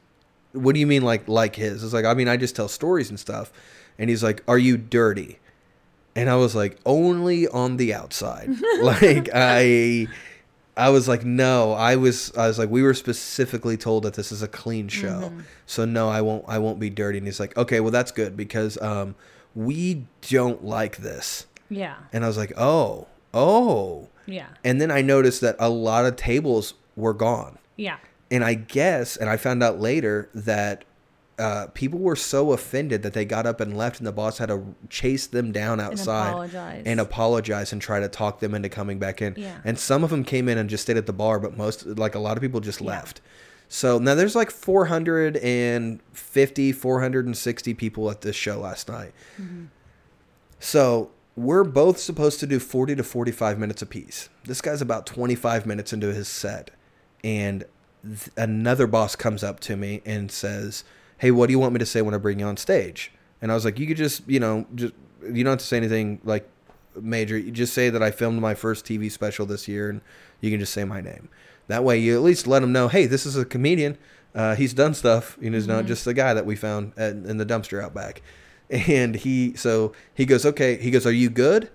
What 0.52 0.74
do 0.74 0.80
you 0.80 0.86
mean 0.86 1.02
like 1.02 1.28
like 1.28 1.56
his?" 1.56 1.84
It's 1.84 1.92
like, 1.92 2.04
"I 2.04 2.14
mean, 2.14 2.28
I 2.28 2.36
just 2.36 2.56
tell 2.56 2.68
stories 2.68 3.10
and 3.10 3.18
stuff." 3.20 3.52
And 3.98 4.08
he's 4.10 4.22
like, 4.22 4.42
"Are 4.48 4.58
you 4.58 4.76
dirty?" 4.76 5.38
And 6.16 6.28
I 6.30 6.36
was 6.36 6.54
like, 6.54 6.78
"Only 6.86 7.48
on 7.48 7.76
the 7.76 7.92
outside." 7.94 8.50
like 8.82 9.28
I 9.34 10.08
I 10.76 10.88
was 10.88 11.06
like, 11.06 11.24
"No, 11.24 11.72
I 11.72 11.96
was 11.96 12.32
I 12.36 12.46
was 12.48 12.58
like, 12.58 12.70
we 12.70 12.82
were 12.82 12.94
specifically 12.94 13.76
told 13.76 14.04
that 14.04 14.14
this 14.14 14.32
is 14.32 14.42
a 14.42 14.48
clean 14.48 14.88
show. 14.88 15.32
So 15.66 15.84
no, 15.84 16.08
I 16.08 16.22
won't 16.22 16.44
I 16.48 16.58
won't 16.58 16.80
be 16.80 16.88
dirty." 16.90 17.18
And 17.18 17.26
he's 17.26 17.40
like, 17.40 17.56
"Okay, 17.58 17.80
well 17.80 17.90
that's 17.90 18.10
good 18.10 18.36
because 18.36 18.80
um 18.80 19.14
we 19.54 20.06
don't 20.22 20.64
like 20.64 20.96
this." 20.98 21.46
yeah. 21.68 21.96
And 22.12 22.24
I 22.24 22.28
was 22.28 22.38
like, 22.38 22.52
"Oh. 22.58 23.06
Oh." 23.32 24.08
Yeah. 24.26 24.46
And 24.64 24.80
then 24.80 24.90
I 24.90 25.02
noticed 25.02 25.40
that 25.40 25.56
a 25.58 25.68
lot 25.68 26.06
of 26.06 26.16
tables 26.16 26.74
were 26.96 27.14
gone. 27.14 27.58
Yeah. 27.76 27.96
And 28.30 28.44
I 28.44 28.54
guess, 28.54 29.16
and 29.16 29.28
I 29.28 29.36
found 29.36 29.62
out 29.62 29.80
later 29.80 30.28
that 30.34 30.84
uh, 31.40 31.66
people 31.72 31.98
were 31.98 32.16
so 32.16 32.52
offended 32.52 33.02
that 33.02 33.14
they 33.14 33.24
got 33.24 33.46
up 33.46 33.60
and 33.60 33.74
left, 33.76 33.98
and 33.98 34.06
the 34.06 34.12
boss 34.12 34.38
had 34.38 34.50
to 34.50 34.74
chase 34.90 35.26
them 35.26 35.50
down 35.52 35.80
outside 35.80 36.28
apologize. 36.28 36.82
and 36.84 37.00
apologize 37.00 37.72
and 37.72 37.80
try 37.80 37.98
to 37.98 38.08
talk 38.08 38.40
them 38.40 38.54
into 38.54 38.68
coming 38.68 38.98
back 38.98 39.22
in. 39.22 39.32
Yeah. 39.36 39.56
And 39.64 39.78
some 39.78 40.04
of 40.04 40.10
them 40.10 40.22
came 40.22 40.50
in 40.50 40.58
and 40.58 40.68
just 40.68 40.82
stayed 40.82 40.98
at 40.98 41.06
the 41.06 41.14
bar, 41.14 41.40
but 41.40 41.56
most, 41.56 41.86
like 41.86 42.14
a 42.14 42.18
lot 42.18 42.36
of 42.36 42.42
people, 42.42 42.60
just 42.60 42.82
left. 42.82 43.22
So 43.68 43.98
now 43.98 44.14
there's 44.14 44.36
like 44.36 44.50
450, 44.50 46.72
460 46.72 47.74
people 47.74 48.10
at 48.10 48.20
this 48.20 48.36
show 48.36 48.60
last 48.60 48.88
night. 48.88 49.14
Mm-hmm. 49.40 49.64
So 50.58 51.10
we're 51.40 51.64
both 51.64 51.98
supposed 51.98 52.38
to 52.40 52.46
do 52.46 52.58
40 52.58 52.96
to 52.96 53.02
45 53.02 53.58
minutes 53.58 53.80
apiece. 53.80 54.28
This 54.44 54.60
guy's 54.60 54.82
about 54.82 55.06
25 55.06 55.64
minutes 55.64 55.92
into 55.92 56.12
his 56.12 56.28
set. 56.28 56.70
And 57.24 57.64
th- 58.04 58.28
another 58.36 58.86
boss 58.86 59.16
comes 59.16 59.42
up 59.42 59.58
to 59.60 59.76
me 59.76 60.02
and 60.04 60.30
says, 60.30 60.84
Hey, 61.18 61.30
what 61.30 61.46
do 61.46 61.52
you 61.52 61.58
want 61.58 61.72
me 61.72 61.78
to 61.78 61.86
say 61.86 62.02
when 62.02 62.14
I 62.14 62.18
bring 62.18 62.40
you 62.40 62.46
on 62.46 62.56
stage? 62.56 63.12
And 63.40 63.50
I 63.50 63.54
was 63.54 63.64
like, 63.64 63.78
You 63.78 63.86
could 63.86 63.96
just, 63.96 64.28
you 64.28 64.38
know, 64.38 64.66
just, 64.74 64.92
you 65.22 65.42
don't 65.42 65.52
have 65.52 65.58
to 65.60 65.64
say 65.64 65.78
anything 65.78 66.20
like 66.24 66.46
major. 67.00 67.38
You 67.38 67.50
just 67.50 67.72
say 67.72 67.88
that 67.88 68.02
I 68.02 68.10
filmed 68.10 68.40
my 68.40 68.54
first 68.54 68.84
TV 68.84 69.10
special 69.10 69.46
this 69.46 69.66
year 69.66 69.88
and 69.88 70.02
you 70.42 70.50
can 70.50 70.60
just 70.60 70.74
say 70.74 70.84
my 70.84 71.00
name. 71.00 71.30
That 71.68 71.84
way 71.84 71.98
you 71.98 72.14
at 72.16 72.22
least 72.22 72.46
let 72.46 72.60
them 72.60 72.72
know, 72.72 72.88
Hey, 72.88 73.06
this 73.06 73.24
is 73.24 73.36
a 73.36 73.46
comedian. 73.46 73.96
Uh, 74.34 74.56
he's 74.56 74.74
done 74.74 74.92
stuff. 74.92 75.38
You 75.40 75.50
know, 75.50 75.56
he's 75.56 75.66
not 75.66 75.86
just 75.86 76.04
the 76.04 76.14
guy 76.14 76.34
that 76.34 76.44
we 76.44 76.54
found 76.54 76.92
at, 76.98 77.12
in 77.12 77.38
the 77.38 77.46
dumpster 77.46 77.82
out 77.82 77.94
back. 77.94 78.20
And 78.70 79.14
he, 79.16 79.54
so 79.56 79.92
he 80.14 80.24
goes, 80.24 80.46
okay. 80.46 80.76
He 80.76 80.90
goes, 80.90 81.04
are 81.06 81.12
you 81.12 81.28
good? 81.30 81.70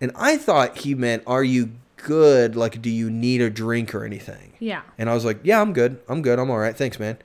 And 0.00 0.12
I 0.14 0.36
thought 0.36 0.78
he 0.78 0.94
meant, 0.94 1.22
are 1.26 1.42
you 1.44 1.70
good? 1.96 2.54
Like, 2.54 2.82
do 2.82 2.90
you 2.90 3.08
need 3.10 3.40
a 3.40 3.48
drink 3.48 3.94
or 3.94 4.04
anything? 4.04 4.52
Yeah. 4.58 4.82
And 4.98 5.08
I 5.08 5.14
was 5.14 5.24
like, 5.24 5.38
yeah, 5.42 5.60
I'm 5.60 5.72
good. 5.72 6.00
I'm 6.08 6.20
good. 6.20 6.38
I'm 6.38 6.50
all 6.50 6.58
right. 6.58 6.76
Thanks, 6.76 6.98
man. 6.98 7.16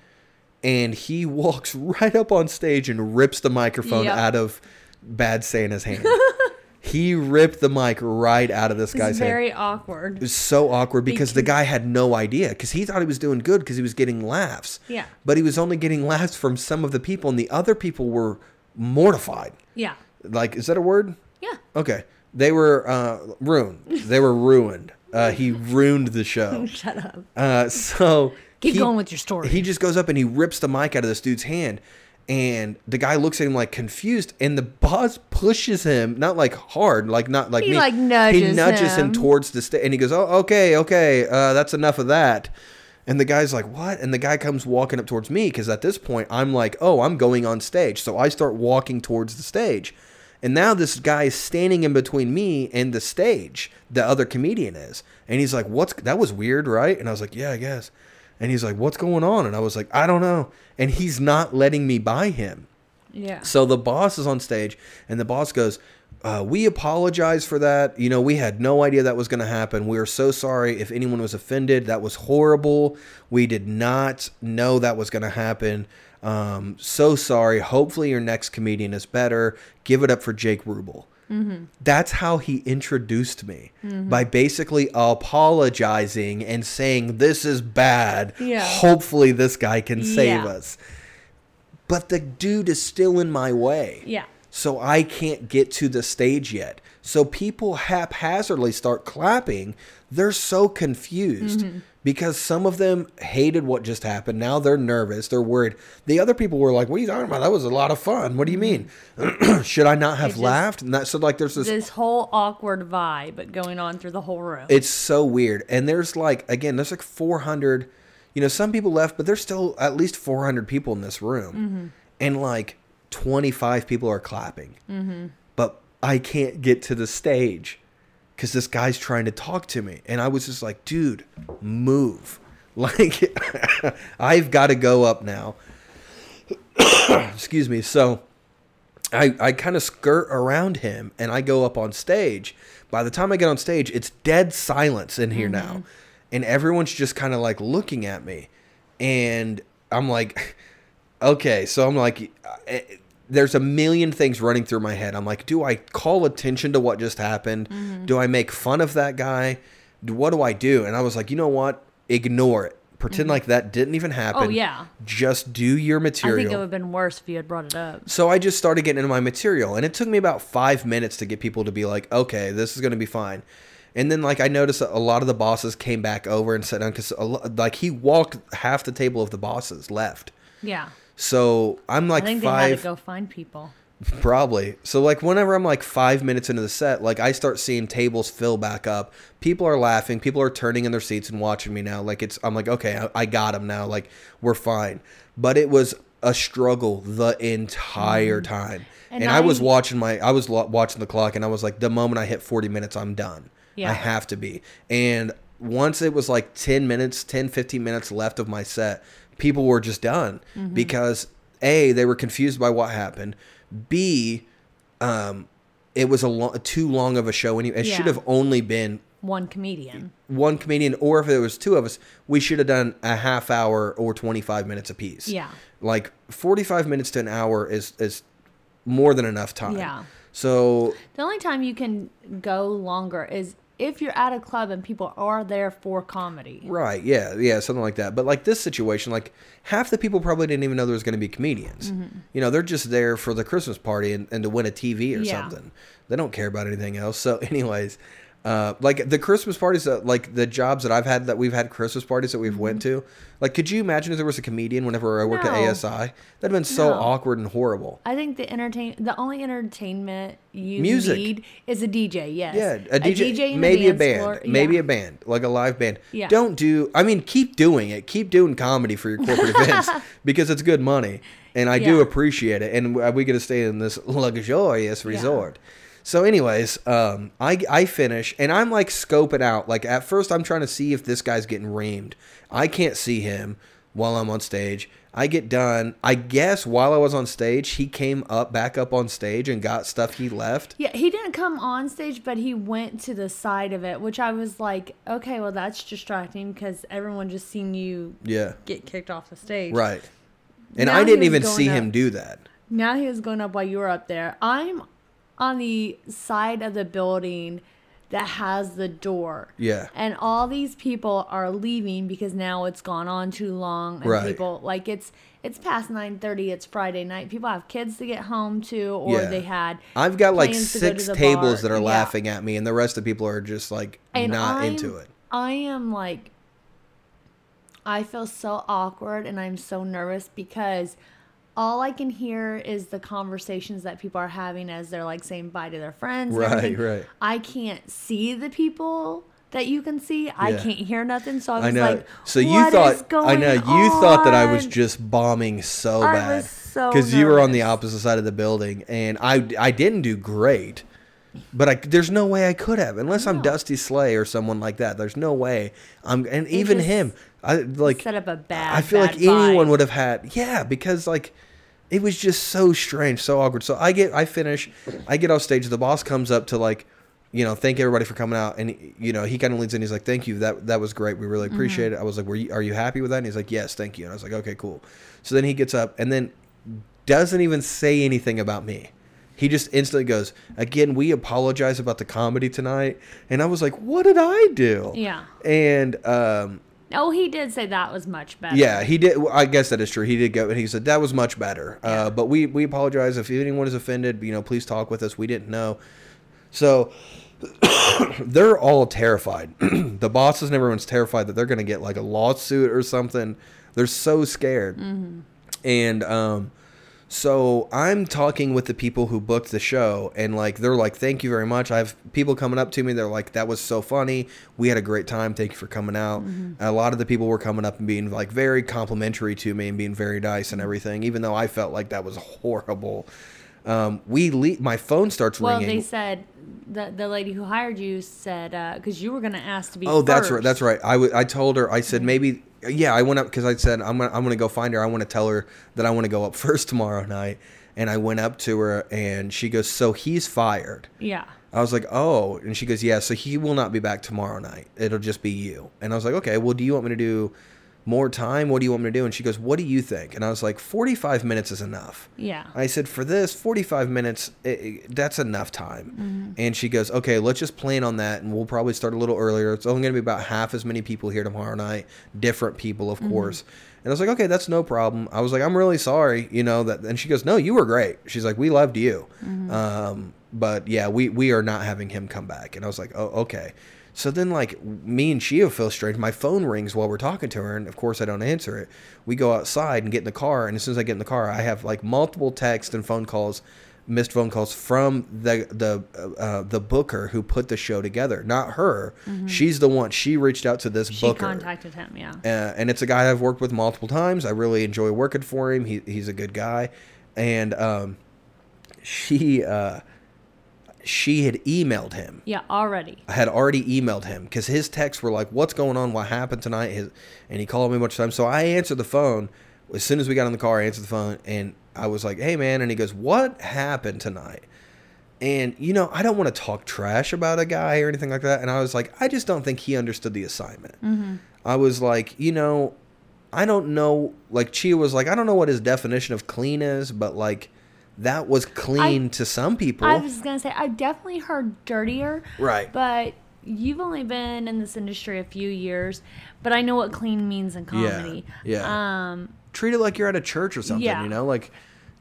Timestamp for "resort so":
275.05-276.23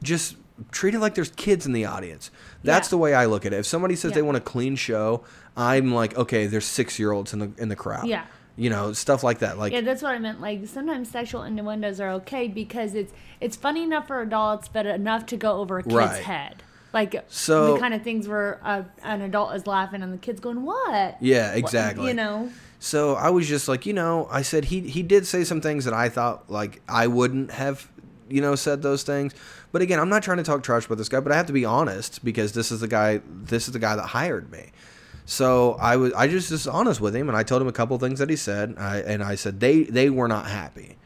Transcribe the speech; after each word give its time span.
just 0.03 0.35
treat 0.71 0.93
it 0.93 0.99
like 0.99 1.15
there's 1.15 1.31
kids 1.31 1.65
in 1.65 1.71
the 1.73 1.85
audience. 1.85 2.29
That's 2.63 2.87
Yeah. 2.87 2.91
the 2.91 2.97
way 2.97 3.13
I 3.13 3.25
look 3.25 3.45
at 3.45 3.53
it. 3.53 3.57
If 3.57 3.65
somebody 3.65 3.95
says 3.95 4.11
they 4.11 4.21
want 4.21 4.37
a 4.37 4.41
clean 4.41 4.75
show, 4.75 5.23
I'm 5.57 5.93
like, 5.93 6.15
okay, 6.17 6.45
there's 6.47 6.65
6-year-olds 6.65 7.33
in 7.33 7.39
the 7.39 7.51
in 7.57 7.69
the 7.69 7.75
crowd. 7.75 8.07
Yeah. 8.07 8.25
You 8.59 8.69
know, 8.69 8.91
stuff 8.91 9.23
like 9.23 9.39
that. 9.39 9.57
Like 9.57 9.71
Yeah, 9.71 9.81
that's 9.81 10.01
what 10.01 10.13
I 10.13 10.19
meant. 10.19 10.41
Like 10.41 10.67
sometimes 10.67 11.09
sexual 11.09 11.43
innuendos 11.43 11.99
are 12.01 12.11
okay 12.19 12.47
because 12.49 12.93
it's 12.93 13.13
it's 13.39 13.55
funny 13.55 13.83
enough 13.83 14.07
for 14.07 14.21
adults, 14.21 14.67
but 14.67 14.85
enough 14.85 15.25
to 15.27 15.37
go 15.37 15.53
over 15.61 15.77
a 15.79 15.83
kid's 15.83 15.95
Right. 15.95 16.23
head. 16.23 16.61
Like 16.93 17.23
So- 17.29 17.73
the 17.75 17.79
kind 17.79 17.93
of 17.93 18.01
things 18.03 18.27
where 18.27 18.59
an 19.03 19.21
adult 19.21 19.55
is 19.55 19.65
laughing 19.65 20.01
and 20.03 20.11
the 20.13 20.17
kid's 20.17 20.41
going, 20.41 20.63
"What?" 20.63 21.15
Yeah, 21.21 21.49
What- 21.49 21.57
exactly. 21.57 22.07
You 22.09 22.13
know. 22.13 22.49
So 22.79 23.15
I 23.15 23.29
was 23.29 23.47
just 23.47 23.67
like, 23.69 23.85
you 23.85 23.93
know, 23.93 24.27
I 24.31 24.41
said 24.41 24.65
he 24.65 24.81
he 24.81 25.03
did 25.03 25.25
say 25.25 25.43
some 25.45 25.61
things 25.61 25.85
that 25.85 25.93
I 25.93 26.09
thought 26.09 26.49
like 26.51 26.81
I 26.89 27.07
wouldn't 27.07 27.51
have, 27.51 27.87
you 28.27 28.41
know, 28.41 28.55
said 28.55 28.81
those 28.81 29.03
things. 29.03 29.33
But 29.71 29.81
again, 29.81 29.99
I'm 29.99 30.09
not 30.09 30.23
trying 30.23 30.37
to 30.37 30.43
talk 30.43 30.63
trash 30.63 30.85
about 30.85 30.97
this 30.97 31.07
guy, 31.09 31.19
but 31.21 31.31
I 31.31 31.35
have 31.37 31.45
to 31.47 31.53
be 31.53 31.63
honest 31.63 32.25
because 32.25 32.51
this 32.53 32.71
is 32.73 32.81
the 32.81 32.87
guy 32.89 33.21
this 33.45 33.67
is 33.67 33.73
the 33.73 33.79
guy 33.79 33.95
that 33.95 34.07
hired 34.07 34.51
me. 34.51 34.71
So 35.31 35.77
I 35.79 35.95
was 35.95 36.11
I 36.13 36.27
just 36.27 36.49
just 36.49 36.67
honest 36.67 36.99
with 36.99 37.15
him 37.15 37.29
and 37.29 37.37
I 37.37 37.43
told 37.43 37.61
him 37.61 37.67
a 37.67 37.71
couple 37.71 37.97
things 37.99 38.17
that 38.17 38.31
he 38.31 38.35
said. 38.35 38.73
I, 38.79 38.97
and 39.01 39.21
I 39.23 39.35
said 39.35 39.59
they 39.59 39.83
they 39.83 40.09
were 40.09 40.27
not 40.27 40.47
happy. 40.47 40.97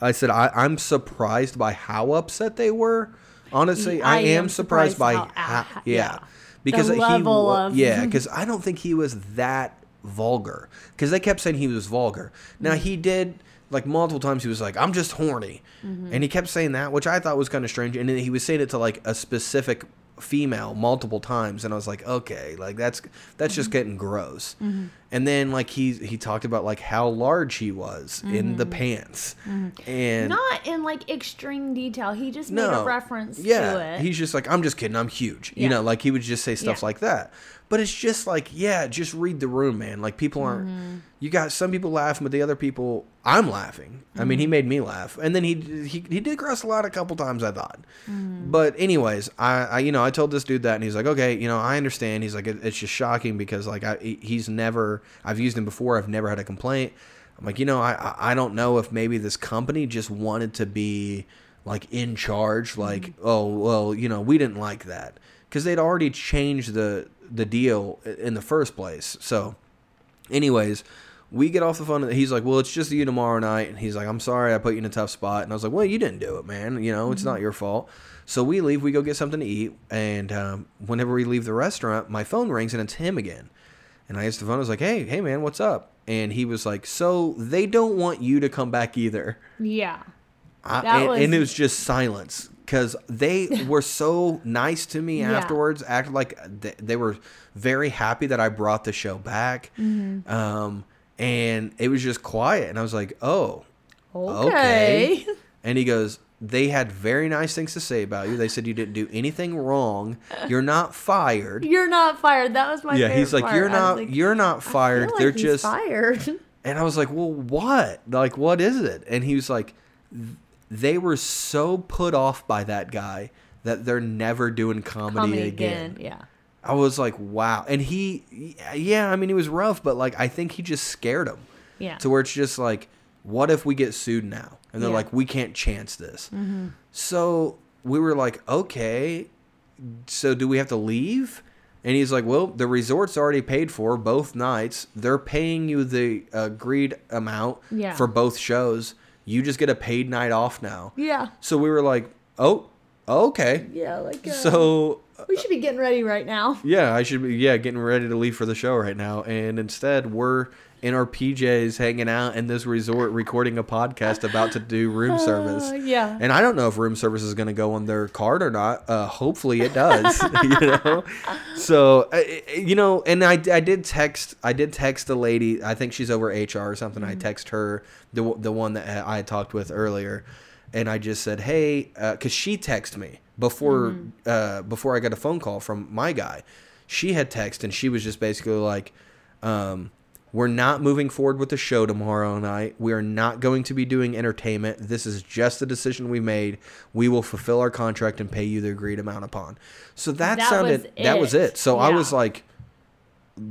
I 0.00 0.12
said 0.12 0.30
I, 0.30 0.50
I'm 0.54 0.78
surprised 0.78 1.58
by 1.58 1.72
how 1.74 2.12
upset 2.12 2.56
they 2.56 2.70
were. 2.70 3.10
Honestly, 3.52 4.00
I, 4.00 4.16
I 4.16 4.20
am 4.20 4.48
surprised, 4.48 4.92
surprised 4.92 4.98
by 4.98 5.14
how- 5.14 5.24
how, 5.34 5.66
ah, 5.76 5.82
yeah. 5.84 5.94
yeah. 5.94 6.18
because 6.64 6.86
The 6.88 6.94
he 6.94 7.00
level 7.00 7.46
wa- 7.46 7.66
of- 7.66 7.76
yeah 7.76 8.04
because 8.06 8.26
I 8.28 8.44
don't 8.46 8.64
think 8.64 8.78
he 8.78 8.94
was 8.94 9.20
that 9.34 9.76
vulgar 10.02 10.70
because 10.92 11.10
they 11.10 11.20
kept 11.20 11.40
saying 11.40 11.56
he 11.56 11.66
was 11.66 11.86
vulgar. 11.86 12.32
Now 12.58 12.70
Mm-hmm. 12.70 12.80
he 12.84 12.96
did 12.96 13.34
like 13.68 13.84
multiple 13.84 14.20
times. 14.20 14.42
He 14.44 14.48
was 14.48 14.60
like, 14.62 14.76
"I'm 14.78 14.92
just 14.94 15.12
horny," 15.12 15.60
Mm-hmm. 15.84 16.12
and 16.14 16.22
he 16.22 16.28
kept 16.28 16.48
saying 16.48 16.72
that, 16.72 16.90
which 16.92 17.06
I 17.06 17.20
thought 17.20 17.36
was 17.36 17.48
kind 17.50 17.64
of 17.64 17.70
strange. 17.70 17.96
And 17.96 18.08
then 18.08 18.16
he 18.16 18.30
was 18.30 18.42
saying 18.42 18.60
it 18.62 18.70
to 18.70 18.78
like 18.78 19.00
a 19.04 19.14
specific 19.14 19.84
female 20.20 20.74
multiple 20.74 21.20
times, 21.20 21.64
and 21.64 21.74
I 21.74 21.76
was 21.76 21.86
like, 21.88 22.06
"Okay, 22.06 22.56
like 22.56 22.76
that's 22.76 23.00
that's 23.36 23.52
Mm-hmm. 23.52 23.56
just 23.60 23.70
getting 23.70 23.96
gross." 23.96 24.56
Mm-hmm. 24.62 24.86
And 25.12 25.26
then 25.26 25.50
like 25.50 25.70
he 25.70 25.92
he 25.92 26.16
talked 26.16 26.44
about 26.44 26.64
like 26.64 26.78
how 26.80 27.08
large 27.08 27.56
he 27.56 27.72
was 27.72 28.22
in 28.24 28.56
the 28.56 28.64
mm-hmm. 28.64 28.72
pants, 28.72 29.34
mm-hmm. 29.48 29.90
and 29.90 30.28
Not 30.28 30.66
in 30.66 30.82
like 30.84 31.08
extreme 31.10 31.74
detail. 31.74 32.12
He 32.12 32.30
just 32.30 32.50
made 32.50 32.62
no 32.62 32.82
a 32.82 32.84
reference 32.84 33.38
yeah, 33.38 33.72
to 33.72 33.80
it. 33.80 34.00
he's 34.00 34.16
just 34.16 34.34
like 34.34 34.48
I'm 34.48 34.62
just 34.62 34.76
kidding, 34.76 34.96
I'm 34.96 35.08
huge. 35.08 35.52
You 35.56 35.68
know, 35.68 35.82
like 35.82 36.02
he 36.02 36.10
would 36.10 36.22
just 36.22 36.44
say 36.44 36.54
stuff 36.54 36.78
Yeah. 36.80 36.86
like 36.86 36.98
that. 37.00 37.32
But 37.70 37.80
it's 37.80 37.94
just 37.94 38.26
like 38.26 38.48
yeah, 38.52 38.86
just 38.88 39.14
read 39.14 39.40
the 39.40 39.46
room, 39.48 39.78
man. 39.78 40.02
Like 40.02 40.16
people 40.18 40.42
aren't. 40.42 40.68
Mm-hmm. 40.68 40.96
You 41.20 41.30
got 41.30 41.52
some 41.52 41.70
people 41.70 41.90
laughing, 41.92 42.24
but 42.24 42.32
the 42.32 42.42
other 42.42 42.56
people, 42.56 43.06
I'm 43.24 43.48
laughing. 43.50 44.02
I 44.16 44.24
mean, 44.24 44.38
he 44.38 44.44
Mm-hmm. 44.46 44.50
made 44.50 44.66
me 44.66 44.80
laugh, 44.80 45.16
and 45.22 45.34
then 45.36 45.44
he 45.44 45.54
he 45.86 46.04
he 46.10 46.20
did 46.20 46.36
cross 46.36 46.62
a 46.62 46.66
lot 46.66 46.84
a 46.84 46.90
couple 46.90 47.14
times. 47.16 47.42
I 47.44 47.52
thought, 47.52 47.78
Mm-hmm. 48.10 48.50
but 48.50 48.74
anyways, 48.76 49.30
I, 49.38 49.52
I 49.64 49.78
you 49.78 49.92
know 49.92 50.04
I 50.04 50.10
told 50.10 50.30
this 50.32 50.44
dude 50.44 50.64
that, 50.64 50.74
and 50.74 50.84
he's 50.84 50.96
like, 50.96 51.06
okay, 51.06 51.34
you 51.34 51.46
know, 51.48 51.58
I 51.58 51.76
understand. 51.76 52.22
He's 52.24 52.34
like, 52.34 52.46
it, 52.48 52.58
it's 52.64 52.76
just 52.78 52.92
shocking 52.92 53.38
because 53.38 53.66
like 53.68 53.84
I 53.84 53.96
he's 54.20 54.48
never 54.48 55.00
I've 55.24 55.38
used 55.38 55.56
him 55.56 55.64
before. 55.64 55.96
I've 55.96 56.08
never 56.08 56.28
had 56.28 56.38
a 56.40 56.44
complaint. 56.44 56.92
I'm 57.38 57.46
like, 57.46 57.58
you 57.60 57.66
know, 57.66 57.80
I 57.80 57.92
I- 57.92 58.32
I 58.32 58.34
don't 58.34 58.54
know 58.54 58.78
if 58.78 58.90
maybe 58.90 59.16
this 59.16 59.36
company 59.36 59.86
just 59.86 60.10
wanted 60.10 60.54
to 60.54 60.66
be 60.66 61.24
like 61.64 61.86
in 61.92 62.16
charge. 62.16 62.76
Like, 62.76 63.12
oh 63.22 63.46
well, 63.46 63.94
you 63.94 64.08
know, 64.08 64.20
we 64.20 64.38
didn't 64.38 64.56
like 64.58 64.84
that 64.86 65.18
because 65.48 65.62
they'd 65.64 65.78
already 65.78 66.10
changed 66.10 66.72
the 66.74 67.06
the 67.30 67.44
deal 67.44 67.98
in 68.04 68.34
the 68.34 68.42
first 68.42 68.74
place. 68.76 69.16
So 69.20 69.54
anyways, 70.30 70.84
we 71.32 71.48
get 71.50 71.62
off 71.62 71.78
the 71.78 71.84
phone. 71.84 72.02
and 72.02 72.12
He's 72.12 72.32
like, 72.32 72.44
"Well, 72.44 72.58
it's 72.58 72.72
just 72.72 72.90
you 72.90 73.04
tomorrow 73.04 73.38
night." 73.38 73.68
And 73.68 73.78
he's 73.78 73.94
like, 73.96 74.08
"I'm 74.08 74.20
sorry, 74.20 74.52
I 74.54 74.58
put 74.58 74.72
you 74.72 74.78
in 74.78 74.84
a 74.84 74.88
tough 74.90 75.10
spot." 75.10 75.44
And 75.44 75.52
I 75.52 75.54
was 75.54 75.62
like, 75.62 75.72
"Well, 75.72 75.84
you 75.84 75.98
didn't 75.98 76.18
do 76.18 76.38
it, 76.38 76.46
man. 76.46 76.82
You 76.82 76.92
know, 76.92 77.12
it's 77.12 77.24
not 77.24 77.40
your 77.40 77.52
fault." 77.52 77.88
So 78.26 78.42
we 78.44 78.60
leave. 78.60 78.82
We 78.82 78.92
go 78.92 79.02
get 79.02 79.16
something 79.16 79.40
to 79.40 79.46
eat. 79.46 79.72
And 79.90 80.30
um, 80.32 80.66
whenever 80.84 81.12
we 81.14 81.24
leave 81.24 81.44
the 81.44 81.52
restaurant, 81.52 82.10
my 82.10 82.24
phone 82.24 82.48
rings 82.50 82.74
and 82.74 82.82
it's 82.82 82.94
him 82.94 83.16
again. 83.18 83.48
And 84.08 84.18
I 84.18 84.24
asked 84.26 84.40
the 84.40 84.46
phone. 84.46 84.56
I 84.56 84.58
was 84.58 84.68
like, 84.68 84.80
"Hey, 84.80 85.04
hey, 85.04 85.20
man, 85.20 85.42
what's 85.42 85.60
up?" 85.60 85.92
And 86.08 86.32
he 86.32 86.44
was 86.44 86.66
like, 86.66 86.84
"So 86.84 87.34
they 87.38 87.66
don't 87.66 87.96
want 87.96 88.20
you 88.22 88.40
to 88.40 88.48
come 88.48 88.70
back 88.70 88.98
either." 88.98 89.38
yeah. 89.60 90.02
I, 90.62 90.82
and, 90.96 91.08
and 91.24 91.34
it 91.34 91.38
was- 91.38 91.48
was 91.50 91.54
just 91.54 91.80
silence 91.80 92.49
because 92.70 92.94
they 93.08 93.48
were 93.68 93.82
so 93.82 94.40
nice 94.44 94.86
to 94.86 95.02
me 95.02 95.20
Yeah. 95.20 95.32
afterwards. 95.32 95.82
Acted 95.84 96.14
like 96.14 96.38
th- 96.62 96.76
they 96.78 96.94
were 96.94 97.16
very 97.56 97.88
happy 97.88 98.26
that 98.26 98.38
I 98.38 98.48
brought 98.48 98.84
the 98.84 98.92
show 98.92 99.18
back. 99.18 99.72
Mm-hmm. 99.76 100.30
Um, 100.32 100.84
and 101.18 101.72
it 101.78 101.88
was 101.88 102.00
just 102.00 102.22
quiet, 102.22 102.68
and 102.70 102.78
I 102.78 102.82
was 102.82 102.94
like, 102.94 103.18
"Oh, 103.20 103.64
Okay. 104.14 105.26
And 105.62 105.76
he 105.76 105.84
goes, 105.84 106.20
"They 106.40 106.68
had 106.68 106.90
very 106.90 107.28
nice 107.28 107.54
things 107.54 107.74
to 107.74 107.80
say 107.80 108.02
about 108.02 108.28
you. 108.28 108.36
They 108.38 108.48
said 108.48 108.66
you 108.66 108.72
didn't 108.72 108.94
do 108.94 109.06
anything 109.12 109.56
wrong. 109.58 110.16
You're 110.48 110.62
not 110.62 110.94
fired." 110.94 111.64
You're 111.66 111.88
not 111.88 112.18
fired. 112.18 112.54
That 112.54 112.70
was 112.70 112.82
my 112.84 112.94
yeah, 112.94 113.08
favorite 113.08 113.18
he's 113.18 113.32
like, 113.34 113.44
part. 113.44 113.56
"You're 113.56 113.68
not. 113.68 113.96
like, 113.96 114.08
you're 114.14 114.34
not 114.36 114.62
fired. 114.62 115.10
like 115.10 115.18
They're 115.18 115.32
just." 115.32 115.64
fired. 115.64 116.38
And 116.62 116.78
I 116.78 116.82
was 116.82 116.94
like, 116.94 117.10
well, 117.10 117.32
what? 117.32 118.02
Like, 118.06 118.36
what 118.36 118.60
is 118.60 118.82
it? 118.82 119.04
And 119.08 119.24
he 119.24 119.34
was 119.34 119.48
like, 119.48 119.72
they 120.70 120.96
were 120.98 121.16
so 121.16 121.78
put 121.78 122.14
off 122.14 122.46
by 122.46 122.64
that 122.64 122.90
guy 122.90 123.30
that 123.64 123.84
they're 123.84 124.00
never 124.00 124.50
doing 124.50 124.82
comedy, 124.82 125.16
Comedy 125.16 125.42
again. 125.48 125.90
again. 125.92 125.96
Yeah. 126.00 126.22
I 126.62 126.74
was 126.74 126.98
like, 126.98 127.14
wow. 127.18 127.64
And 127.68 127.80
he, 127.80 128.54
yeah, 128.74 129.10
I 129.10 129.16
mean, 129.16 129.28
he 129.30 129.34
was 129.34 129.48
rough, 129.48 129.82
but 129.82 129.96
like, 129.96 130.18
I 130.18 130.28
think 130.28 130.52
he 130.52 130.62
just 130.62 130.84
scared 130.84 131.26
him 131.28 131.38
Yeah. 131.78 131.96
to 131.98 132.10
where 132.10 132.20
it's 132.20 132.32
just 132.32 132.58
like, 132.58 132.88
what 133.22 133.50
if 133.50 133.64
we 133.66 133.74
get 133.74 133.94
sued 133.94 134.24
now? 134.24 134.58
And 134.72 134.82
they're 134.82 134.90
Yeah. 134.90 134.94
like, 134.96 135.12
we 135.12 135.24
can't 135.24 135.54
chance 135.54 135.96
this. 135.96 136.30
Mm-hmm. 136.32 136.68
So 136.92 137.58
we 137.82 137.98
were 137.98 138.14
like, 138.14 138.46
okay, 138.48 139.26
so 140.06 140.34
do 140.34 140.46
we 140.46 140.58
have 140.58 140.68
to 140.68 140.76
leave? 140.76 141.42
And 141.82 141.96
he's 141.96 142.12
like, 142.12 142.26
well, 142.26 142.46
the 142.46 142.66
resort's 142.66 143.16
already 143.16 143.40
paid 143.42 143.72
for 143.72 143.96
both 143.96 144.34
nights. 144.34 144.86
They're 144.94 145.18
paying 145.18 145.68
you 145.68 145.82
the 145.84 146.24
agreed 146.32 146.94
amount 147.08 147.58
Yeah. 147.70 147.94
for 147.94 148.06
both 148.06 148.36
shows. 148.36 148.94
You 149.30 149.42
just 149.42 149.58
get 149.58 149.68
a 149.70 149.74
paid 149.74 150.10
night 150.10 150.32
off 150.32 150.60
now. 150.62 150.92
yeah. 150.96 151.28
So 151.40 151.56
we 151.56 151.70
were 151.70 151.82
like, 151.82 152.10
oh, 152.38 152.66
okay. 153.08 153.66
Yeah. 153.72 153.98
Like. 153.98 154.26
Uh, 154.26 154.32
So 154.32 155.00
we 155.28 155.36
should 155.36 155.50
be 155.50 155.58
getting 155.60 155.78
ready 155.78 156.02
right 156.02 156.24
now. 156.26 156.58
yeah, 156.64 156.94
I 156.94 157.02
should 157.02 157.22
be 157.22 157.34
yeah 157.36 157.56
getting 157.58 157.80
ready 157.80 158.08
to 158.08 158.16
leave 158.16 158.34
for 158.36 158.46
the 158.46 158.54
show 158.54 158.74
right 158.76 158.96
now, 158.96 159.22
and 159.24 159.58
instead 159.58 160.12
we're 160.12 160.46
in 160.82 160.94
our 160.94 161.04
PJs 161.04 161.76
hanging 161.76 162.08
out 162.08 162.36
in 162.36 162.46
this 162.46 162.64
resort 162.64 163.10
recording 163.12 163.58
a 163.58 163.64
podcast 163.64 164.24
about 164.24 164.52
to 164.52 164.60
do 164.60 164.90
room 164.90 165.18
service. 165.26 165.70
Uh, 165.70 165.74
yeah. 165.74 166.16
And 166.20 166.32
I 166.32 166.40
don't 166.40 166.56
know 166.56 166.68
if 166.68 166.78
room 166.78 166.96
service 166.96 167.22
is 167.22 167.34
going 167.34 167.48
to 167.48 167.52
go 167.52 167.74
on 167.74 167.84
their 167.84 168.08
card 168.08 168.42
or 168.42 168.50
not. 168.50 168.88
Uh, 168.88 169.06
hopefully 169.06 169.60
it 169.60 169.74
does. 169.74 170.22
you 170.42 170.60
know, 170.60 171.04
so 171.54 172.08
uh, 172.12 172.22
you 172.56 172.74
know, 172.74 173.02
and 173.02 173.22
I, 173.22 173.32
I 173.32 173.60
did 173.60 173.84
text 173.84 174.34
I 174.42 174.52
did 174.52 174.72
text 174.72 175.06
the 175.06 175.16
lady. 175.16 175.62
I 175.62 175.74
think 175.74 175.92
she's 175.92 176.10
over 176.10 176.28
HR 176.28 176.70
or 176.70 176.76
something. 176.76 177.04
I 177.04 177.14
text 177.14 177.50
her 177.50 177.82
the 178.12 178.34
the 178.38 178.52
one 178.52 178.72
that 178.74 179.06
I 179.06 179.22
talked 179.22 179.52
with 179.52 179.70
earlier, 179.70 180.24
and 180.72 180.88
I 180.88 180.98
just 180.98 181.22
said, 181.22 181.40
hey, 181.40 181.90
because 182.12 182.32
she 182.32 182.56
texted 182.56 182.96
me 182.96 183.20
before 183.38 183.96
uh, 184.24 184.62
before 184.62 184.96
I 184.96 185.00
got 185.00 185.12
a 185.12 185.16
phone 185.16 185.40
call 185.40 185.60
from 185.60 185.88
my 185.90 186.12
guy. 186.12 186.42
She 186.86 187.12
had 187.12 187.30
texted 187.30 187.64
and 187.64 187.74
she 187.74 187.88
was 187.88 188.02
just 188.02 188.18
basically 188.18 188.54
like. 188.54 188.92
Um, 189.42 189.90
we're 190.32 190.46
not 190.46 190.80
moving 190.80 191.10
forward 191.10 191.38
with 191.38 191.48
the 191.48 191.56
show 191.56 191.86
tomorrow 191.86 192.38
night. 192.38 192.76
We 192.78 192.92
are 192.92 193.02
not 193.02 193.40
going 193.40 193.64
to 193.64 193.74
be 193.74 193.84
doing 193.84 194.16
entertainment. 194.16 194.78
This 194.78 195.06
is 195.06 195.22
just 195.22 195.60
the 195.60 195.66
decision 195.66 196.08
we 196.08 196.20
made. 196.20 196.58
We 196.92 197.08
will 197.08 197.22
fulfill 197.22 197.60
our 197.60 197.70
contract 197.70 198.20
and 198.20 198.30
pay 198.30 198.44
you 198.44 198.60
the 198.60 198.70
agreed 198.70 198.98
amount 198.98 199.24
upon. 199.24 199.58
So 199.94 200.12
that, 200.12 200.38
That 200.38 200.48
sounded 200.48 200.82
was 200.82 201.04
that 201.04 201.18
was 201.18 201.34
it. 201.34 201.56
So 201.58 201.78
I 201.78 201.90
was 201.90 202.12
like, 202.12 202.44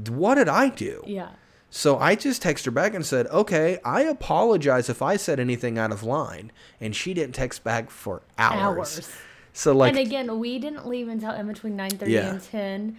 what 0.10 0.35
did 0.35 0.47
I 0.47 0.69
do? 0.69 1.03
Yeah. 1.06 1.30
So 1.72 1.99
I 1.99 2.15
just 2.15 2.41
texted 2.41 2.65
her 2.65 2.72
back 2.72 2.95
and 2.95 3.06
said, 3.06 3.27
okay, 3.27 3.80
I 3.85 4.01
apologize 4.01 4.89
if 4.89 5.01
I 5.01 5.18
said 5.18 5.39
anything 5.39 5.77
out 5.77 5.91
of 5.91 6.01
line. 6.03 6.51
And 6.81 6.95
she 6.95 7.14
didn't 7.14 7.35
text 7.35 7.64
back 7.64 7.91
for 7.91 8.22
hours. 8.38 8.97
Hours. 8.97 9.11
So 9.53 9.73
like, 9.73 9.95
and 9.95 9.99
again, 9.99 10.39
we 10.39 10.57
didn't 10.60 10.88
leave 10.88 11.07
until 11.10 11.31
in 11.31 11.47
between 11.47 11.76
nine 11.76 11.91
thirty 11.91 12.14
Yeah. 12.14 12.31
and 12.31 12.41
ten. 12.41 12.97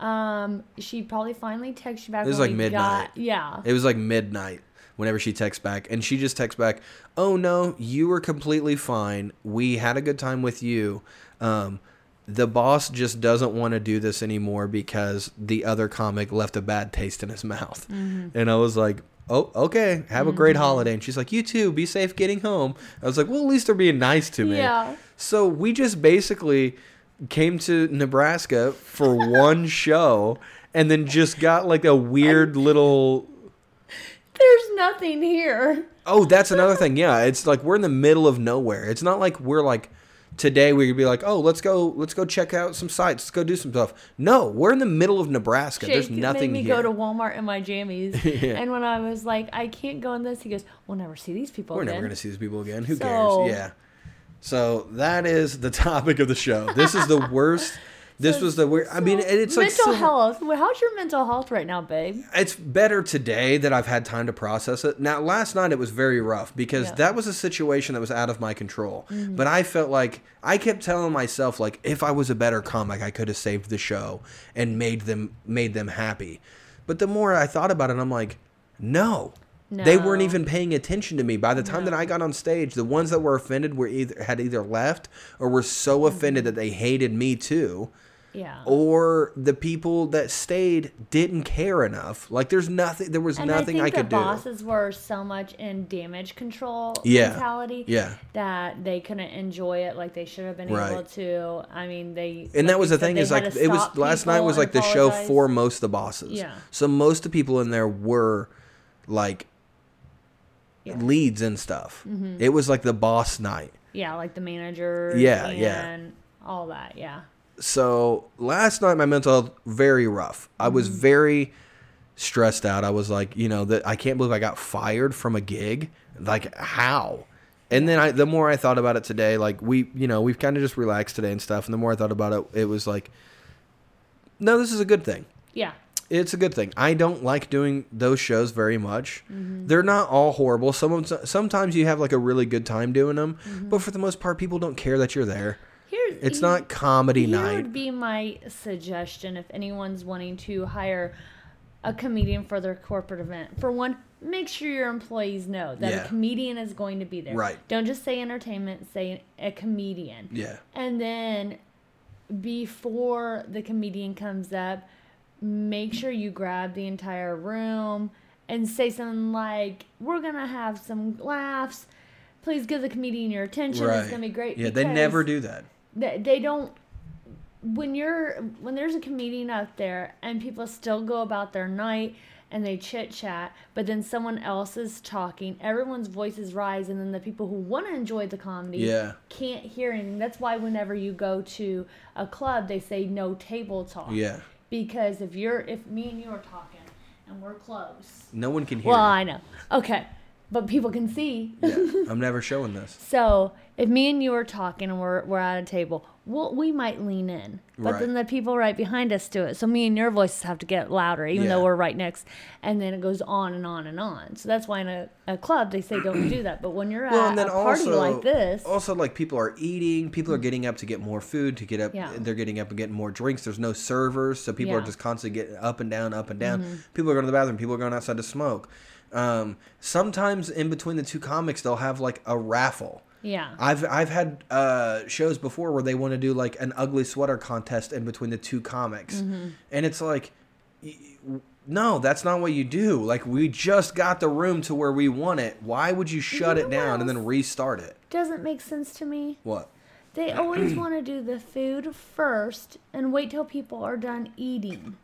Um, 0.00 0.62
she 0.78 1.02
probably 1.02 1.34
finally 1.34 1.72
texted 1.72 2.08
you 2.08 2.12
back. 2.12 2.24
It 2.24 2.28
was 2.28 2.38
like 2.38 2.52
midnight. 2.52 3.08
Got, 3.14 3.16
yeah. 3.16 3.62
It 3.64 3.72
was 3.72 3.84
like 3.84 3.96
midnight 3.96 4.60
whenever 4.96 5.18
she 5.18 5.32
texts 5.32 5.62
back. 5.62 5.88
And 5.90 6.04
she 6.04 6.18
just 6.18 6.36
texts 6.36 6.58
back, 6.58 6.80
Oh 7.16 7.36
no, 7.36 7.74
you 7.78 8.08
were 8.08 8.20
completely 8.20 8.76
fine. 8.76 9.32
We 9.44 9.78
had 9.78 9.96
a 9.96 10.00
good 10.00 10.18
time 10.18 10.42
with 10.42 10.62
you. 10.62 11.02
Um, 11.40 11.80
the 12.26 12.46
boss 12.46 12.90
just 12.90 13.20
doesn't 13.20 13.54
want 13.54 13.72
to 13.72 13.80
do 13.80 14.00
this 14.00 14.22
anymore 14.22 14.68
because 14.68 15.30
the 15.38 15.64
other 15.64 15.88
comic 15.88 16.30
left 16.30 16.56
a 16.56 16.60
bad 16.62 16.92
taste 16.92 17.22
in 17.22 17.30
his 17.30 17.42
mouth. 17.42 17.88
And 17.88 18.50
I 18.50 18.56
was 18.56 18.76
like, 18.76 18.98
Oh, 19.30 19.50
okay. 19.54 20.04
Have 20.08 20.26
a 20.26 20.32
great 20.32 20.56
holiday. 20.56 20.94
And 20.94 21.02
she's 21.02 21.16
like, 21.16 21.32
You 21.32 21.42
too. 21.42 21.70
Be 21.72 21.86
safe 21.86 22.16
getting 22.16 22.40
home. 22.40 22.74
I 23.02 23.06
was 23.06 23.18
like, 23.18 23.28
Well, 23.28 23.40
at 23.40 23.46
least 23.46 23.66
they're 23.66 23.74
being 23.74 23.98
nice 23.98 24.30
to 24.30 24.44
me. 24.44 24.56
Yeah. 24.56 24.96
So 25.16 25.46
we 25.46 25.72
just 25.72 26.00
basically 26.02 26.76
came 27.28 27.58
to 27.60 27.88
Nebraska 27.88 28.72
for 28.72 29.14
one 29.30 29.66
show 29.82 30.38
and 30.74 30.90
then 30.90 31.06
just 31.06 31.40
got 31.40 31.66
like 31.66 31.84
a 31.84 31.96
weird 31.96 32.56
little 32.56 33.28
There's 34.38 34.70
nothing 34.76 35.22
here. 35.22 35.86
Oh, 36.06 36.24
that's 36.24 36.50
another 36.50 36.74
thing. 36.76 36.96
Yeah, 36.96 37.22
it's 37.24 37.46
like 37.46 37.62
we're 37.62 37.76
in 37.76 37.82
the 37.82 37.88
middle 37.88 38.26
of 38.28 38.38
nowhere. 38.38 38.84
It's 38.88 39.02
not 39.02 39.18
like 39.18 39.40
we're 39.40 39.62
like 39.62 39.90
today 40.36 40.72
we 40.72 40.86
could 40.86 40.96
be 40.96 41.04
like, 41.04 41.22
"Oh, 41.24 41.40
let's 41.40 41.60
go 41.60 41.88
let's 41.88 42.14
go 42.14 42.24
check 42.24 42.54
out 42.54 42.76
some 42.76 42.88
sites. 42.88 43.24
Let's 43.24 43.30
go 43.32 43.42
do 43.44 43.56
some 43.56 43.72
stuff." 43.72 43.92
No, 44.16 44.46
we're 44.46 44.72
in 44.72 44.78
the 44.78 44.86
middle 44.86 45.20
of 45.20 45.28
Nebraska. 45.28 45.86
There's 45.86 46.08
Jake 46.08 46.16
nothing 46.16 46.52
made 46.52 46.60
me 46.60 46.62
here. 46.64 46.76
go 46.76 46.82
to 46.82 46.90
Walmart 46.90 47.36
in 47.36 47.44
my 47.44 47.60
jammies, 47.60 48.22
Yeah. 48.42 48.52
and 48.60 48.70
when 48.70 48.84
I 48.84 49.00
was 49.00 49.24
like, 49.24 49.48
I 49.52 49.66
can't 49.68 50.00
go 50.00 50.12
in 50.14 50.22
this, 50.22 50.40
he 50.42 50.50
goes, 50.50 50.64
"We'll 50.86 50.96
never 50.98 51.16
see 51.16 51.32
these 51.34 51.50
people 51.50 51.76
we're 51.76 51.82
again." 51.82 51.94
never 51.96 52.06
going 52.06 52.10
to 52.10 52.16
see 52.16 52.28
these 52.28 52.38
people 52.38 52.60
again. 52.60 52.84
Who 52.84 52.94
So- 52.96 53.44
cares? 53.46 53.50
Yeah. 53.52 53.70
So 54.40 54.86
that 54.92 55.26
is 55.26 55.60
the 55.60 55.70
topic 55.88 56.18
of 56.18 56.28
the 56.28 56.34
show. 56.34 56.72
This 56.72 56.94
is 56.94 57.06
the 57.06 57.18
worst. 57.32 57.78
This 58.20 58.40
was 58.40 58.56
the 58.56 58.66
weird. 58.66 58.88
I 58.90 58.98
mean, 58.98 59.20
it's 59.20 59.56
like 59.56 59.68
mental 59.68 59.92
health. 59.94 60.38
How's 60.42 60.80
your 60.80 60.96
mental 60.96 61.24
health 61.24 61.52
right 61.52 61.66
now, 61.66 61.80
babe? 61.82 62.24
it's 62.34 62.56
better 62.56 63.00
today 63.00 63.58
that 63.58 63.72
I've 63.72 63.86
had 63.86 64.04
time 64.04 64.26
to 64.26 64.32
process 64.32 64.84
it. 64.84 64.98
Now, 64.98 65.20
last 65.20 65.54
night 65.54 65.70
it 65.70 65.78
was 65.78 65.90
very 65.90 66.20
rough 66.20 66.54
because 66.56 66.88
Yeah. 66.88 66.94
That 66.96 67.14
was 67.14 67.28
a 67.28 67.32
situation 67.32 67.92
that 67.94 68.00
was 68.00 68.10
out 68.10 68.28
of 68.28 68.40
my 68.40 68.54
control. 68.54 69.06
Mm-hmm. 69.08 69.36
But 69.36 69.46
I 69.46 69.62
felt 69.62 69.88
like 69.88 70.22
I 70.42 70.58
kept 70.58 70.82
telling 70.82 71.12
myself 71.12 71.60
like 71.60 71.78
if 71.84 72.02
I 72.02 72.10
was 72.10 72.28
a 72.28 72.34
better 72.34 72.60
comic, 72.60 73.02
I 73.02 73.12
could 73.12 73.28
have 73.28 73.36
saved 73.36 73.70
the 73.70 73.78
show 73.78 74.20
and 74.56 74.76
made 74.76 75.02
them 75.02 75.36
made 75.46 75.74
them 75.74 75.86
happy. 75.86 76.40
But 76.88 76.98
the 76.98 77.06
more 77.06 77.36
I 77.36 77.46
thought 77.46 77.70
about 77.70 77.90
it, 77.90 77.98
I'm 77.98 78.10
like, 78.10 78.38
no. 78.80 79.32
They 79.70 79.96
weren't 79.98 80.22
even 80.22 80.44
paying 80.46 80.72
attention 80.72 81.18
to 81.18 81.24
me. 81.24 81.36
By 81.36 81.52
the 81.54 81.62
time 81.62 81.84
that 81.84 81.92
I 81.94 82.06
got 82.06 82.22
on 82.22 82.32
stage, 82.32 82.74
the 82.74 82.84
ones 82.84 83.10
that 83.10 83.20
were 83.20 83.34
offended 83.34 83.76
were 83.76 83.86
either 83.88 84.22
had 84.22 84.40
either 84.40 84.62
left 84.62 85.08
or 85.38 85.48
were 85.48 85.62
so 85.62 86.00
Mm-hmm. 86.00 86.16
offended 86.16 86.44
that 86.44 86.54
they 86.54 86.70
hated 86.70 87.12
me 87.12 87.36
too. 87.36 87.90
Yeah. 88.34 88.60
or 88.66 89.32
the 89.36 89.54
people 89.54 90.06
that 90.08 90.30
stayed 90.30 90.92
didn't 91.10 91.42
care 91.44 91.82
enough. 91.82 92.30
Like 92.30 92.50
there's 92.50 92.68
nothing 92.68 93.10
there 93.10 93.22
was 93.22 93.38
And 93.38 93.48
nothing 93.48 93.80
I, 93.80 93.84
I, 93.84 93.90
think 93.90 93.94
could 93.96 94.06
the 94.10 94.16
do. 94.16 94.22
bosses 94.22 94.62
were 94.62 94.92
so 94.92 95.24
much 95.24 95.54
in 95.54 95.88
damage 95.88 96.36
control 96.36 96.94
Yeah. 97.04 97.30
mentality 97.30 97.84
Yeah. 97.88 98.14
that 98.34 98.84
they 98.84 99.00
couldn't 99.00 99.30
enjoy 99.30 99.78
it 99.86 99.96
like 99.96 100.12
they 100.14 100.26
should 100.26 100.44
have 100.44 100.58
been 100.58 100.68
Right. 100.68 100.92
able 100.92 101.02
to. 101.04 101.64
I 101.72 101.88
mean, 101.88 102.14
they 102.14 102.42
and 102.54 102.66
like 102.68 102.74
that 102.74 102.78
was 102.78 102.90
the 102.90 102.98
thing 102.98 103.16
is 103.16 103.30
like 103.30 103.44
it 103.56 103.68
was 103.68 103.96
last 103.96 104.26
night 104.26 104.40
was 104.40 104.58
like 104.58 104.72
the 104.72 104.82
show 104.82 105.10
for 105.10 105.48
most 105.48 105.76
of 105.76 105.80
the 105.80 105.88
bosses. 105.88 106.32
Yeah. 106.32 106.52
So 106.70 106.86
most 106.86 107.24
of 107.24 107.32
the 107.32 107.36
people 107.38 107.60
in 107.60 107.70
there 107.70 107.88
were 107.88 108.50
like 109.08 109.46
Yeah. 110.88 110.94
Mm-hmm. 110.94 111.06
leads 111.06 111.42
and 111.42 111.58
stuff. 111.58 112.06
It 112.38 112.48
was 112.50 112.68
like 112.68 112.82
the 112.82 112.92
boss 112.92 113.38
night. 113.40 113.72
Yeah, 113.92 114.14
like 114.16 114.34
the 114.34 114.40
manager. 114.40 115.14
Yeah, 115.16 115.46
and 115.48 115.58
yeah. 115.58 116.08
all 116.46 116.66
that. 116.68 116.94
Yeah. 116.96 117.22
So 117.60 118.26
last 118.38 118.82
night 118.82 118.94
my 118.96 119.06
mental 119.06 119.32
health 119.32 119.50
very 119.66 120.06
rough. 120.06 120.48
I 120.60 120.68
was 120.68 120.88
Mm-hmm. 120.88 120.98
very 121.00 121.52
stressed 122.16 122.66
out. 122.66 122.84
I 122.84 122.90
was 122.90 123.10
like, 123.10 123.36
you 123.36 123.48
know, 123.48 123.64
that 123.66 123.86
I 123.86 123.96
can't 123.96 124.16
believe 124.18 124.32
I 124.32 124.38
got 124.38 124.58
fired 124.58 125.14
from 125.14 125.36
a 125.36 125.40
gig. 125.40 125.90
Like 126.18 126.54
how? 126.56 127.24
And 127.70 127.88
then 127.88 127.98
I 127.98 128.10
the 128.12 128.26
more 128.26 128.48
I 128.50 128.56
thought 128.56 128.78
about 128.78 128.96
it 128.96 129.04
today, 129.04 129.36
like 129.38 129.60
we, 129.62 129.90
you 129.94 130.08
know, 130.08 130.20
we've 130.20 130.38
kind 130.38 130.56
of 130.56 130.62
just 130.62 130.76
relaxed 130.76 131.16
today 131.16 131.30
and 131.32 131.40
stuff, 131.42 131.66
and 131.66 131.72
the 131.74 131.78
more 131.78 131.92
I 131.92 131.96
thought 131.96 132.12
about 132.12 132.32
it, 132.32 132.60
it 132.60 132.64
was 132.66 132.86
like 132.86 133.10
no, 134.40 134.56
this 134.58 134.72
is 134.72 134.78
a 134.80 134.84
good 134.84 135.02
thing. 135.04 135.26
Yeah. 135.52 135.72
It's 136.10 136.32
a 136.32 136.36
good 136.38 136.54
thing. 136.54 136.72
I 136.76 136.94
don't 136.94 137.22
like 137.22 137.50
doing 137.50 137.84
those 137.92 138.18
shows 138.18 138.50
very 138.50 138.78
much. 138.78 139.22
Mm-hmm. 139.30 139.66
They're 139.66 139.82
not 139.82 140.08
all 140.08 140.32
horrible. 140.32 140.72
Some 140.72 141.04
sometimes 141.04 141.76
you 141.76 141.84
have 141.86 142.00
like 142.00 142.12
a 142.12 142.18
really 142.18 142.46
good 142.46 142.64
time 142.64 142.92
doing 142.94 143.16
them, 143.16 143.38
Mm-hmm. 143.44 143.68
but 143.68 143.82
for 143.82 143.90
the 143.90 143.98
most 143.98 144.18
part, 144.18 144.38
people 144.38 144.58
don't 144.58 144.76
care 144.76 144.96
that 144.98 145.14
you're 145.14 145.26
there. 145.26 145.58
Here's 145.88 146.22
It's 146.22 146.40
not 146.40 146.68
comedy 146.68 147.26
Here 147.26 147.36
night. 147.38 147.56
would 147.56 147.72
be 147.72 147.90
my 147.90 148.38
suggestion 148.48 149.36
if 149.36 149.44
anyone's 149.50 150.04
wanting 150.04 150.36
to 150.38 150.66
hire 150.66 151.14
a 151.84 151.92
comedian 151.94 152.44
for 152.44 152.60
their 152.60 152.74
corporate 152.74 153.20
event. 153.20 153.58
For 153.60 153.70
one, 153.70 153.96
make 154.20 154.48
sure 154.48 154.68
your 154.68 154.88
employees 154.88 155.46
know 155.46 155.76
that 155.76 155.90
Yeah. 155.90 156.04
a 156.04 156.08
comedian 156.08 156.58
is 156.58 156.72
going 156.72 156.98
to 157.00 157.04
be 157.04 157.20
there. 157.20 157.34
Right. 157.34 157.56
Don't 157.68 157.86
just 157.86 158.02
say 158.04 158.20
entertainment, 158.20 158.92
say 158.92 159.22
a 159.38 159.50
comedian. 159.52 160.28
Yeah. 160.32 160.56
And 160.74 161.00
then 161.00 161.58
before 162.40 163.44
the 163.48 163.62
comedian 163.62 164.14
comes 164.14 164.52
up, 164.52 164.86
make 165.40 165.94
sure 165.94 166.10
you 166.10 166.30
grab 166.30 166.74
the 166.74 166.86
entire 166.86 167.36
room 167.36 168.10
and 168.48 168.68
say 168.68 168.90
something 168.90 169.32
like, 169.32 169.86
We're 170.00 170.20
going 170.20 170.34
to 170.34 170.46
have 170.46 170.78
some 170.78 171.16
laughs. 171.18 171.86
Please 172.42 172.66
give 172.66 172.82
the 172.82 172.88
comedian 172.88 173.30
your 173.30 173.44
attention. 173.44 173.88
It's 173.88 174.08
going 174.08 174.22
to 174.22 174.28
be 174.28 174.32
great. 174.32 174.56
Yeah, 174.56 174.70
they 174.70 174.84
never 174.84 175.22
do 175.22 175.40
that. 175.40 175.64
They, 175.94 176.18
they 176.18 176.38
don't. 176.38 176.72
When 177.62 177.94
you're 177.94 178.34
when 178.60 178.74
there's 178.76 178.94
a 178.94 179.00
comedian 179.00 179.50
out 179.50 179.76
there 179.76 180.14
and 180.22 180.40
people 180.40 180.66
still 180.66 181.02
go 181.02 181.22
about 181.22 181.52
their 181.52 181.68
night 181.68 182.14
and 182.50 182.64
they 182.64 182.76
chit 182.76 183.10
chat, 183.10 183.54
but 183.74 183.86
then 183.86 184.02
someone 184.02 184.38
else 184.38 184.76
is 184.76 185.00
talking, 185.02 185.58
everyone's 185.60 186.08
voices 186.08 186.54
rise, 186.54 186.88
and 186.88 186.98
then 186.98 187.12
the 187.12 187.20
people 187.20 187.46
who 187.48 187.56
want 187.56 187.86
to 187.86 187.94
enjoy 187.94 188.26
the 188.26 188.38
comedy 188.38 188.78
Yeah. 188.78 189.12
can't 189.28 189.62
hear 189.64 189.92
anything. 189.92 190.18
That's 190.18 190.40
why 190.40 190.56
whenever 190.56 190.94
you 190.94 191.12
go 191.12 191.42
to 191.42 191.84
a 192.16 192.26
club, 192.26 192.68
they 192.68 192.80
say 192.80 193.04
no 193.04 193.34
table 193.34 193.84
talk. 193.84 194.08
Yeah. 194.12 194.40
Because 194.70 195.20
if 195.20 195.34
you're 195.34 195.60
if 195.60 195.86
me 195.86 196.10
and 196.10 196.20
you 196.20 196.30
are 196.30 196.38
talking 196.50 196.80
and 197.26 197.40
we're 197.42 197.54
close, 197.54 198.24
No 198.32 198.50
one 198.50 198.66
can 198.66 198.80
hear. 198.80 198.90
well. 198.92 199.00
I 199.00 199.24
know, 199.24 199.40
okay, 199.72 200.06
but 200.50 200.66
people 200.66 200.90
can 200.90 201.08
see. 201.08 201.56
Yeah, 201.62 201.76
I'm 202.10 202.20
never 202.20 202.40
showing 202.42 202.74
this. 202.74 202.96
So 203.00 203.52
if 203.76 203.88
me 203.88 204.10
and 204.10 204.22
you 204.22 204.32
are 204.34 204.44
talking 204.44 204.90
and 204.90 205.00
we're, 205.00 205.24
we're 205.24 205.38
at 205.38 205.62
a 205.62 205.64
table, 205.64 206.06
we'll, 206.28 206.54
we 206.54 206.70
might 206.70 207.00
lean 207.02 207.30
in. 207.30 207.60
But 207.78 207.92
Right. 207.92 208.00
then 208.00 208.14
the 208.14 208.24
people 208.24 208.56
right 208.56 208.76
behind 208.76 209.12
us 209.12 209.28
do 209.28 209.44
it. 209.44 209.54
So 209.56 209.66
me 209.66 209.86
and 209.86 209.96
your 209.96 210.10
voices 210.10 210.42
have 210.42 210.58
to 210.58 210.66
get 210.66 210.90
louder, 210.90 211.26
even 211.26 211.44
Yeah. 211.44 211.54
though 211.56 211.64
we're 211.64 211.76
right 211.76 211.96
next. 211.96 212.26
And 212.62 212.80
then 212.82 212.92
it 212.92 213.00
goes 213.00 213.22
on 213.22 213.54
and 213.54 213.64
on 213.66 213.86
and 213.86 213.98
on. 213.98 214.36
So 214.36 214.48
that's 214.48 214.68
why 214.68 214.80
in 214.80 214.88
a, 214.88 215.08
a 215.26 215.38
club 215.38 215.70
they 215.72 215.80
say 215.80 215.98
don't 216.00 216.28
do 216.28 216.42
that. 216.42 216.60
But 216.60 216.70
when 216.70 216.90
you're 216.90 217.08
Well, 217.08 217.38
at 217.38 217.46
a 217.48 217.50
party 217.50 217.84
also, 217.86 217.98
like 217.98 218.22
this, 218.22 218.64
also 218.64 218.94
like 218.94 219.14
people 219.14 219.38
are 219.38 219.54
eating, 219.58 220.10
people 220.10 220.34
are 220.34 220.38
getting 220.38 220.66
up 220.66 220.76
to 220.78 220.86
get 220.86 221.00
more 221.00 221.20
food, 221.20 221.56
to 221.58 221.64
get 221.64 221.80
up. 221.80 221.94
Yeah. 221.94 222.12
They're 222.18 222.34
getting 222.34 222.58
up 222.60 222.68
and 222.68 222.76
getting 222.76 222.94
more 222.94 223.10
drinks. 223.10 223.44
There's 223.44 223.58
no 223.58 223.72
servers, 223.72 224.40
so 224.40 224.52
people 224.52 224.74
are 224.74 224.80
just 224.82 224.98
constantly 224.98 225.40
getting 225.40 225.56
up 225.56 225.80
and 225.80 225.90
down, 225.90 226.12
up 226.12 226.30
and 226.30 226.38
down. 226.38 226.80
People 226.94 227.10
are 227.10 227.14
going 227.14 227.24
to 227.26 227.30
the 227.32 227.36
bathroom. 227.38 227.56
People 227.56 227.74
are 227.74 227.78
going 227.78 227.94
outside 227.94 228.16
to 228.18 228.22
smoke. 228.22 228.68
Um, 229.12 229.56
sometimes 229.80 230.50
in 230.50 230.68
between 230.68 230.96
the 230.96 231.02
two 231.02 231.18
comics, 231.20 231.62
they'll 231.62 231.76
have 231.76 232.00
like 232.00 232.20
a 232.26 232.36
raffle. 232.36 233.02
Yeah. 233.22 233.54
I've 233.58 233.84
I've 233.84 234.08
had 234.10 234.44
uh, 234.50 235.00
shows 235.08 235.38
before 235.38 235.72
where 235.72 235.82
they 235.82 235.94
want 235.94 236.12
to 236.12 236.18
do 236.18 236.32
like 236.34 236.60
an 236.60 236.72
ugly 236.76 237.04
sweater 237.04 237.36
contest 237.36 237.92
in 237.92 238.04
between 238.04 238.30
the 238.30 238.36
two 238.38 238.60
comics, 238.60 239.16
Mm-hmm. 239.16 239.48
and 239.72 239.86
it's 239.86 240.00
like, 240.00 240.32
no, 241.66 241.98
that's 241.98 242.24
not 242.24 242.40
what 242.40 242.52
you 242.52 242.64
do. 242.64 243.02
Like 243.02 243.26
we 243.26 243.48
just 243.48 243.94
got 243.94 244.20
the 244.20 244.28
room 244.28 244.62
to 244.62 244.74
where 244.74 244.92
we 244.92 245.08
want 245.08 245.40
it. 245.40 245.56
Why 245.60 245.92
would 245.92 246.10
you 246.10 246.20
shut 246.20 246.56
know 246.56 246.62
it 246.64 246.70
down 246.70 247.00
and 247.00 247.08
then 247.08 247.24
restart 247.24 247.80
it? 247.80 247.96
Doesn't 248.10 248.42
make 248.42 248.60
sense 248.60 248.92
to 248.94 249.04
me. 249.04 249.38
What? 249.42 249.68
They 250.14 250.32
always 250.40 250.74
want 250.74 250.94
to 250.94 251.02
do 251.02 251.20
the 251.22 251.38
food 251.38 251.94
first 251.94 252.78
and 252.92 253.12
wait 253.12 253.30
till 253.30 253.44
people 253.44 253.84
are 253.84 253.96
done 253.96 254.30
eating 254.36 254.96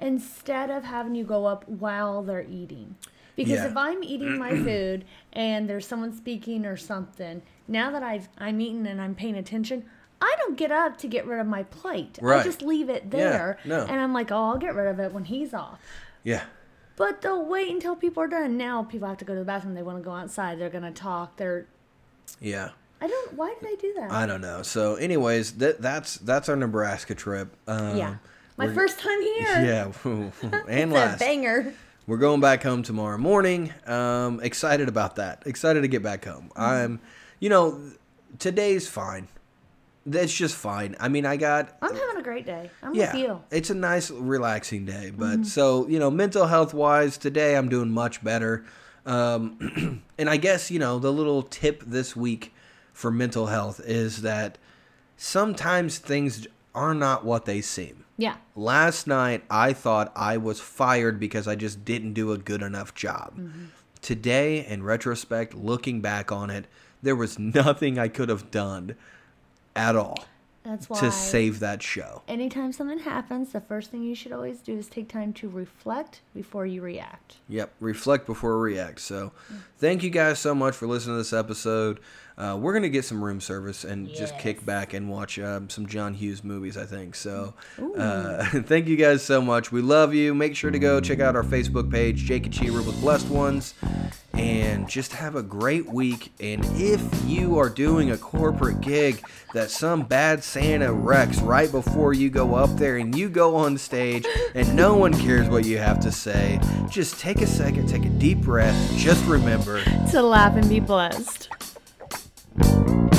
instead 0.00 0.70
of 0.70 0.84
having 0.84 1.14
you 1.14 1.24
go 1.24 1.46
up 1.46 1.68
while 1.68 2.22
they're 2.22 2.42
eating. 2.48 2.96
Because 3.36 3.52
Yeah. 3.60 3.66
if 3.66 3.76
I'm 3.76 4.02
eating 4.04 4.38
my 4.38 4.50
food 4.64 5.04
and 5.32 5.68
there's 5.68 5.86
someone 5.86 6.12
speaking 6.12 6.64
or 6.66 6.76
something, 6.76 7.42
now 7.68 7.90
that 7.90 8.02
I've, 8.02 8.28
I'm 8.38 8.60
eating 8.60 8.86
and 8.86 9.00
I'm 9.00 9.14
paying 9.14 9.36
attention, 9.36 9.84
I 10.20 10.34
don't 10.38 10.56
get 10.56 10.70
up 10.70 10.96
to 10.98 11.08
get 11.08 11.26
rid 11.26 11.40
of 11.40 11.46
my 11.46 11.64
plate. 11.64 12.18
I 12.24 12.42
just 12.42 12.62
leave 12.62 12.88
it 12.88 13.04
Yeah, 13.04 13.30
there. 13.30 13.58
no. 13.64 13.80
And 13.82 14.00
I'm 14.00 14.12
like, 14.12 14.30
oh, 14.30 14.36
I'll 14.50 14.58
get 14.58 14.74
rid 14.74 14.86
of 14.86 14.98
it 15.00 15.12
when 15.12 15.24
he's 15.24 15.52
off. 15.52 15.80
Yeah. 16.22 16.44
But 16.96 17.20
they'll 17.22 17.44
wait 17.44 17.70
until 17.70 17.96
people 17.96 18.22
are 18.22 18.28
done. 18.28 18.56
Now 18.56 18.84
people 18.84 19.08
have 19.08 19.18
to 19.18 19.24
go 19.24 19.34
to 19.34 19.40
the 19.40 19.44
bathroom. 19.44 19.74
They 19.74 19.82
want 19.82 19.98
to 19.98 20.04
go 20.04 20.12
outside. 20.12 20.58
They're 20.60 20.70
going 20.70 20.84
to 20.84 20.92
talk. 20.92 21.36
They're. 21.36 21.66
Yeah. 22.40 22.70
I 23.00 23.08
don't. 23.08 23.34
Why 23.34 23.52
do 23.60 23.66
they 23.66 23.74
do 23.76 23.92
that? 23.98 24.12
I 24.12 24.24
don't 24.26 24.40
know. 24.40 24.62
So, 24.62 24.94
anyways, 24.94 25.54
that 25.54 25.82
that's 25.82 26.14
that's 26.18 26.48
our 26.48 26.54
Nebraska 26.56 27.14
trip. 27.16 27.54
Um, 27.66 27.96
yeah. 27.96 28.14
My 28.56 28.72
first 28.72 29.00
time 29.00 29.20
here. 29.20 29.42
Yeah, 29.64 29.92
and 30.04 30.32
It's 30.68 30.70
a 30.70 30.86
last. 30.86 31.18
banger. 31.18 31.74
We're 32.06 32.18
going 32.18 32.40
back 32.40 32.62
home 32.62 32.82
tomorrow 32.82 33.16
morning. 33.16 33.72
Um, 33.86 34.40
excited 34.42 34.88
about 34.88 35.16
that. 35.16 35.42
Excited 35.46 35.82
to 35.82 35.88
get 35.88 36.02
back 36.02 36.24
home. 36.26 36.50
Mm-hmm. 36.50 36.60
I'm, 36.62 37.00
you 37.40 37.48
know, 37.48 37.80
today's 38.38 38.86
fine. 38.88 39.28
That's 40.06 40.34
just 40.34 40.54
fine. 40.54 40.96
I 41.00 41.08
mean, 41.08 41.24
I 41.24 41.38
got. 41.38 41.78
I'm 41.80 41.94
having 41.94 42.16
a 42.18 42.22
great 42.22 42.44
day. 42.44 42.68
I'm 42.82 42.94
yeah, 42.94 43.12
with 43.14 43.22
you. 43.22 43.40
it's 43.50 43.70
a 43.70 43.74
nice, 43.74 44.10
relaxing 44.10 44.84
day. 44.84 45.10
But 45.16 45.24
Mm-hmm. 45.24 45.42
so 45.44 45.88
you 45.88 45.98
know, 45.98 46.10
mental 46.10 46.46
health 46.46 46.74
wise, 46.74 47.16
today 47.16 47.56
I'm 47.56 47.70
doing 47.70 47.90
much 47.90 48.22
better. 48.22 48.66
Um, 49.06 50.02
and 50.18 50.28
I 50.28 50.36
guess 50.36 50.70
you 50.70 50.78
know 50.78 50.98
the 50.98 51.10
little 51.12 51.42
tip 51.42 51.82
this 51.86 52.14
week 52.14 52.52
for 52.92 53.10
mental 53.10 53.46
health 53.46 53.80
is 53.82 54.20
that 54.22 54.58
sometimes 55.16 55.96
things 55.98 56.46
are 56.74 56.94
not 56.94 57.24
what 57.24 57.46
they 57.46 57.62
seem. 57.62 58.03
Yeah. 58.16 58.36
Last 58.54 59.06
night, 59.06 59.44
I 59.50 59.72
thought 59.72 60.12
I 60.14 60.36
was 60.36 60.60
fired 60.60 61.18
because 61.18 61.48
I 61.48 61.56
just 61.56 61.84
didn't 61.84 62.14
do 62.14 62.32
a 62.32 62.38
good 62.38 62.62
enough 62.62 62.94
job. 62.94 63.36
Mm-hmm. 63.36 63.64
Today, 64.02 64.64
in 64.66 64.82
retrospect, 64.82 65.54
looking 65.54 66.00
back 66.00 66.30
on 66.30 66.50
it, 66.50 66.66
there 67.02 67.16
was 67.16 67.38
nothing 67.38 67.98
I 67.98 68.08
could 68.08 68.28
have 68.28 68.50
done 68.50 68.96
at 69.74 69.96
all 69.96 70.24
That's 70.62 70.88
why. 70.88 71.00
to 71.00 71.10
save 71.10 71.60
that 71.60 71.82
show. 71.82 72.22
Anytime 72.28 72.72
something 72.72 73.00
happens, 73.00 73.52
the 73.52 73.60
first 73.60 73.90
thing 73.90 74.02
you 74.02 74.14
should 74.14 74.32
always 74.32 74.60
do 74.60 74.76
is 74.76 74.88
take 74.88 75.08
time 75.08 75.32
to 75.34 75.48
reflect 75.48 76.20
before 76.34 76.66
you 76.66 76.82
react. 76.82 77.36
Yep, 77.48 77.72
reflect 77.80 78.26
before 78.26 78.58
react. 78.58 79.00
So, 79.00 79.32
mm. 79.52 79.58
thank 79.78 80.02
you 80.02 80.10
guys 80.10 80.38
so 80.38 80.54
much 80.54 80.76
for 80.76 80.86
listening 80.86 81.14
to 81.14 81.18
this 81.18 81.32
episode. 81.32 81.98
Uh, 82.36 82.58
we're 82.60 82.74
gonna 82.74 82.88
get 82.88 83.04
some 83.04 83.22
room 83.22 83.40
service 83.40 83.84
and 83.84 84.08
just 84.08 84.36
kick 84.38 84.64
back 84.66 84.92
and 84.92 85.08
watch 85.08 85.38
um, 85.38 85.70
some 85.70 85.86
John 85.86 86.14
Hughes 86.14 86.42
movies. 86.42 86.76
I 86.76 86.84
think 86.84 87.14
so. 87.14 87.54
Uh, 87.96 88.44
thank 88.62 88.88
you 88.88 88.96
guys 88.96 89.22
so 89.22 89.40
much. 89.40 89.70
We 89.70 89.80
love 89.80 90.14
you. 90.14 90.34
Make 90.34 90.56
sure 90.56 90.72
to 90.72 90.78
go 90.78 91.00
check 91.00 91.20
out 91.20 91.36
our 91.36 91.44
Facebook 91.44 91.90
page, 91.90 92.24
Jake 92.24 92.46
and 92.46 92.52
Cheever 92.52 92.82
with 92.82 93.00
Blessed 93.00 93.28
Ones, 93.28 93.74
and 94.32 94.88
just 94.88 95.12
have 95.12 95.36
a 95.36 95.42
great 95.44 95.86
week. 95.86 96.32
And 96.40 96.64
if 96.74 97.00
you 97.24 97.56
are 97.58 97.68
doing 97.68 98.10
a 98.10 98.18
corporate 98.18 98.80
gig 98.80 99.24
that 99.52 99.70
some 99.70 100.02
bad 100.02 100.42
Santa 100.42 100.92
wrecks 100.92 101.40
right 101.40 101.70
before 101.70 102.14
you 102.14 102.30
go 102.30 102.56
up 102.56 102.76
there 102.76 102.96
and 102.96 103.16
you 103.16 103.28
go 103.28 103.54
on 103.54 103.78
stage 103.78 104.26
and 104.56 104.74
no 104.74 104.96
one 104.96 105.12
cares 105.12 105.48
what 105.48 105.64
you 105.64 105.78
have 105.78 106.00
to 106.00 106.10
say, 106.10 106.60
just 106.90 107.20
take 107.20 107.40
a 107.42 107.46
second, 107.46 107.88
take 107.88 108.04
a 108.04 108.10
deep 108.10 108.38
breath. 108.38 108.74
Just 108.96 109.24
remember. 109.26 109.84
To 110.10 110.20
laugh 110.20 110.56
and 110.56 110.68
be 110.68 110.80
blessed. 110.80 111.48
Thank 112.56 112.88
you. 112.88 113.13